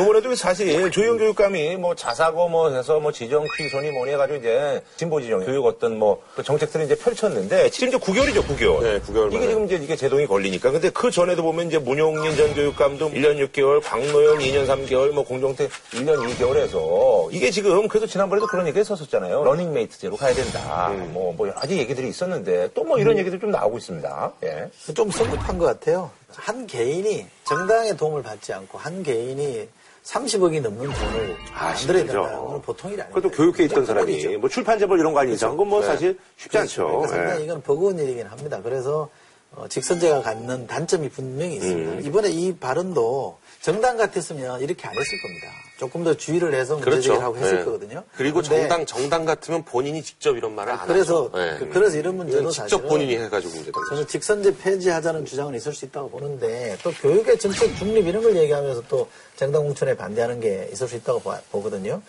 이번에도 0.00 0.34
사실 0.34 0.90
조희연 0.90 1.18
교육감이 1.18 1.76
뭐 1.76 1.94
자사고 1.94 2.48
뭐 2.48 2.70
해서 2.70 2.98
뭐 3.00 3.12
지정 3.12 3.44
취소니 3.56 3.90
뭐니 3.90 4.12
해가지고 4.12 4.38
이제 4.38 4.82
진보 4.96 5.20
지정 5.20 5.44
교육 5.44 5.66
어떤 5.66 5.98
뭐 5.98 6.22
그 6.34 6.42
정책들을 6.42 6.86
이제 6.86 6.96
펼쳤는데 6.96 7.70
지금 7.70 7.88
이제 7.88 7.98
9개월이죠 7.98 8.43
9개월. 8.46 8.82
네, 8.82 9.00
9개월 9.00 9.28
이게 9.28 9.38
만에. 9.38 9.48
지금 9.48 9.64
이제 9.66 9.76
이게 9.76 9.96
제동이 9.96 10.26
걸리니까 10.26 10.70
근데 10.70 10.90
그 10.90 11.10
전에도 11.10 11.42
보면 11.42 11.66
이제 11.68 11.78
문용린 11.78 12.36
전 12.36 12.54
교육감도 12.54 13.10
1년 13.10 13.46
6개월, 13.50 13.82
곽노현 13.82 14.38
2년 14.38 14.66
3개월, 14.66 15.10
뭐 15.12 15.24
공정택 15.24 15.68
1년 15.92 16.16
2개월 16.34 16.56
해서 16.56 17.28
이게 17.32 17.50
지금 17.50 17.86
그래서 17.88 18.06
지난번에도 18.06 18.46
그런 18.46 18.66
얘기 18.68 18.78
했었었잖아요. 18.78 19.44
러닝메이트제로 19.44 20.16
가야 20.16 20.34
된다. 20.34 20.90
뭐, 21.12 21.32
뭐 21.34 21.48
여러 21.48 21.58
가지 21.58 21.76
얘기들이 21.78 22.08
있었는데 22.08 22.70
또 22.74 22.84
뭐 22.84 22.98
이런 22.98 23.16
얘기들 23.16 23.40
좀 23.40 23.50
나오고 23.50 23.78
있습니다. 23.78 24.32
예. 24.44 24.68
좀 24.94 25.10
성급한 25.10 25.56
것 25.56 25.64
같아요. 25.64 26.10
한 26.30 26.66
개인이 26.66 27.26
정당의 27.44 27.96
도움을 27.96 28.22
받지 28.22 28.52
않고 28.52 28.76
한 28.76 29.02
개인이 29.02 29.66
30억이 30.04 30.60
넘는 30.60 30.92
돈을 30.92 31.36
아, 31.54 31.64
만들어야 31.64 31.74
진짜죠. 31.74 32.04
된다는 32.06 32.44
건 32.46 32.62
보통 32.62 32.92
일이 32.92 33.00
아니에요. 33.00 33.14
그것도 33.14 33.34
교육회 33.34 33.64
있던 33.64 33.86
사람이 33.86 34.12
버거운이죠. 34.16 34.38
뭐 34.38 34.48
출판 34.50 34.78
재벌 34.78 34.98
이런 34.98 35.12
거 35.14 35.20
아닌 35.20 35.32
이상 35.34 35.52
그건 35.52 35.68
뭐 35.68 35.82
사실 35.82 36.18
쉽지 36.36 36.58
않죠. 36.58 36.86
그러니까 36.86 37.08
상당히 37.08 37.40
예. 37.40 37.44
이건 37.44 37.62
버거운 37.62 37.98
일이긴 37.98 38.26
합니다. 38.26 38.60
그래서 38.62 39.08
어, 39.52 39.66
직선제가 39.68 40.20
갖는 40.22 40.66
단점이 40.66 41.08
분명히 41.08 41.54
있습니다. 41.56 41.92
음. 41.92 42.00
이번에 42.04 42.28
이 42.30 42.54
발언도 42.56 43.38
정당 43.62 43.96
같았으면 43.96 44.60
이렇게 44.60 44.86
안 44.86 44.94
했을 44.94 45.22
겁니다. 45.22 45.48
조금 45.76 46.04
더 46.04 46.14
주의를 46.14 46.54
해서 46.54 46.76
문제제기를 46.76 47.20
하고 47.22 47.36
했을 47.36 47.58
네. 47.58 47.64
거거든요. 47.64 48.04
그리고 48.16 48.42
정당 48.42 48.86
정당 48.86 49.24
같으면 49.24 49.64
본인이 49.64 50.02
직접 50.02 50.36
이런 50.36 50.54
말을 50.54 50.72
안 50.72 50.86
그래서 50.86 51.24
하죠. 51.24 51.36
네. 51.36 51.56
그, 51.58 51.68
그래서 51.70 51.96
이런 51.98 52.16
문제도 52.16 52.38
이건 52.40 52.52
직접 52.52 52.68
사실은 52.68 52.88
본인이 52.88 53.16
해가지고 53.16 53.54
문제다. 53.54 53.78
저는 53.90 54.06
직선제 54.06 54.56
폐지하자는 54.58 55.24
주장은 55.24 55.54
있을 55.56 55.72
수 55.72 55.84
있다고 55.84 56.10
보는데 56.10 56.76
또 56.84 56.92
교육의 56.92 57.38
정책 57.38 57.76
중립 57.76 58.06
이런 58.06 58.22
걸 58.22 58.36
얘기하면서 58.36 58.82
또 58.88 59.08
정당 59.36 59.64
공천에 59.64 59.96
반대하는 59.96 60.38
게 60.38 60.68
있을 60.72 60.86
수 60.86 60.94
있다고 60.94 61.20
봐- 61.20 61.40
보거든요. 61.50 62.00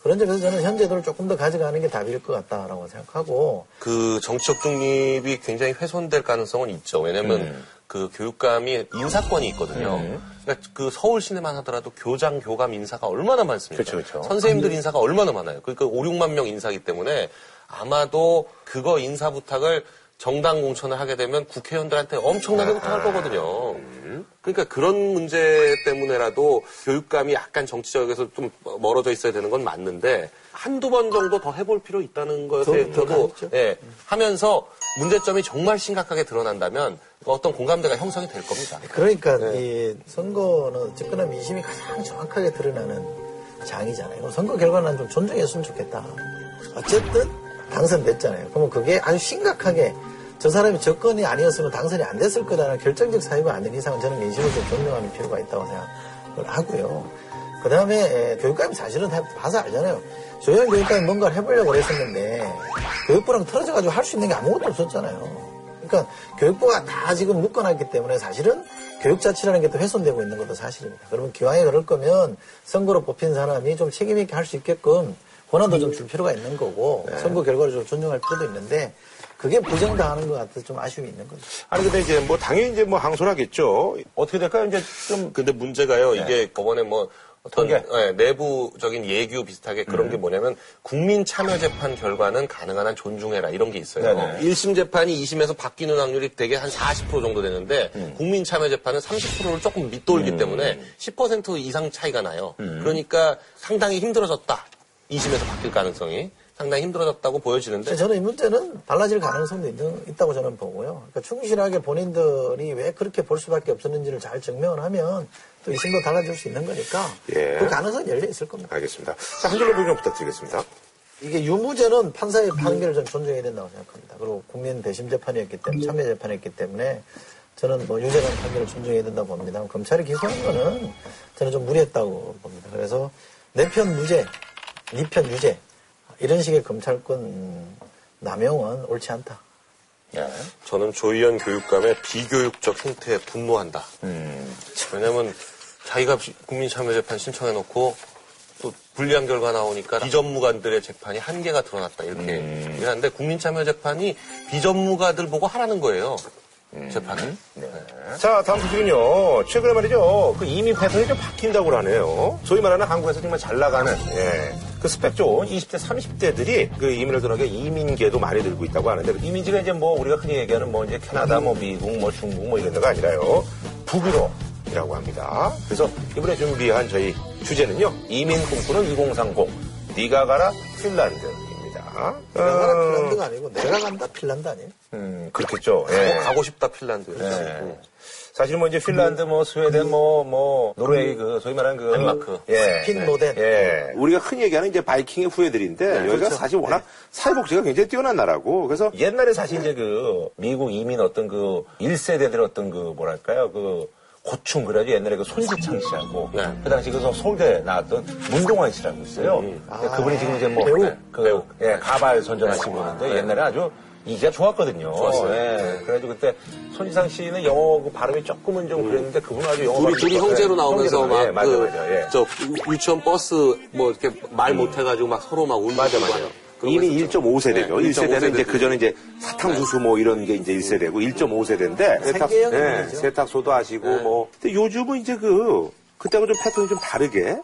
그런 0.00 0.16
점에서 0.16 0.38
저는 0.38 0.62
현재도를 0.62 1.02
조금 1.02 1.26
더 1.26 1.36
가져가는 1.36 1.78
게 1.80 1.88
답일 1.88 2.22
것 2.22 2.32
같다라고 2.32 2.86
생각하고 2.86 3.66
그 3.80 4.20
정치적 4.22 4.62
중립이 4.62 5.40
굉장히 5.40 5.72
훼손될 5.72 6.22
가능성은 6.22 6.70
있죠. 6.70 7.00
왜냐면 7.00 7.40
음. 7.40 7.66
그 7.88 8.10
교육감이 8.14 8.86
인사권이 8.94 9.48
있거든요. 9.48 9.98
그러니까 10.44 10.68
그 10.74 10.90
서울 10.92 11.20
시내만 11.20 11.56
하더라도 11.56 11.90
교장, 11.96 12.38
교감 12.38 12.74
인사가 12.74 13.06
얼마나 13.06 13.44
많습니까? 13.44 13.82
그렇죠, 13.82 14.08
그렇죠. 14.08 14.28
선생님들 14.28 14.70
인사가 14.72 14.98
얼마나 14.98 15.32
많아요. 15.32 15.60
그러니까 15.62 15.86
5, 15.86 16.02
6만 16.02 16.32
명 16.32 16.46
인사기 16.46 16.80
때문에 16.80 17.30
아마도 17.66 18.48
그거 18.64 18.98
인사 18.98 19.30
부탁을 19.30 19.84
정당 20.18 20.60
공천을 20.62 20.98
하게 20.98 21.16
되면 21.16 21.46
국회의원들한테 21.46 22.16
엄청나게 22.16 22.74
부탁할 22.74 23.02
거거든요. 23.04 23.76
그러니까 24.42 24.64
그런 24.64 24.96
문제 25.14 25.74
때문에라도 25.84 26.62
교육감이 26.84 27.32
약간 27.32 27.66
정치적에서 27.66 28.28
좀 28.34 28.50
멀어져 28.80 29.12
있어야 29.12 29.32
되는 29.32 29.48
건 29.48 29.64
맞는데 29.64 30.30
한두 30.52 30.90
번 30.90 31.10
정도 31.10 31.40
더 31.40 31.52
해볼 31.52 31.82
필요 31.82 32.00
있다는 32.00 32.48
것에 32.48 32.92
저도. 32.92 33.32
예, 33.54 33.78
하면서 34.06 34.68
문제점이 34.98 35.42
정말 35.42 35.78
심각하게 35.78 36.24
드러난다면 36.24 36.98
어떤 37.24 37.52
공감대가 37.52 37.96
형성이 37.96 38.28
될 38.28 38.42
겁니다. 38.46 38.78
그러니까 38.90 39.36
네. 39.38 39.52
이 39.60 39.96
선거는 40.06 40.94
집권화 40.94 41.24
민심이 41.24 41.60
가장 41.62 42.02
정확하게 42.02 42.52
드러나는 42.52 43.04
장이잖아요. 43.64 44.18
그럼 44.18 44.30
선거 44.30 44.56
결과는 44.56 44.96
좀 44.96 45.08
존중했으면 45.08 45.62
좋겠다. 45.64 46.04
어쨌든 46.76 47.28
당선됐잖아요. 47.70 48.48
그러면 48.50 48.70
그게 48.70 49.00
아주 49.02 49.18
심각하게 49.18 49.94
저 50.38 50.48
사람이 50.48 50.80
접근이 50.80 51.26
아니었으면 51.26 51.70
당선이 51.70 52.02
안 52.04 52.18
됐을 52.18 52.46
거라는 52.46 52.78
결정적 52.78 53.20
사유가 53.22 53.54
아닌 53.54 53.74
이상은 53.74 54.00
저는 54.00 54.20
민심을 54.20 54.50
좀 54.52 54.68
존중하는 54.68 55.12
필요가 55.12 55.38
있다고 55.40 55.66
생각을 55.66 56.46
하고요. 56.46 57.04
그 57.62 57.68
다음에 57.68 58.36
교육감이 58.36 58.74
사실은 58.74 59.08
다 59.08 59.20
봐서 59.36 59.58
알잖아요. 59.58 60.00
조영 60.40 60.68
교육감이 60.68 61.00
뭔가를 61.04 61.36
해보려고 61.36 61.74
했었는데 61.74 62.48
교육부랑 63.08 63.44
틀어져가지고 63.44 63.92
할 63.92 64.04
수 64.04 64.14
있는 64.16 64.28
게 64.28 64.34
아무것도 64.34 64.68
없었잖아요. 64.68 65.57
그러니까 65.88 66.12
교육부가 66.38 66.84
다 66.84 67.14
지금 67.14 67.40
묶어놨기 67.40 67.90
때문에 67.90 68.18
사실은 68.18 68.64
교육자치라는 69.02 69.60
게 69.62 69.68
또 69.68 69.78
훼손되고 69.78 70.22
있는 70.22 70.38
것도 70.38 70.54
사실입니다. 70.54 71.06
그러면 71.10 71.32
기왕에 71.32 71.64
그럴 71.64 71.84
거면 71.86 72.36
선거로 72.64 73.02
뽑힌 73.04 73.34
사람이 73.34 73.76
좀 73.76 73.90
책임 73.90 74.18
있게 74.18 74.34
할 74.34 74.44
수 74.46 74.56
있게끔 74.56 75.14
권한도 75.50 75.78
좀 75.78 75.92
줄 75.92 76.06
필요가 76.06 76.32
있는 76.32 76.56
거고 76.56 77.06
선거 77.22 77.42
결과를 77.42 77.72
좀 77.72 77.86
존중할 77.86 78.20
필요도 78.20 78.44
있는데 78.46 78.92
그게 79.38 79.60
부정당하는 79.60 80.26
것 80.28 80.34
같아서 80.34 80.62
좀 80.62 80.78
아쉬움이 80.78 81.10
있는 81.10 81.26
거죠. 81.28 81.40
아니 81.70 81.84
근데 81.84 82.00
이제 82.00 82.18
뭐 82.20 82.36
당연히 82.36 82.72
이제 82.72 82.84
뭐 82.84 82.98
항소하겠죠. 82.98 83.96
어떻게 84.14 84.38
될까요? 84.38 84.64
이제 84.66 84.82
좀 85.06 85.32
근데 85.32 85.52
문제가요, 85.52 86.16
이게 86.16 86.50
법원에 86.52 86.82
뭐 86.82 87.08
어떤 87.48 87.68
통계? 87.68 87.82
예, 87.94 88.12
내부적인 88.12 89.06
예규 89.06 89.44
비슷하게 89.44 89.84
그런 89.84 90.10
게 90.10 90.16
뭐냐면 90.16 90.56
국민 90.82 91.24
참여 91.24 91.58
재판 91.58 91.96
결과는 91.96 92.46
가능한 92.46 92.86
한 92.86 92.94
존중해라 92.94 93.50
이런 93.50 93.70
게 93.70 93.78
있어요. 93.78 94.04
네네. 94.04 94.40
1심 94.40 94.76
재판이 94.76 95.20
2심에서 95.22 95.56
바뀌는 95.56 95.98
확률이 95.98 96.34
되게 96.34 96.58
한40% 96.58 97.22
정도 97.22 97.42
되는데 97.42 97.90
국민 98.16 98.44
참여 98.44 98.68
재판은 98.68 99.00
30%를 99.00 99.60
조금 99.60 99.90
밑돌기 99.90 100.36
때문에 100.36 100.80
10% 100.98 101.58
이상 101.58 101.90
차이가 101.90 102.22
나요. 102.22 102.54
그러니까 102.56 103.38
상당히 103.56 103.98
힘들어졌다. 103.98 104.66
2심에서 105.10 105.46
바뀔 105.46 105.70
가능성이 105.70 106.30
상당히 106.54 106.82
힘들어졌다고 106.82 107.38
보여지는데 107.38 107.94
저는 107.94 108.16
이 108.16 108.20
문제는 108.20 108.80
달라질 108.84 109.20
가능성도 109.20 109.68
있는, 109.68 110.02
있다고 110.08 110.34
저는 110.34 110.56
보고요. 110.56 111.04
그러니까 111.08 111.20
충실하게 111.20 111.78
본인들이 111.78 112.72
왜 112.72 112.90
그렇게 112.90 113.22
볼 113.22 113.38
수밖에 113.38 113.70
없었는지를 113.70 114.18
잘 114.18 114.40
증명을 114.40 114.82
하면 114.82 115.28
또 115.68 115.74
이심도 115.74 116.00
달라질 116.02 116.34
수 116.36 116.48
있는 116.48 116.64
거니까 116.64 117.06
예. 117.34 117.56
그 117.58 117.68
가능성은 117.68 118.08
열려 118.08 118.26
있을 118.28 118.48
겁니다. 118.48 118.74
알겠습니다. 118.74 119.14
자, 119.42 119.48
한 119.48 119.58
줄로 119.58 119.72
보기 119.74 119.86
좀 119.86 119.96
부탁드리겠습니다. 119.96 120.64
이게 121.20 121.44
유무죄는 121.44 122.12
판사의 122.12 122.50
판결을 122.50 122.94
좀 122.94 123.04
존중해야 123.04 123.42
된다고 123.42 123.68
생각합니다. 123.70 124.14
그리고 124.18 124.42
국민 124.46 124.80
배심 124.82 125.10
재판이었기 125.10 125.56
때문에 125.58 125.86
참여 125.86 126.02
재판이었기 126.04 126.50
때문에 126.50 127.02
저는 127.56 127.86
뭐 127.88 128.00
유죄라는 128.00 128.36
판결을 128.36 128.66
존중해야 128.68 129.02
된다고 129.02 129.28
봅니다. 129.36 129.62
검찰이 129.66 130.04
기소한 130.04 130.42
거는 130.42 130.92
저는 131.36 131.52
좀 131.52 131.66
무리했다고 131.66 132.36
봅니다. 132.40 132.68
그래서 132.72 133.10
내 133.52 133.68
편 133.68 133.96
무죄, 133.96 134.24
네편 134.92 135.28
유죄 135.32 135.58
이런 136.20 136.40
식의 136.40 136.62
검찰권 136.62 137.76
남용은 138.20 138.84
옳지 138.84 139.10
않다. 139.12 139.40
예. 140.16 140.26
저는 140.64 140.92
조희연 140.92 141.38
교육감의 141.38 141.96
비교육적 142.02 142.84
행태에 142.86 143.18
분노한다. 143.18 143.84
왜냐면 144.92 145.34
자기가 145.88 146.16
비- 146.16 146.34
국민참여재판 146.46 147.16
신청해놓고 147.16 147.96
또 148.60 148.72
불리한 148.94 149.26
결과 149.26 149.52
나오니까 149.52 150.00
비전무관들의 150.00 150.82
재판이 150.82 151.18
한계가 151.18 151.62
드러났다 151.62 152.04
이렇게 152.04 152.34
얘기를 152.34 152.88
하는데 152.88 153.08
국민참여재판이 153.08 154.16
비전무가들 154.50 155.28
보고 155.28 155.46
하라는 155.46 155.80
거예요. 155.80 156.16
재판을. 156.92 157.34
자, 158.18 158.42
다음 158.42 158.60
소식은요. 158.60 159.46
최근에 159.46 159.72
말이죠. 159.72 160.36
그 160.38 160.44
이민 160.44 160.74
패턴이 160.76 161.06
좀 161.08 161.16
바뀐다고 161.16 161.74
하네요. 161.78 162.38
소위 162.44 162.60
말하는 162.60 162.84
한국에서 162.86 163.22
정말 163.22 163.38
잘 163.38 163.58
나가는, 163.58 163.96
예. 164.14 164.54
그 164.78 164.86
스펙 164.86 165.16
좋은 165.16 165.46
20대, 165.48 165.78
30대들이 165.78 166.68
그 166.78 166.90
이민을 166.92 167.22
들어가게 167.22 167.46
이민계도 167.46 168.18
많이 168.18 168.42
들고 168.42 168.66
있다고 168.66 168.90
하는데 168.90 169.10
그 169.14 169.18
이민지가 169.24 169.60
이제 169.60 169.72
뭐 169.72 169.98
우리가 169.98 170.16
흔히 170.16 170.34
얘기하는 170.34 170.70
뭐 170.70 170.84
이제 170.84 170.98
캐나다, 171.02 171.40
뭐 171.40 171.54
미국, 171.54 171.96
뭐 171.96 172.10
중국 172.12 172.46
뭐 172.46 172.58
이런 172.58 172.74
데가 172.74 172.90
아니라요. 172.90 173.46
북유럽 173.86 174.30
이라고 174.78 174.94
합니다. 174.94 175.52
그래서 175.66 175.90
이번에 176.16 176.36
준비한 176.36 176.88
저희 176.88 177.14
주제는요. 177.44 177.92
이민 178.08 178.40
꿈꾸는 178.46 178.92
2030. 178.92 179.48
네가 179.96 180.26
가라 180.26 180.52
핀란드입니다. 180.80 182.16
내가 182.34 182.58
가라 182.58 182.72
어, 182.72 182.92
핀란드가 182.92 183.24
아니고 183.24 183.52
내가 183.52 183.78
간다 183.80 184.06
핀란드 184.12 184.48
아니에요? 184.48 184.68
음, 184.94 185.30
그렇겠죠. 185.32 185.86
뭐 185.88 185.92
예. 185.92 186.14
가고 186.18 186.42
싶다 186.44 186.68
핀란드. 186.68 187.10
예. 187.20 187.78
사실 188.32 188.56
뭐 188.56 188.68
이제 188.68 188.78
핀란드, 188.78 189.22
뭐 189.22 189.42
스웨덴, 189.42 189.90
뭐, 189.90 190.22
뭐, 190.22 190.72
노르웨이 190.76 191.16
그, 191.16 191.40
소위 191.42 191.54
말하는 191.54 191.76
그. 191.76 191.90
덴마크. 191.90 192.38
예. 192.48 192.82
핀노덴. 192.86 193.36
예. 193.36 193.90
우리가 193.96 194.20
흔히 194.20 194.42
얘기하는 194.42 194.68
이제 194.68 194.80
바이킹의 194.80 195.28
후예들인데 195.28 196.08
여기가 196.08 196.30
사실 196.30 196.58
워낙 196.58 196.84
사회복지가 197.10 197.62
굉장히 197.62 197.88
뛰어난 197.88 198.14
나라고 198.14 198.68
그래서 198.68 198.92
옛날에 198.94 199.32
사실 199.32 199.58
이제 199.58 199.74
그 199.74 200.28
미국 200.36 200.70
이민 200.70 201.00
어떤 201.00 201.26
그 201.26 201.64
1세대들 201.80 202.38
어떤 202.44 202.70
그 202.70 202.94
뭐랄까요 202.96 203.50
그 203.50 203.88
고충 204.28 204.64
그래가지고 204.66 204.96
옛날에 204.96 205.16
그 205.16 205.24
손지창 205.24 205.80
씨하고 205.80 206.28
네. 206.34 206.44
그 206.62 206.68
당시 206.68 206.90
그 206.90 207.00
서울대 207.00 207.60
나왔던 207.64 208.04
문동환 208.30 208.70
씨라고 208.70 209.00
있어요. 209.02 209.40
근데 209.40 209.88
그분이 209.96 210.18
지금 210.18 210.36
이제 210.36 210.48
뭐 210.48 210.64
배우? 210.64 210.92
그 211.10 211.42
예, 211.62 211.78
가발 211.80 212.22
선전하신 212.22 212.72
분인데 212.72 213.16
옛날에 213.16 213.40
아주 213.40 213.70
이기가 214.04 214.30
좋았거든요. 214.30 214.94
좋았어요. 214.94 215.32
예. 215.34 215.78
그래가지고 215.84 216.08
그때 216.08 216.34
손지상 216.76 217.08
씨는 217.08 217.42
영어 217.44 217.82
그 217.82 217.90
발음이 217.90 218.22
조금은 218.24 218.68
좀 218.68 218.88
그랬는데 218.88 219.20
그분은 219.20 219.48
아주 219.48 219.64
영어 219.64 219.74
둘이, 219.78 219.84
발음이 219.92 220.00
둘이. 220.00 220.16
형제로 220.18 220.54
나오면서 220.56 221.00
형제로, 221.02 221.22
예, 221.22 221.26
막, 221.26 221.34
맞아, 221.34 221.50
그, 221.50 221.56
맞아, 221.64 221.90
예. 221.94 222.06
저, 222.12 222.20
유- 222.20 222.72
유치원 222.72 223.00
버스, 223.02 223.34
뭐, 223.72 223.90
이렇게 223.90 224.10
말 224.30 224.54
못해가지고 224.54 225.08
막 225.08 225.22
서로 225.22 225.46
막 225.46 225.56
울고. 225.56 225.72
맞아, 225.72 225.98
맞아. 226.00 226.14
이미 226.64 226.88
거 226.88 226.94
있었죠. 226.94 227.20
1.5세대죠. 227.22 227.80
네, 227.80 227.90
1세대는 227.90 228.34
이제 228.34 228.42
1.5그 228.44 228.60
전에 228.60 228.76
이제 228.76 228.94
사탕수수 229.20 229.80
뭐 229.80 229.98
이런 229.98 230.24
게 230.24 230.34
이제 230.34 230.54
1세대고 230.54 230.94
1.5세대인데 231.14 232.02
생계형 232.18 232.52
예, 232.54 232.78
문제죠. 232.80 232.96
세탁소도 233.00 233.52
하시고 233.52 233.86
뭐. 234.00 234.30
근데 234.40 234.54
요즘은 234.54 235.00
이제 235.00 235.16
그 235.16 235.70
그때하고 235.98 236.26
좀 236.26 236.36
패턴이 236.42 236.68
좀 236.68 236.78
다르게 236.78 237.36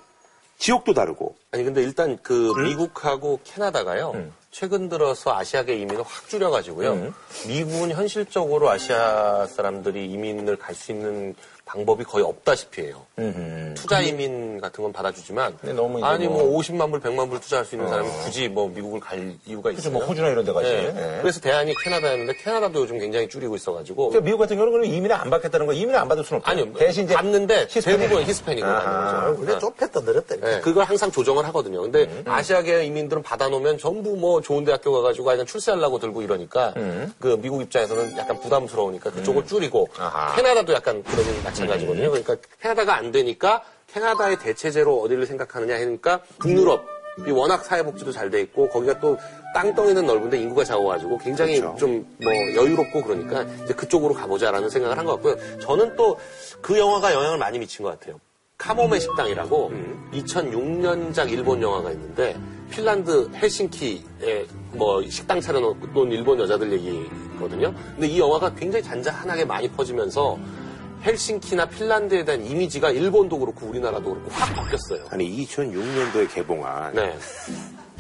지역도 0.59 0.95
다르고 0.95 1.35
아니 1.51 1.65
근데 1.65 1.83
일단 1.83 2.17
그 2.23 2.53
미국하고 2.63 3.41
캐나다가요. 3.45 4.13
음. 4.15 4.33
최근 4.51 4.89
들어서 4.89 5.37
아시아계 5.37 5.75
이민을 5.79 6.05
확 6.05 6.29
줄여가지고요. 6.29 6.93
음. 6.93 7.15
미국은 7.49 7.91
현실적으로 7.91 8.71
아시아 8.71 9.47
사람들이 9.49 10.07
이민을 10.13 10.57
갈 10.57 10.75
수 10.77 10.93
있는 10.93 11.35
방법이 11.67 12.05
거의 12.05 12.25
없다시피 12.25 12.83
해요. 12.83 13.03
음흠. 13.19 13.75
투자 13.75 14.01
이민 14.01 14.61
같은 14.61 14.83
건 14.85 14.93
받아주지만 14.93 15.57
아니 16.03 16.27
뭐- 16.29 16.45
뭐 16.45 16.59
50만 16.61 16.91
불, 16.91 17.01
100만 17.01 17.31
불 17.31 17.41
투자할 17.41 17.65
수 17.65 17.75
있는 17.75 17.89
사람이 17.89 18.09
굳이 18.25 18.49
뭐 18.49 18.69
미국을 18.69 19.01
갈 19.01 19.35
이유가 19.47 19.71
그죠, 19.71 19.81
있어요. 19.81 19.93
뭐 19.95 20.05
호주나 20.05 20.29
이런 20.29 20.45
데 20.45 20.53
가지. 20.53 20.69
네. 20.69 20.95
예. 21.17 21.19
그래서 21.23 21.41
대안이 21.41 21.75
캐나다였는데 21.83 22.35
캐나다도 22.35 22.81
요즘 22.81 22.99
굉장히 22.99 23.29
줄이고 23.29 23.57
있어가지고 23.57 24.11
그러니까 24.11 24.25
미국 24.25 24.39
같은 24.39 24.57
경우는 24.59 24.85
이민을 24.87 25.13
안 25.17 25.31
받겠다는 25.31 25.67
거 25.67 25.73
이민을 25.73 25.97
안 25.97 26.07
받을 26.09 26.23
수는 26.25 26.39
없죠. 26.41 26.51
아니요 26.51 26.73
대신 26.75 27.05
이제 27.05 27.15
받는데 27.15 27.67
히스패닉. 27.71 28.01
대부분 28.01 28.25
히스패닉으로 28.25 28.71
아, 28.71 28.81
받는 28.81 29.31
거죠. 29.37 29.41
원래 29.51 29.59
좁혔다 29.59 30.01
늘었다. 30.01 30.37
네, 30.37 30.61
그걸 30.61 30.85
항상 30.85 31.11
조정을 31.11 31.47
하거든요. 31.47 31.81
근데 31.83 32.03
음. 32.05 32.25
아시아계 32.27 32.85
이민들은 32.85 33.23
받아놓으면 33.23 33.79
전부 33.79 34.17
뭐 34.17 34.41
좋은 34.41 34.65
대학교 34.65 34.93
가가지고 34.93 35.25
그냥 35.25 35.47
출세하려고 35.47 35.99
들고 35.99 36.23
이러니까 36.23 36.75
그 37.19 37.39
미국 37.41 37.63
입장에서는 37.63 38.17
약간 38.19 38.39
부담스러우니까 38.41 39.11
그쪽을 39.11 39.47
줄이고 39.47 39.89
음. 39.99 40.03
아하. 40.03 40.35
캐나다도 40.37 40.73
약간 40.75 41.03
그런 41.03 41.25
마찬가지거든요. 41.55 42.11
그러니까 42.11 42.37
캐나다가 42.61 42.97
안 42.97 43.13
되니까 43.13 43.63
캐나다의 43.93 44.39
대체제로 44.39 45.01
어디를 45.03 45.27
생각하느냐 45.27 45.75
하니까 45.77 46.21
북유럽 46.39 46.85
이 47.29 47.31
워낙 47.31 47.65
사회복지도 47.65 48.11
잘 48.11 48.29
돼 48.29 48.41
있고 48.41 48.69
거기가 48.69 48.99
또 48.99 49.17
땅덩이는 49.55 50.05
넓은데 50.05 50.37
인구가 50.39 50.65
작아가지고 50.65 51.19
굉장히 51.19 51.61
그렇죠. 51.61 51.79
좀뭐 51.79 52.33
여유롭고 52.57 53.03
그러니까 53.05 53.43
이제 53.63 53.73
그쪽으로 53.73 54.15
가보자라는 54.15 54.69
생각을 54.69 54.99
한 54.99 55.07
것 55.07 55.13
같고요. 55.15 55.37
저는 55.61 55.95
또 55.97 56.19
그 56.61 56.79
영화가 56.79 57.13
영향을 57.13 57.37
많이 57.37 57.59
미친 57.59 57.85
것 57.85 57.91
같아요. 57.91 58.19
카모메 58.57 58.99
식당이라고 58.99 59.71
2006년작 60.13 61.31
일본 61.31 61.61
영화가 61.61 61.91
있는데 61.91 62.37
핀란드 62.71 63.29
헬싱키에 63.35 64.47
뭐 64.73 65.03
식당 65.09 65.41
차려놓은 65.41 66.11
일본 66.11 66.41
여자들 66.41 66.73
얘기거든요. 66.73 67.75
근데 67.93 68.07
이 68.09 68.19
영화가 68.19 68.55
굉장히 68.55 68.83
잔잔하게 68.83 69.45
많이 69.45 69.69
퍼지면서 69.69 70.39
헬싱키나 71.05 71.67
핀란드에 71.67 72.25
대한 72.25 72.45
이미지가 72.45 72.91
일본도 72.91 73.39
그렇고 73.39 73.67
우리나라도 73.67 74.11
그렇고 74.15 74.31
확 74.31 74.55
바뀌었어요. 74.55 75.05
아니 75.11 75.45
2006년도에 75.47 76.33
개봉한 76.33 76.95
네. 76.95 77.17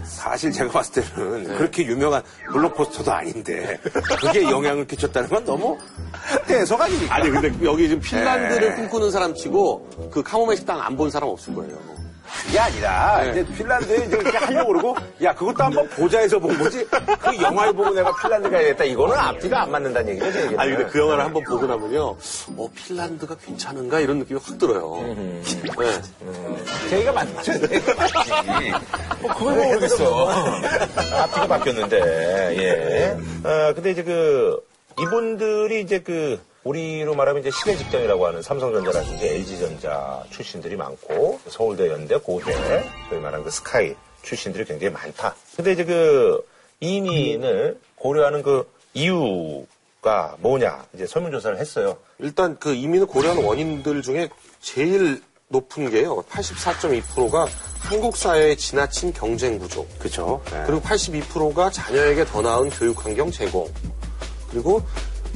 사실 0.05 0.53
제가 0.53 0.71
봤을 0.71 1.03
때는 1.03 1.45
그렇게 1.57 1.85
유명한 1.87 2.23
블록포스터도 2.53 3.11
아닌데 3.13 3.79
그게 4.21 4.43
영향을 4.43 4.87
끼쳤다는 4.87 5.29
건 5.29 5.45
너무 5.45 5.79
대석 6.47 6.81
아닙니까? 6.81 7.15
아니 7.17 7.31
근데 7.31 7.53
여기 7.65 7.89
지금 7.89 8.01
핀란드를 8.03 8.71
네. 8.71 8.75
꿈꾸는 8.77 9.11
사람 9.11 9.35
치고 9.35 10.11
그 10.13 10.23
카모메 10.23 10.57
식당 10.57 10.81
안 10.81 10.95
본 10.97 11.11
사람 11.11 11.29
없을 11.31 11.55
거예요. 11.55 11.77
그게 12.43 12.59
아니라 12.59 13.23
네. 13.23 13.31
이제 13.31 13.55
핀란드에 13.55 13.97
이제 14.07 14.17
이렇게 14.17 14.37
하려고 14.37 14.73
그러고 14.73 14.97
야 15.23 15.35
그것도 15.35 15.63
한번 15.65 15.89
보자 15.91 16.19
해서 16.21 16.39
본 16.39 16.59
거지 16.59 16.87
그 16.87 17.43
영화를 17.43 17.73
보고 17.73 17.91
내가 17.91 18.15
핀란드 18.21 18.51
가야겠다. 18.51 18.85
이거는 18.85 19.17
앞뒤가 19.17 19.63
안 19.63 19.71
맞는다는 19.71 20.11
얘기죠. 20.11 20.33
제. 20.33 20.57
아니 20.57 20.75
근데 20.75 20.87
그 20.91 20.99
영화를 20.99 21.25
한번 21.25 21.43
보고 21.45 21.67
나면요, 21.67 22.17
어 22.57 22.69
핀란드가 22.75 23.37
괜찮은가 23.37 24.01
이런 24.01 24.19
느낌이 24.19 24.41
확 24.43 24.59
들어요. 24.59 25.01
네. 25.17 25.43
제가 26.91 27.13
맞죠. 27.13 27.59
제가 27.69 27.95
맞지. 27.95 28.33
뭐 29.21 29.35
그걸 29.35 29.55
모르겠어. 29.55 30.29
앞뒤가 31.23 31.47
바뀌었는데, 31.47 31.97
예. 32.59 33.49
어, 33.49 33.73
근데 33.75 33.91
이제 33.91 34.03
그, 34.03 34.61
이분들이 34.99 35.81
이제 35.81 36.01
그, 36.01 36.41
우리로 36.65 37.15
말하면 37.15 37.43
이제 37.43 37.51
시대 37.51 37.77
직장이라고 37.77 38.27
하는 38.27 38.43
삼성전자라든지 38.43 39.27
LG전자 39.27 40.25
출신들이 40.31 40.77
많고, 40.77 41.39
서울대, 41.49 41.89
연대, 41.89 42.17
고대, 42.17 42.53
소위 43.09 43.21
말하는 43.21 43.45
그 43.45 43.51
스카이 43.51 43.95
출신들이 44.23 44.65
굉장히 44.65 44.93
많다. 44.93 45.35
근데 45.57 45.73
이제 45.73 45.85
그, 45.85 46.43
이민을 46.81 47.79
고려하는 47.97 48.43
그 48.43 48.69
이유가 48.95 50.37
뭐냐, 50.41 50.87
이제 50.95 51.07
설문조사를 51.07 51.59
했어요. 51.59 51.99
일단 52.19 52.57
그 52.59 52.75
이민을 52.75 53.07
고려하는 53.07 53.45
원인들 53.45 54.03
중에 54.03 54.31
제일 54.61 55.23
높은 55.49 55.91
게요, 55.91 56.23
84.2%가 56.31 57.47
한국 57.79 58.17
사회의 58.17 58.57
지나친 58.57 59.13
경쟁 59.13 59.59
구조. 59.59 59.87
그렇죠. 59.99 60.43
그리고 60.67 60.81
82%가 60.81 61.71
자녀에게 61.71 62.25
더 62.25 62.41
나은 62.41 62.71
교육 62.71 63.05
환경 63.05 63.31
제공. 63.31 63.71
그리고 64.51 64.83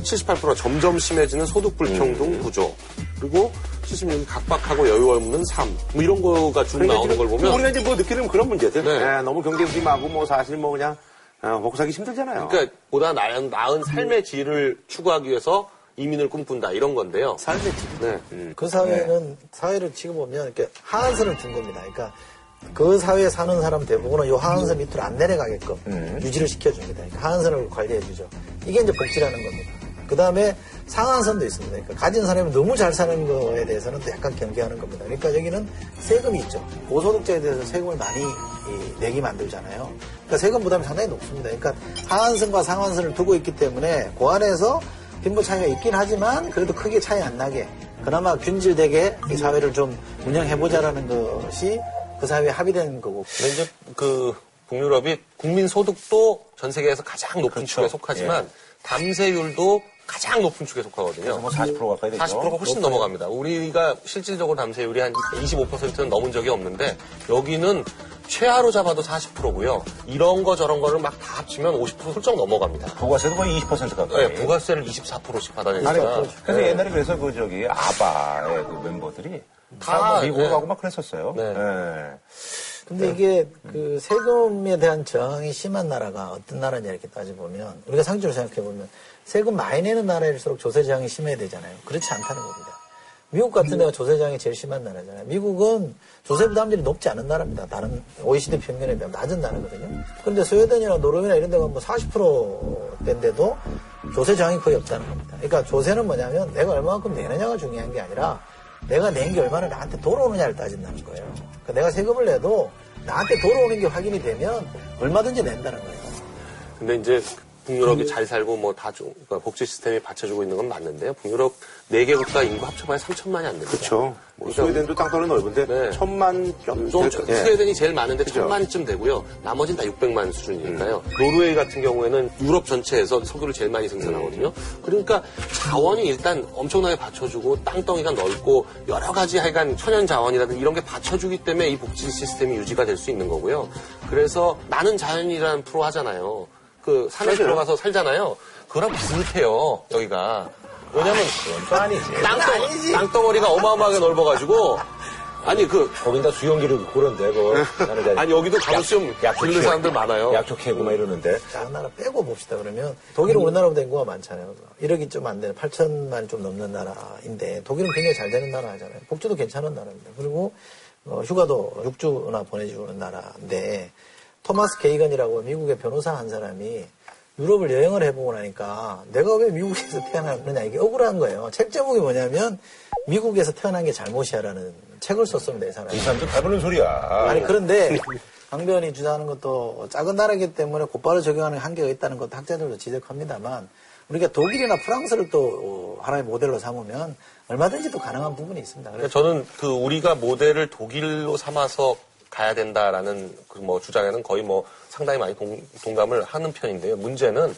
78%가 0.03 0.55
점점 0.55 0.99
심해지는 0.99 1.47
소득 1.47 1.77
불평등 1.77 2.41
구조. 2.41 2.75
그리고 3.21 3.53
76이 3.85 4.27
각박하고 4.27 4.89
여유 4.89 5.11
없는 5.11 5.45
삶. 5.47 5.77
뭐 5.93 6.03
이런 6.03 6.21
거가 6.23 6.65
쭉 6.65 6.85
나오는 6.85 7.17
걸 7.17 7.29
보면 7.29 7.53
우리가 7.53 7.69
이제 7.71 7.81
뭐 7.81 7.97
느끼는 7.97 8.29
그런 8.29 8.49
문제들. 8.49 8.85
네. 8.85 9.19
예, 9.19 9.23
너무 9.23 9.43
경쟁 9.43 9.67
심하고 9.67 10.09
뭐 10.09 10.25
사실 10.25 10.57
뭐 10.57 10.71
그냥 10.73 10.97
어, 11.43 11.59
먹고 11.59 11.77
살기 11.77 11.93
힘들잖아요. 11.93 12.49
그러니까 12.49 12.75
보다 12.91 13.13
나은, 13.13 13.51
나은 13.51 13.85
삶의 13.85 14.25
질을 14.25 14.79
추구하기 14.89 15.29
위해서 15.29 15.69
이민을 15.97 16.29
꿈꾼다 16.29 16.73
이런 16.73 16.95
건데요. 16.95 17.37
삶의 17.39 17.63
질. 17.63 17.73
네. 18.01 18.53
그 18.55 18.69
사회는 18.69 19.37
사회를 19.53 19.93
지금 19.95 20.17
보면 20.17 20.45
이렇게 20.45 20.69
하한선을 20.83 21.37
둔 21.39 21.53
겁니다. 21.53 21.81
그러니까 21.81 22.15
그 22.75 22.99
사회에 22.99 23.31
사는 23.31 23.61
사람 23.61 23.85
대부분은 23.87 24.27
이 24.27 24.31
하한선 24.31 24.79
밑으로 24.79 25.03
안 25.03 25.17
내려가게끔 25.17 26.19
유지를 26.23 26.49
시켜줍니다. 26.49 26.95
그러니까 26.95 27.21
하한선을 27.21 27.71
관리해주죠. 27.71 28.29
이게 28.67 28.81
이제 28.81 28.93
복지라는 28.93 29.43
겁니다. 29.45 29.78
그 30.09 30.17
다음에 30.17 30.57
상한선도 30.87 31.45
있습니다. 31.45 31.77
그러니까 31.77 31.95
가진 31.95 32.27
사람이 32.27 32.51
너무 32.51 32.77
잘 32.77 32.93
사는 32.93 33.27
거에 33.27 33.65
대해서는 33.65 34.01
또 34.01 34.11
약간 34.11 34.35
경계하는 34.35 34.79
겁니다. 34.79 35.05
그러니까 35.05 35.35
여기는 35.35 35.69
세금이 36.01 36.41
있죠. 36.41 36.67
고소득자에 36.89 37.41
대해서 37.41 37.65
세금을 37.65 37.97
많이 37.97 38.23
이, 38.23 39.01
내게 39.01 39.21
만들잖아요. 39.21 39.93
그러니까 39.99 40.39
세금 40.39 40.63
부담이 40.63 40.85
상당히 40.85 41.09
높습니다. 41.11 41.51
그러니까 41.51 41.75
하한선과 42.09 42.63
상한선을 42.63 43.15
두고 43.15 43.35
있기 43.37 43.55
때문에 43.55 44.11
그 44.19 44.27
안에서 44.27 44.81
빈부 45.23 45.43
차이가 45.43 45.67
있긴 45.67 45.95
하지만 45.95 46.51
그래도 46.51 46.75
크게 46.75 47.01
차이 47.01 47.21
안 47.21 47.37
나게 47.37 47.69
그나마 48.05 48.37
균질되게 48.37 49.19
이 49.31 49.37
사회를 49.37 49.73
좀 49.73 49.97
운영해보자라는 50.25 51.07
것이 51.07 51.79
그 52.21 52.27
사회에 52.27 52.49
합의된 52.49 53.01
거고. 53.01 53.25
근데 53.37 53.53
이제 53.53 53.69
그 53.95 54.35
북유럽이 54.69 55.19
국민 55.37 55.67
소득도 55.67 56.45
전 56.57 56.73
세계에서 56.73 57.03
가장 57.03 57.41
높은 57.41 57.65
그렇죠. 57.65 57.75
축에 57.75 57.89
속하지만 57.89 58.49
담세율도 58.83 59.83
가장 60.09 60.41
높은 60.43 60.67
축에 60.67 60.83
속하거든요. 60.83 61.39
뭐 61.39 61.51
40% 61.51 61.89
가까이 61.91 62.11
되죠. 62.11 62.25
40%가 62.25 62.57
훨씬 62.57 62.81
넘어갑니다. 62.81 63.29
우리가 63.29 63.95
실질적으로 64.05 64.57
담세율이 64.57 64.99
한 65.01 65.13
25%는 65.13 66.09
넘은 66.09 66.33
적이 66.33 66.49
없는데 66.49 66.97
여기는 67.29 67.85
최하로 68.27 68.71
잡아도 68.71 69.03
40%고요. 69.03 69.85
이런 70.07 70.43
거 70.45 70.57
저런 70.57 70.81
거를 70.81 70.99
막 70.99 71.19
다 71.21 71.39
합치면 71.39 71.75
50% 71.75 72.15
훌쩍 72.15 72.37
넘어갑니다. 72.37 72.95
부가세도 72.95 73.37
거의 73.37 73.61
20% 73.61 73.95
가까이. 73.97 74.29
네, 74.29 74.35
부가세를 74.35 74.85
24%씩 74.85 75.55
받아내니까 75.55 76.23
그래서 76.43 76.63
옛날에 76.63 76.91
그래서 76.91 77.17
그 77.17 77.33
저기 77.33 77.67
아바의 77.69 78.65
그 78.65 78.81
멤버들이 78.85 79.43
다, 79.79 79.99
다 79.99 80.21
미국 80.23 80.39
네. 80.39 80.49
막 80.67 80.79
그랬었어요. 80.81 81.35
네. 81.37 81.53
네. 81.53 82.19
근데 82.89 83.11
이게 83.11 83.47
그 83.71 83.99
세금에 84.01 84.79
대한 84.79 85.05
저항이 85.05 85.53
심한 85.53 85.89
나라가 85.89 86.31
어떤 86.31 86.59
나라냐 86.59 86.91
이렇게 86.91 87.07
따져보면 87.09 87.83
우리가 87.87 88.03
상식적으로 88.03 88.33
생각해보면 88.33 88.89
세금 89.25 89.57
많이 89.57 89.83
내는 89.83 90.07
나라일수록 90.07 90.59
조세 90.59 90.83
저항이 90.83 91.07
심해야 91.07 91.37
되잖아요. 91.37 91.77
그렇지 91.85 92.11
않다는 92.11 92.43
겁니다. 92.43 92.79
미국 93.31 93.53
같은 93.53 93.77
데가 93.77 93.93
조세장이 93.93 94.39
제일 94.39 94.57
심한 94.57 94.83
나라잖아요. 94.83 95.25
미국은 95.27 95.95
조세 96.25 96.49
부담률이 96.49 96.81
높지 96.81 97.11
않은 97.11 97.29
나라입니다. 97.29 97.67
다른 97.67 98.03
OECD 98.23 98.59
평균에 98.59 98.97
비하면 98.97 99.11
낮은 99.11 99.41
나라거든요. 99.43 100.03
그런데 100.23 100.45
스웨덴이나 100.45 100.97
노르웨이나 100.97 101.35
이런 101.35 101.51
데가 101.51 101.67
뭐 101.67 101.79
40%대인데도 101.79 103.59
조세장이 104.15 104.61
거의 104.61 104.77
없다는 104.77 105.07
겁니다. 105.11 105.37
그러니까 105.37 105.63
조세는 105.65 106.07
뭐냐면 106.07 106.51
내가 106.55 106.73
얼마만큼 106.73 107.15
내느냐가 107.15 107.59
중요한 107.59 107.93
게 107.93 108.01
아니라 108.01 108.41
내가 108.89 109.11
낸 109.11 109.33
게 109.33 109.41
얼마나 109.41 109.69
나한테 109.69 110.01
돌아오느냐를 110.01 110.57
따진다는 110.57 111.05
거예요. 111.05 111.25
그러니까 111.35 111.73
내가 111.75 111.91
세금을 111.91 112.25
내도 112.25 112.71
나한테 113.05 113.39
돌아오는 113.41 113.79
게 113.79 113.87
확인이 113.87 114.21
되면 114.23 114.67
얼마든지 115.01 115.43
낸다는 115.43 115.79
거예요. 115.79 115.99
근데 116.79 116.95
이제 116.97 117.23
북유럽이 117.69 118.07
잘 118.07 118.25
살고 118.27 118.57
뭐다 118.57 118.93
그러니까 118.93 119.39
복지 119.41 119.67
시스템이 119.67 120.01
받쳐주고 120.01 120.43
있는 120.43 120.57
건 120.57 120.69
맞는데요. 120.69 121.13
북유럽 121.15 121.53
4개 121.93 122.17
국가 122.17 122.43
인구 122.43 122.65
합쳐봐야 122.65 122.97
3천만이 122.99 123.45
안 123.45 123.53
됩니다. 123.53 123.71
그렇죠. 123.71 124.17
뭐 124.37 124.51
그러니까 124.51 124.63
스웨덴도 124.63 124.95
땅덩이 124.95 125.27
넓은데 125.27 125.67
네. 125.67 125.91
천만 125.91 126.55
좀 126.65 126.89
좀될 126.89 127.11
거- 127.27 127.33
예. 127.33 127.37
스웨덴이 127.37 127.75
제일 127.75 127.93
많은데 127.93 128.25
그죠. 128.25 128.41
천만쯤 128.41 128.85
되고요. 128.87 129.25
나머지는 129.43 129.77
다 129.83 129.91
600만 129.91 130.33
수준이니까요. 130.33 131.03
노르웨이 131.19 131.55
같은 131.55 131.83
경우에는 131.83 132.31
유럽 132.43 132.65
전체에서 132.67 133.23
석유를 133.25 133.53
제일 133.53 133.71
많이 133.71 133.89
생산하거든요. 133.89 134.53
그러니까 134.83 135.23
자원이 135.65 136.07
일단 136.07 136.47
엄청나게 136.55 136.97
받쳐주고 136.97 137.65
땅덩이가 137.65 138.13
넓고 138.13 138.67
여러 138.89 139.13
가지 139.13 139.39
하여간 139.39 139.77
천연 139.77 140.07
자원이라든지 140.07 140.59
이런 140.61 140.73
게 140.73 140.81
받쳐주기 140.83 141.39
때문에 141.39 141.69
이 141.69 141.77
복지 141.79 142.11
시스템이 142.11 142.57
유지가 142.57 142.85
될 142.87 142.97
수 142.99 143.11
있는 143.11 143.29
거고요. 143.29 143.69
그래서 144.11 144.59
나는 144.69 144.97
자연이라는 144.97 145.63
프로 145.65 145.85
하잖아요. 145.85 146.49
그 146.89 147.07
산에 147.11 147.33
맞아요. 147.33 147.37
들어가서 147.45 147.77
살잖아요. 147.77 148.35
그거랑 148.67 148.91
비슷해요. 148.93 149.83
여기가. 149.91 150.49
왜냐면 150.95 151.23
또 151.69 151.77
아니지. 151.77 152.13
땅덩, 152.23 152.93
땅덩어리가 152.93 153.47
어마어마하게 153.47 153.99
넓어가지고 153.99 154.79
아니 155.45 155.69
그 155.69 155.91
거긴 156.03 156.23
다 156.23 156.31
수영기를 156.31 156.79
그런데 156.95 157.31
그 157.31 158.15
아니 158.17 158.33
여기도 158.33 158.57
가보시면 158.59 159.15
캐- 159.21 159.61
사람들 159.63 159.93
많아요. 159.93 160.33
약초 160.33 160.57
캐고 160.57 160.83
막 160.83 160.93
이러는데 160.93 161.39
작은 161.53 161.73
나라 161.75 161.91
빼고 161.95 162.25
봅시다 162.25 162.57
그러면 162.57 162.97
독일은 163.15 163.39
우리나라보다 163.43 163.83
인구가 163.83 164.05
많잖아요. 164.07 164.55
1억이 164.83 165.11
좀 165.11 165.27
안 165.27 165.43
되는 165.43 165.55
8천만이 165.55 166.27
좀 166.31 166.43
넘는 166.43 166.73
나라인데 166.73 167.63
독일은 167.65 167.91
굉장히 167.93 168.15
잘 168.17 168.31
되는 168.31 168.51
나라 168.51 168.71
하잖아요. 168.73 168.99
복지도 169.11 169.35
괜찮은 169.35 169.75
나라입니다. 169.75 170.11
그리고 170.17 170.55
어, 171.05 171.21
휴가도 171.23 171.83
6주나 171.85 172.49
보내주는 172.49 172.99
나라인데 172.99 173.91
토마스 174.43 174.79
게이건이라고 174.79 175.43
미국의 175.43 175.79
변호사 175.79 176.15
한 176.17 176.29
사람이 176.29 176.85
유럽을 177.39 177.71
여행을 177.71 178.03
해보고 178.03 178.33
나니까 178.33 179.05
내가 179.13 179.37
왜 179.37 179.51
미국에서 179.51 180.01
태어났느냐 180.11 180.63
이게 180.63 180.79
억울한 180.79 181.19
거예요. 181.19 181.51
책 181.53 181.71
제목이 181.71 182.01
뭐냐면 182.01 182.59
미국에서 183.07 183.53
태어난 183.53 183.85
게 183.85 183.93
잘못이야라는 183.93 184.75
책을 185.01 185.27
썼습니다. 185.27 185.67
이 185.67 185.73
사람이. 185.73 185.97
이 185.97 186.01
사람도 186.01 186.27
배부른 186.27 186.61
소리야. 186.61 186.89
아니 187.29 187.43
그런데 187.43 187.97
강변이 188.51 188.93
주장하는 188.93 189.27
것도 189.27 189.89
작은 189.91 190.17
나라이기 190.17 190.55
때문에 190.55 190.87
곧바로 190.87 191.21
적용하는 191.21 191.59
한계가 191.59 191.89
있다는 191.89 192.17
것도 192.19 192.37
학자들도 192.37 192.79
지적합니다만 192.79 193.69
우리가 194.09 194.29
독일이나 194.29 194.77
프랑스를 194.77 195.29
또 195.31 195.99
어, 195.99 196.03
하나의 196.03 196.23
모델로 196.23 196.59
삼으면 196.59 197.15
얼마든지 197.49 197.91
또 197.91 197.99
가능한 197.99 198.37
부분이 198.37 198.59
있습니다. 198.59 198.91
그러니까 198.91 199.09
그래서 199.11 199.23
저는 199.23 199.47
그 199.59 199.69
우리가 199.69 200.15
모델을 200.15 200.71
독일로 200.71 201.37
삼아서 201.37 201.97
가야 202.31 202.55
된다라는 202.55 203.37
그 203.49 203.59
뭐 203.59 203.81
주장에는 203.81 204.23
거의 204.23 204.43
뭐 204.43 204.65
상당히 204.89 205.19
많이 205.19 205.37
동, 205.37 205.61
동감을 205.85 206.23
하는 206.23 206.53
편인데요. 206.53 206.97
문제는 206.97 207.55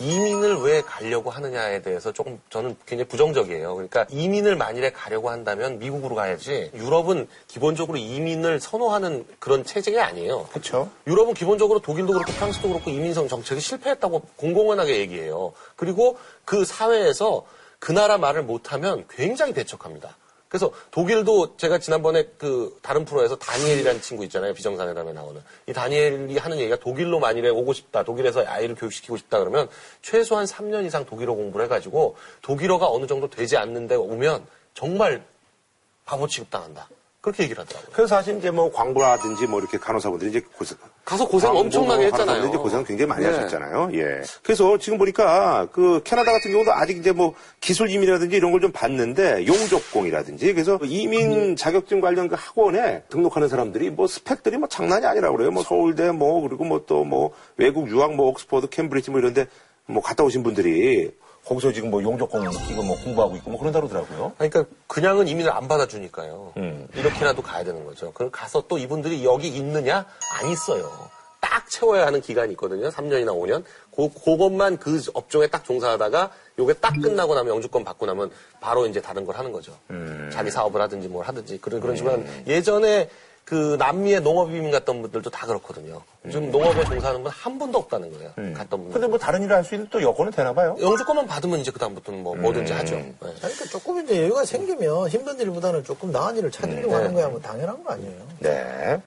이민을 0.00 0.56
왜 0.56 0.82
가려고 0.82 1.30
하느냐에 1.30 1.80
대해서 1.80 2.12
조금 2.12 2.40
저는 2.50 2.76
굉장히 2.84 3.08
부정적이에요. 3.08 3.74
그러니까 3.74 4.06
이민을 4.10 4.56
만일에 4.56 4.90
가려고 4.90 5.30
한다면 5.30 5.78
미국으로 5.78 6.16
가야지 6.16 6.70
유럽은 6.74 7.28
기본적으로 7.46 7.96
이민을 7.96 8.58
선호하는 8.58 9.24
그런 9.38 9.64
체제가 9.64 10.04
아니에요. 10.06 10.48
그렇죠. 10.50 10.90
유럽은 11.06 11.34
기본적으로 11.34 11.78
독일도 11.78 12.12
그렇고 12.12 12.32
프랑스도 12.32 12.68
그렇고 12.68 12.90
이민성 12.90 13.28
정책이 13.28 13.60
실패했다고 13.60 14.22
공공연하게 14.36 14.98
얘기해요. 14.98 15.52
그리고 15.76 16.18
그 16.44 16.64
사회에서 16.64 17.46
그 17.78 17.92
나라 17.92 18.18
말을 18.18 18.42
못하면 18.42 19.04
굉장히 19.08 19.52
배척합니다. 19.52 20.16
그래서 20.54 20.70
독일도 20.92 21.56
제가 21.56 21.80
지난번에 21.80 22.28
그 22.38 22.78
다른 22.80 23.04
프로에서 23.04 23.34
다니엘이라는 23.34 24.00
친구 24.00 24.22
있잖아요. 24.26 24.54
비정상회담에 24.54 25.12
나오는. 25.12 25.42
이 25.66 25.72
다니엘이 25.72 26.38
하는 26.38 26.60
얘기가 26.60 26.76
독일로 26.76 27.18
만일에 27.18 27.48
오고 27.48 27.72
싶다. 27.72 28.04
독일에서 28.04 28.44
아이를 28.46 28.76
교육시키고 28.76 29.16
싶다 29.16 29.40
그러면 29.40 29.68
최소한 30.00 30.44
3년 30.44 30.86
이상 30.86 31.06
독일어 31.06 31.34
공부를 31.34 31.64
해가지고 31.64 32.14
독일어가 32.42 32.88
어느 32.88 33.08
정도 33.08 33.28
되지 33.28 33.56
않는데 33.56 33.96
오면 33.96 34.46
정말 34.74 35.24
바보 36.04 36.28
취급당한다. 36.28 36.88
그렇게 37.24 37.44
얘기를 37.44 37.62
하더라고요. 37.62 37.90
그래서 37.94 38.16
사실 38.16 38.36
이제 38.36 38.50
뭐 38.50 38.70
광부라든지 38.70 39.46
뭐 39.46 39.58
이렇게 39.58 39.78
간호사분들이 39.78 40.28
이제 40.28 40.42
고생, 40.58 40.76
가서 41.06 41.26
고생 41.26 41.56
엄청나게 41.56 42.10
뭐 42.10 42.18
했잖아요. 42.18 42.48
이제 42.48 42.58
고생 42.58 42.84
굉장히 42.84 43.08
많이 43.08 43.24
네. 43.24 43.30
하셨잖아요. 43.32 43.88
예. 43.94 44.20
그래서 44.42 44.76
지금 44.76 44.98
보니까 44.98 45.66
그 45.72 46.02
캐나다 46.04 46.32
같은 46.32 46.52
경우도 46.52 46.70
아직 46.74 46.98
이제 46.98 47.12
뭐 47.12 47.32
기술 47.62 47.88
이민이라든지 47.88 48.36
이런 48.36 48.52
걸 48.52 48.64
좀 48.64 48.72
봤는데 48.72 49.46
용접공이라든지 49.46 50.52
그래서 50.52 50.78
이민 50.84 51.56
자격증 51.56 52.00
관련 52.00 52.28
그 52.28 52.34
학원에 52.38 53.02
등록하는 53.10 53.48
사람들이 53.48 53.90
뭐 53.90 54.06
스펙들이 54.06 54.58
뭐 54.58 54.68
장난이 54.68 55.06
아니라고 55.06 55.36
그래요. 55.36 55.50
뭐 55.50 55.62
서울대 55.62 56.10
뭐 56.12 56.42
그리고 56.42 56.64
뭐 56.64 56.84
또뭐 56.84 57.32
외국 57.56 57.88
유학 57.90 58.14
뭐 58.14 58.28
옥스퍼드 58.28 58.68
캠브리지 58.68 59.10
뭐 59.10 59.20
이런데 59.20 59.46
뭐 59.86 60.02
갔다 60.02 60.24
오신 60.24 60.42
분들이 60.42 61.10
거기서 61.46 61.72
지금 61.72 61.90
뭐 61.90 62.02
용접공 62.02 62.50
지금 62.66 62.86
뭐 62.86 62.98
공부하고 63.02 63.36
있고 63.36 63.50
뭐 63.50 63.60
그런다 63.60 63.80
그러더라고요. 63.80 64.32
그러니까 64.38 64.64
그냥은 64.86 65.28
이민을 65.28 65.52
안 65.52 65.68
받아주니까요. 65.68 66.52
음. 66.56 66.88
이렇게라도 66.94 67.42
가야 67.42 67.64
되는 67.64 67.84
거죠. 67.84 68.12
그럼 68.12 68.30
가서 68.30 68.64
또 68.66 68.78
이분들이 68.78 69.24
여기 69.24 69.48
있느냐? 69.48 70.06
안 70.40 70.50
있어요. 70.50 70.90
딱 71.40 71.68
채워야 71.68 72.06
하는 72.06 72.22
기간이 72.22 72.52
있거든요. 72.52 72.88
3년이나 72.88 73.28
5년. 73.28 73.62
그, 73.94 74.08
그것만 74.24 74.78
그 74.78 75.02
업종에 75.12 75.46
딱 75.46 75.64
종사하다가 75.64 76.30
요게 76.58 76.74
딱 76.74 76.94
끝나고 77.00 77.34
나면 77.34 77.54
영주권 77.54 77.84
받고 77.84 78.06
나면 78.06 78.30
바로 78.60 78.86
이제 78.86 79.02
다른 79.02 79.26
걸 79.26 79.36
하는 79.36 79.52
거죠. 79.52 79.76
자기 80.32 80.50
사업을 80.50 80.80
하든지 80.80 81.08
뭘 81.08 81.26
하든지 81.26 81.58
그런, 81.58 81.80
그런 81.80 81.96
식으로 81.96 82.14
하는 82.14 82.26
예전에 82.46 83.10
그 83.44 83.76
남미의 83.78 84.22
농업 84.22 84.50
이민 84.50 84.70
갔던 84.70 85.02
분들도 85.02 85.28
다 85.28 85.46
그렇거든요. 85.46 86.00
지금 86.30 86.50
농업에 86.50 86.82
종사하는 86.84 87.22
분 87.22 87.30
한 87.30 87.58
분도 87.58 87.78
없다는 87.78 88.10
거예요. 88.14 88.32
갔던 88.54 88.68
분들. 88.80 88.92
근데 88.92 89.06
뭐 89.06 89.18
다른 89.18 89.42
일을 89.42 89.54
할 89.56 89.64
수 89.64 89.74
있는 89.74 89.86
또 89.90 90.00
여건은 90.00 90.32
되나 90.32 90.52
봐요. 90.54 90.76
영주권만 90.80 91.26
받으면 91.26 91.60
이제 91.60 91.70
그다음부터는 91.70 92.22
뭐 92.22 92.34
뭐든지 92.36 92.72
하죠. 92.72 92.94
네. 92.96 93.14
그러니까 93.20 93.64
조금 93.70 94.02
이제 94.02 94.22
여유가 94.22 94.44
생기면 94.46 95.08
힘든 95.08 95.38
일보다는 95.38 95.84
조금 95.84 96.10
나은 96.10 96.36
일을 96.38 96.50
찾으려고 96.50 96.94
하는 96.94 97.12
거야 97.12 97.28
뭐 97.28 97.38
당연한 97.40 97.84
거 97.84 97.92
아니에요. 97.92 98.22
네. 98.40 99.00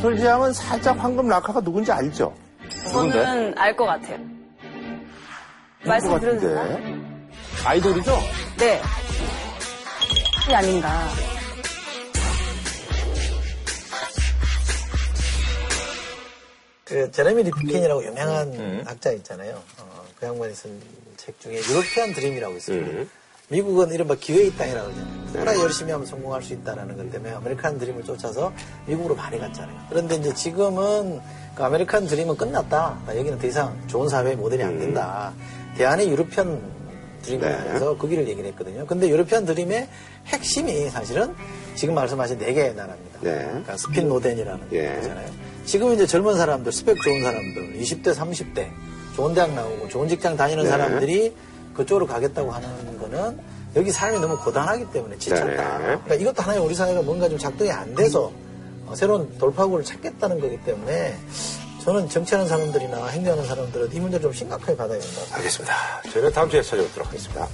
솔지양은 0.00 0.52
살짝 0.52 1.02
황금 1.02 1.28
라카가 1.28 1.60
누군지 1.62 1.90
알죠? 1.90 2.32
저는 2.92 3.58
알 3.58 3.74
것 3.74 3.86
같아요. 3.86 4.18
말씀드려도 5.84 6.40
되나요? 6.40 6.78
아이돌이죠? 7.64 8.16
네. 8.58 8.80
이 10.48 10.54
아닌가. 10.54 10.88
그 16.90 17.10
제레미 17.12 17.44
리프킨이라고 17.44 18.04
유명한 18.04 18.82
학자 18.84 19.12
있잖아요. 19.12 19.62
어, 19.78 20.04
그 20.18 20.26
양반이 20.26 20.54
쓴 20.54 20.78
책 21.20 21.38
중에 21.38 21.56
European 21.56 22.14
Dream이라고 22.14 22.56
있습니다. 22.56 23.04
미국은 23.48 23.92
이른바 23.92 24.14
기회의 24.14 24.50
땅이라고 24.56 24.88
하잖아요. 24.88 25.24
얼마나 25.34 25.58
열심히 25.60 25.92
하면 25.92 26.06
성공할 26.06 26.42
수 26.42 26.54
있다라는 26.54 26.96
것 26.96 27.10
때문에 27.12 27.34
아메리칸 27.34 27.78
드림을 27.78 28.04
쫓아서 28.04 28.52
미국으로 28.86 29.14
많이 29.16 29.38
갔잖아요. 29.38 29.86
그런데 29.90 30.16
이제 30.16 30.32
지금은 30.32 31.20
그 31.54 31.62
아메리칸 31.62 32.06
드림은 32.06 32.36
끝났다. 32.36 33.02
아, 33.06 33.16
여기는 33.16 33.38
더 33.38 33.46
이상 33.46 33.78
좋은 33.86 34.08
사회 34.08 34.34
모델이 34.34 34.62
안 34.62 34.78
된다. 34.78 35.34
대안의 35.76 36.08
European 36.10 36.80
Dream이라서 37.22 37.98
그 37.98 38.08
길을 38.08 38.28
얘기를 38.28 38.48
했거든요. 38.50 38.86
근데 38.86 39.08
European 39.08 39.44
Dream의 39.44 39.88
핵심이 40.26 40.88
사실은 40.88 41.34
지금 41.74 41.94
말씀하신 41.94 42.38
네 42.38 42.54
개의 42.54 42.74
나라입니다. 42.74 43.20
네. 43.20 43.44
그러니까 43.46 43.76
스핀 43.76 44.08
노덴이라는 44.08 44.68
예. 44.72 44.94
거잖아요. 44.94 45.28
지금 45.70 45.94
이제 45.94 46.04
젊은 46.04 46.36
사람들, 46.36 46.72
스펙 46.72 47.00
좋은 47.00 47.22
사람들, 47.22 47.74
20대, 47.78 48.12
30대, 48.12 48.68
좋은 49.14 49.32
대학 49.34 49.54
나오고 49.54 49.86
좋은 49.86 50.08
직장 50.08 50.36
다니는 50.36 50.64
네. 50.64 50.68
사람들이 50.68 51.32
그쪽으로 51.74 52.08
가겠다고 52.08 52.50
하는 52.50 52.98
거는 52.98 53.38
여기 53.76 53.92
삶이 53.92 54.18
너무 54.18 54.36
고단하기 54.36 54.86
때문에 54.92 55.16
지쳤다. 55.16 55.78
네. 55.78 55.84
그러니까 55.84 56.14
이것도 56.16 56.42
하나의 56.42 56.60
우리 56.60 56.74
사회가 56.74 57.02
뭔가 57.02 57.28
좀 57.28 57.38
작동이 57.38 57.70
안 57.70 57.94
돼서 57.94 58.32
어, 58.86 58.96
새로운 58.96 59.38
돌파구를 59.38 59.84
찾겠다는 59.84 60.40
거기 60.40 60.60
때문에 60.64 61.16
저는 61.84 62.08
정치하는 62.08 62.48
사람들이나 62.48 63.06
행정하는 63.06 63.46
사람들은 63.46 63.94
이 63.94 64.00
문제를 64.00 64.24
좀 64.24 64.32
심각하게 64.32 64.76
받아야 64.76 64.98
된다. 64.98 65.36
알겠습니다. 65.36 65.72
저희는 66.12 66.32
다음 66.32 66.50
주에 66.50 66.62
찾아뵙도록 66.62 67.06
하겠습니다. 67.10 67.46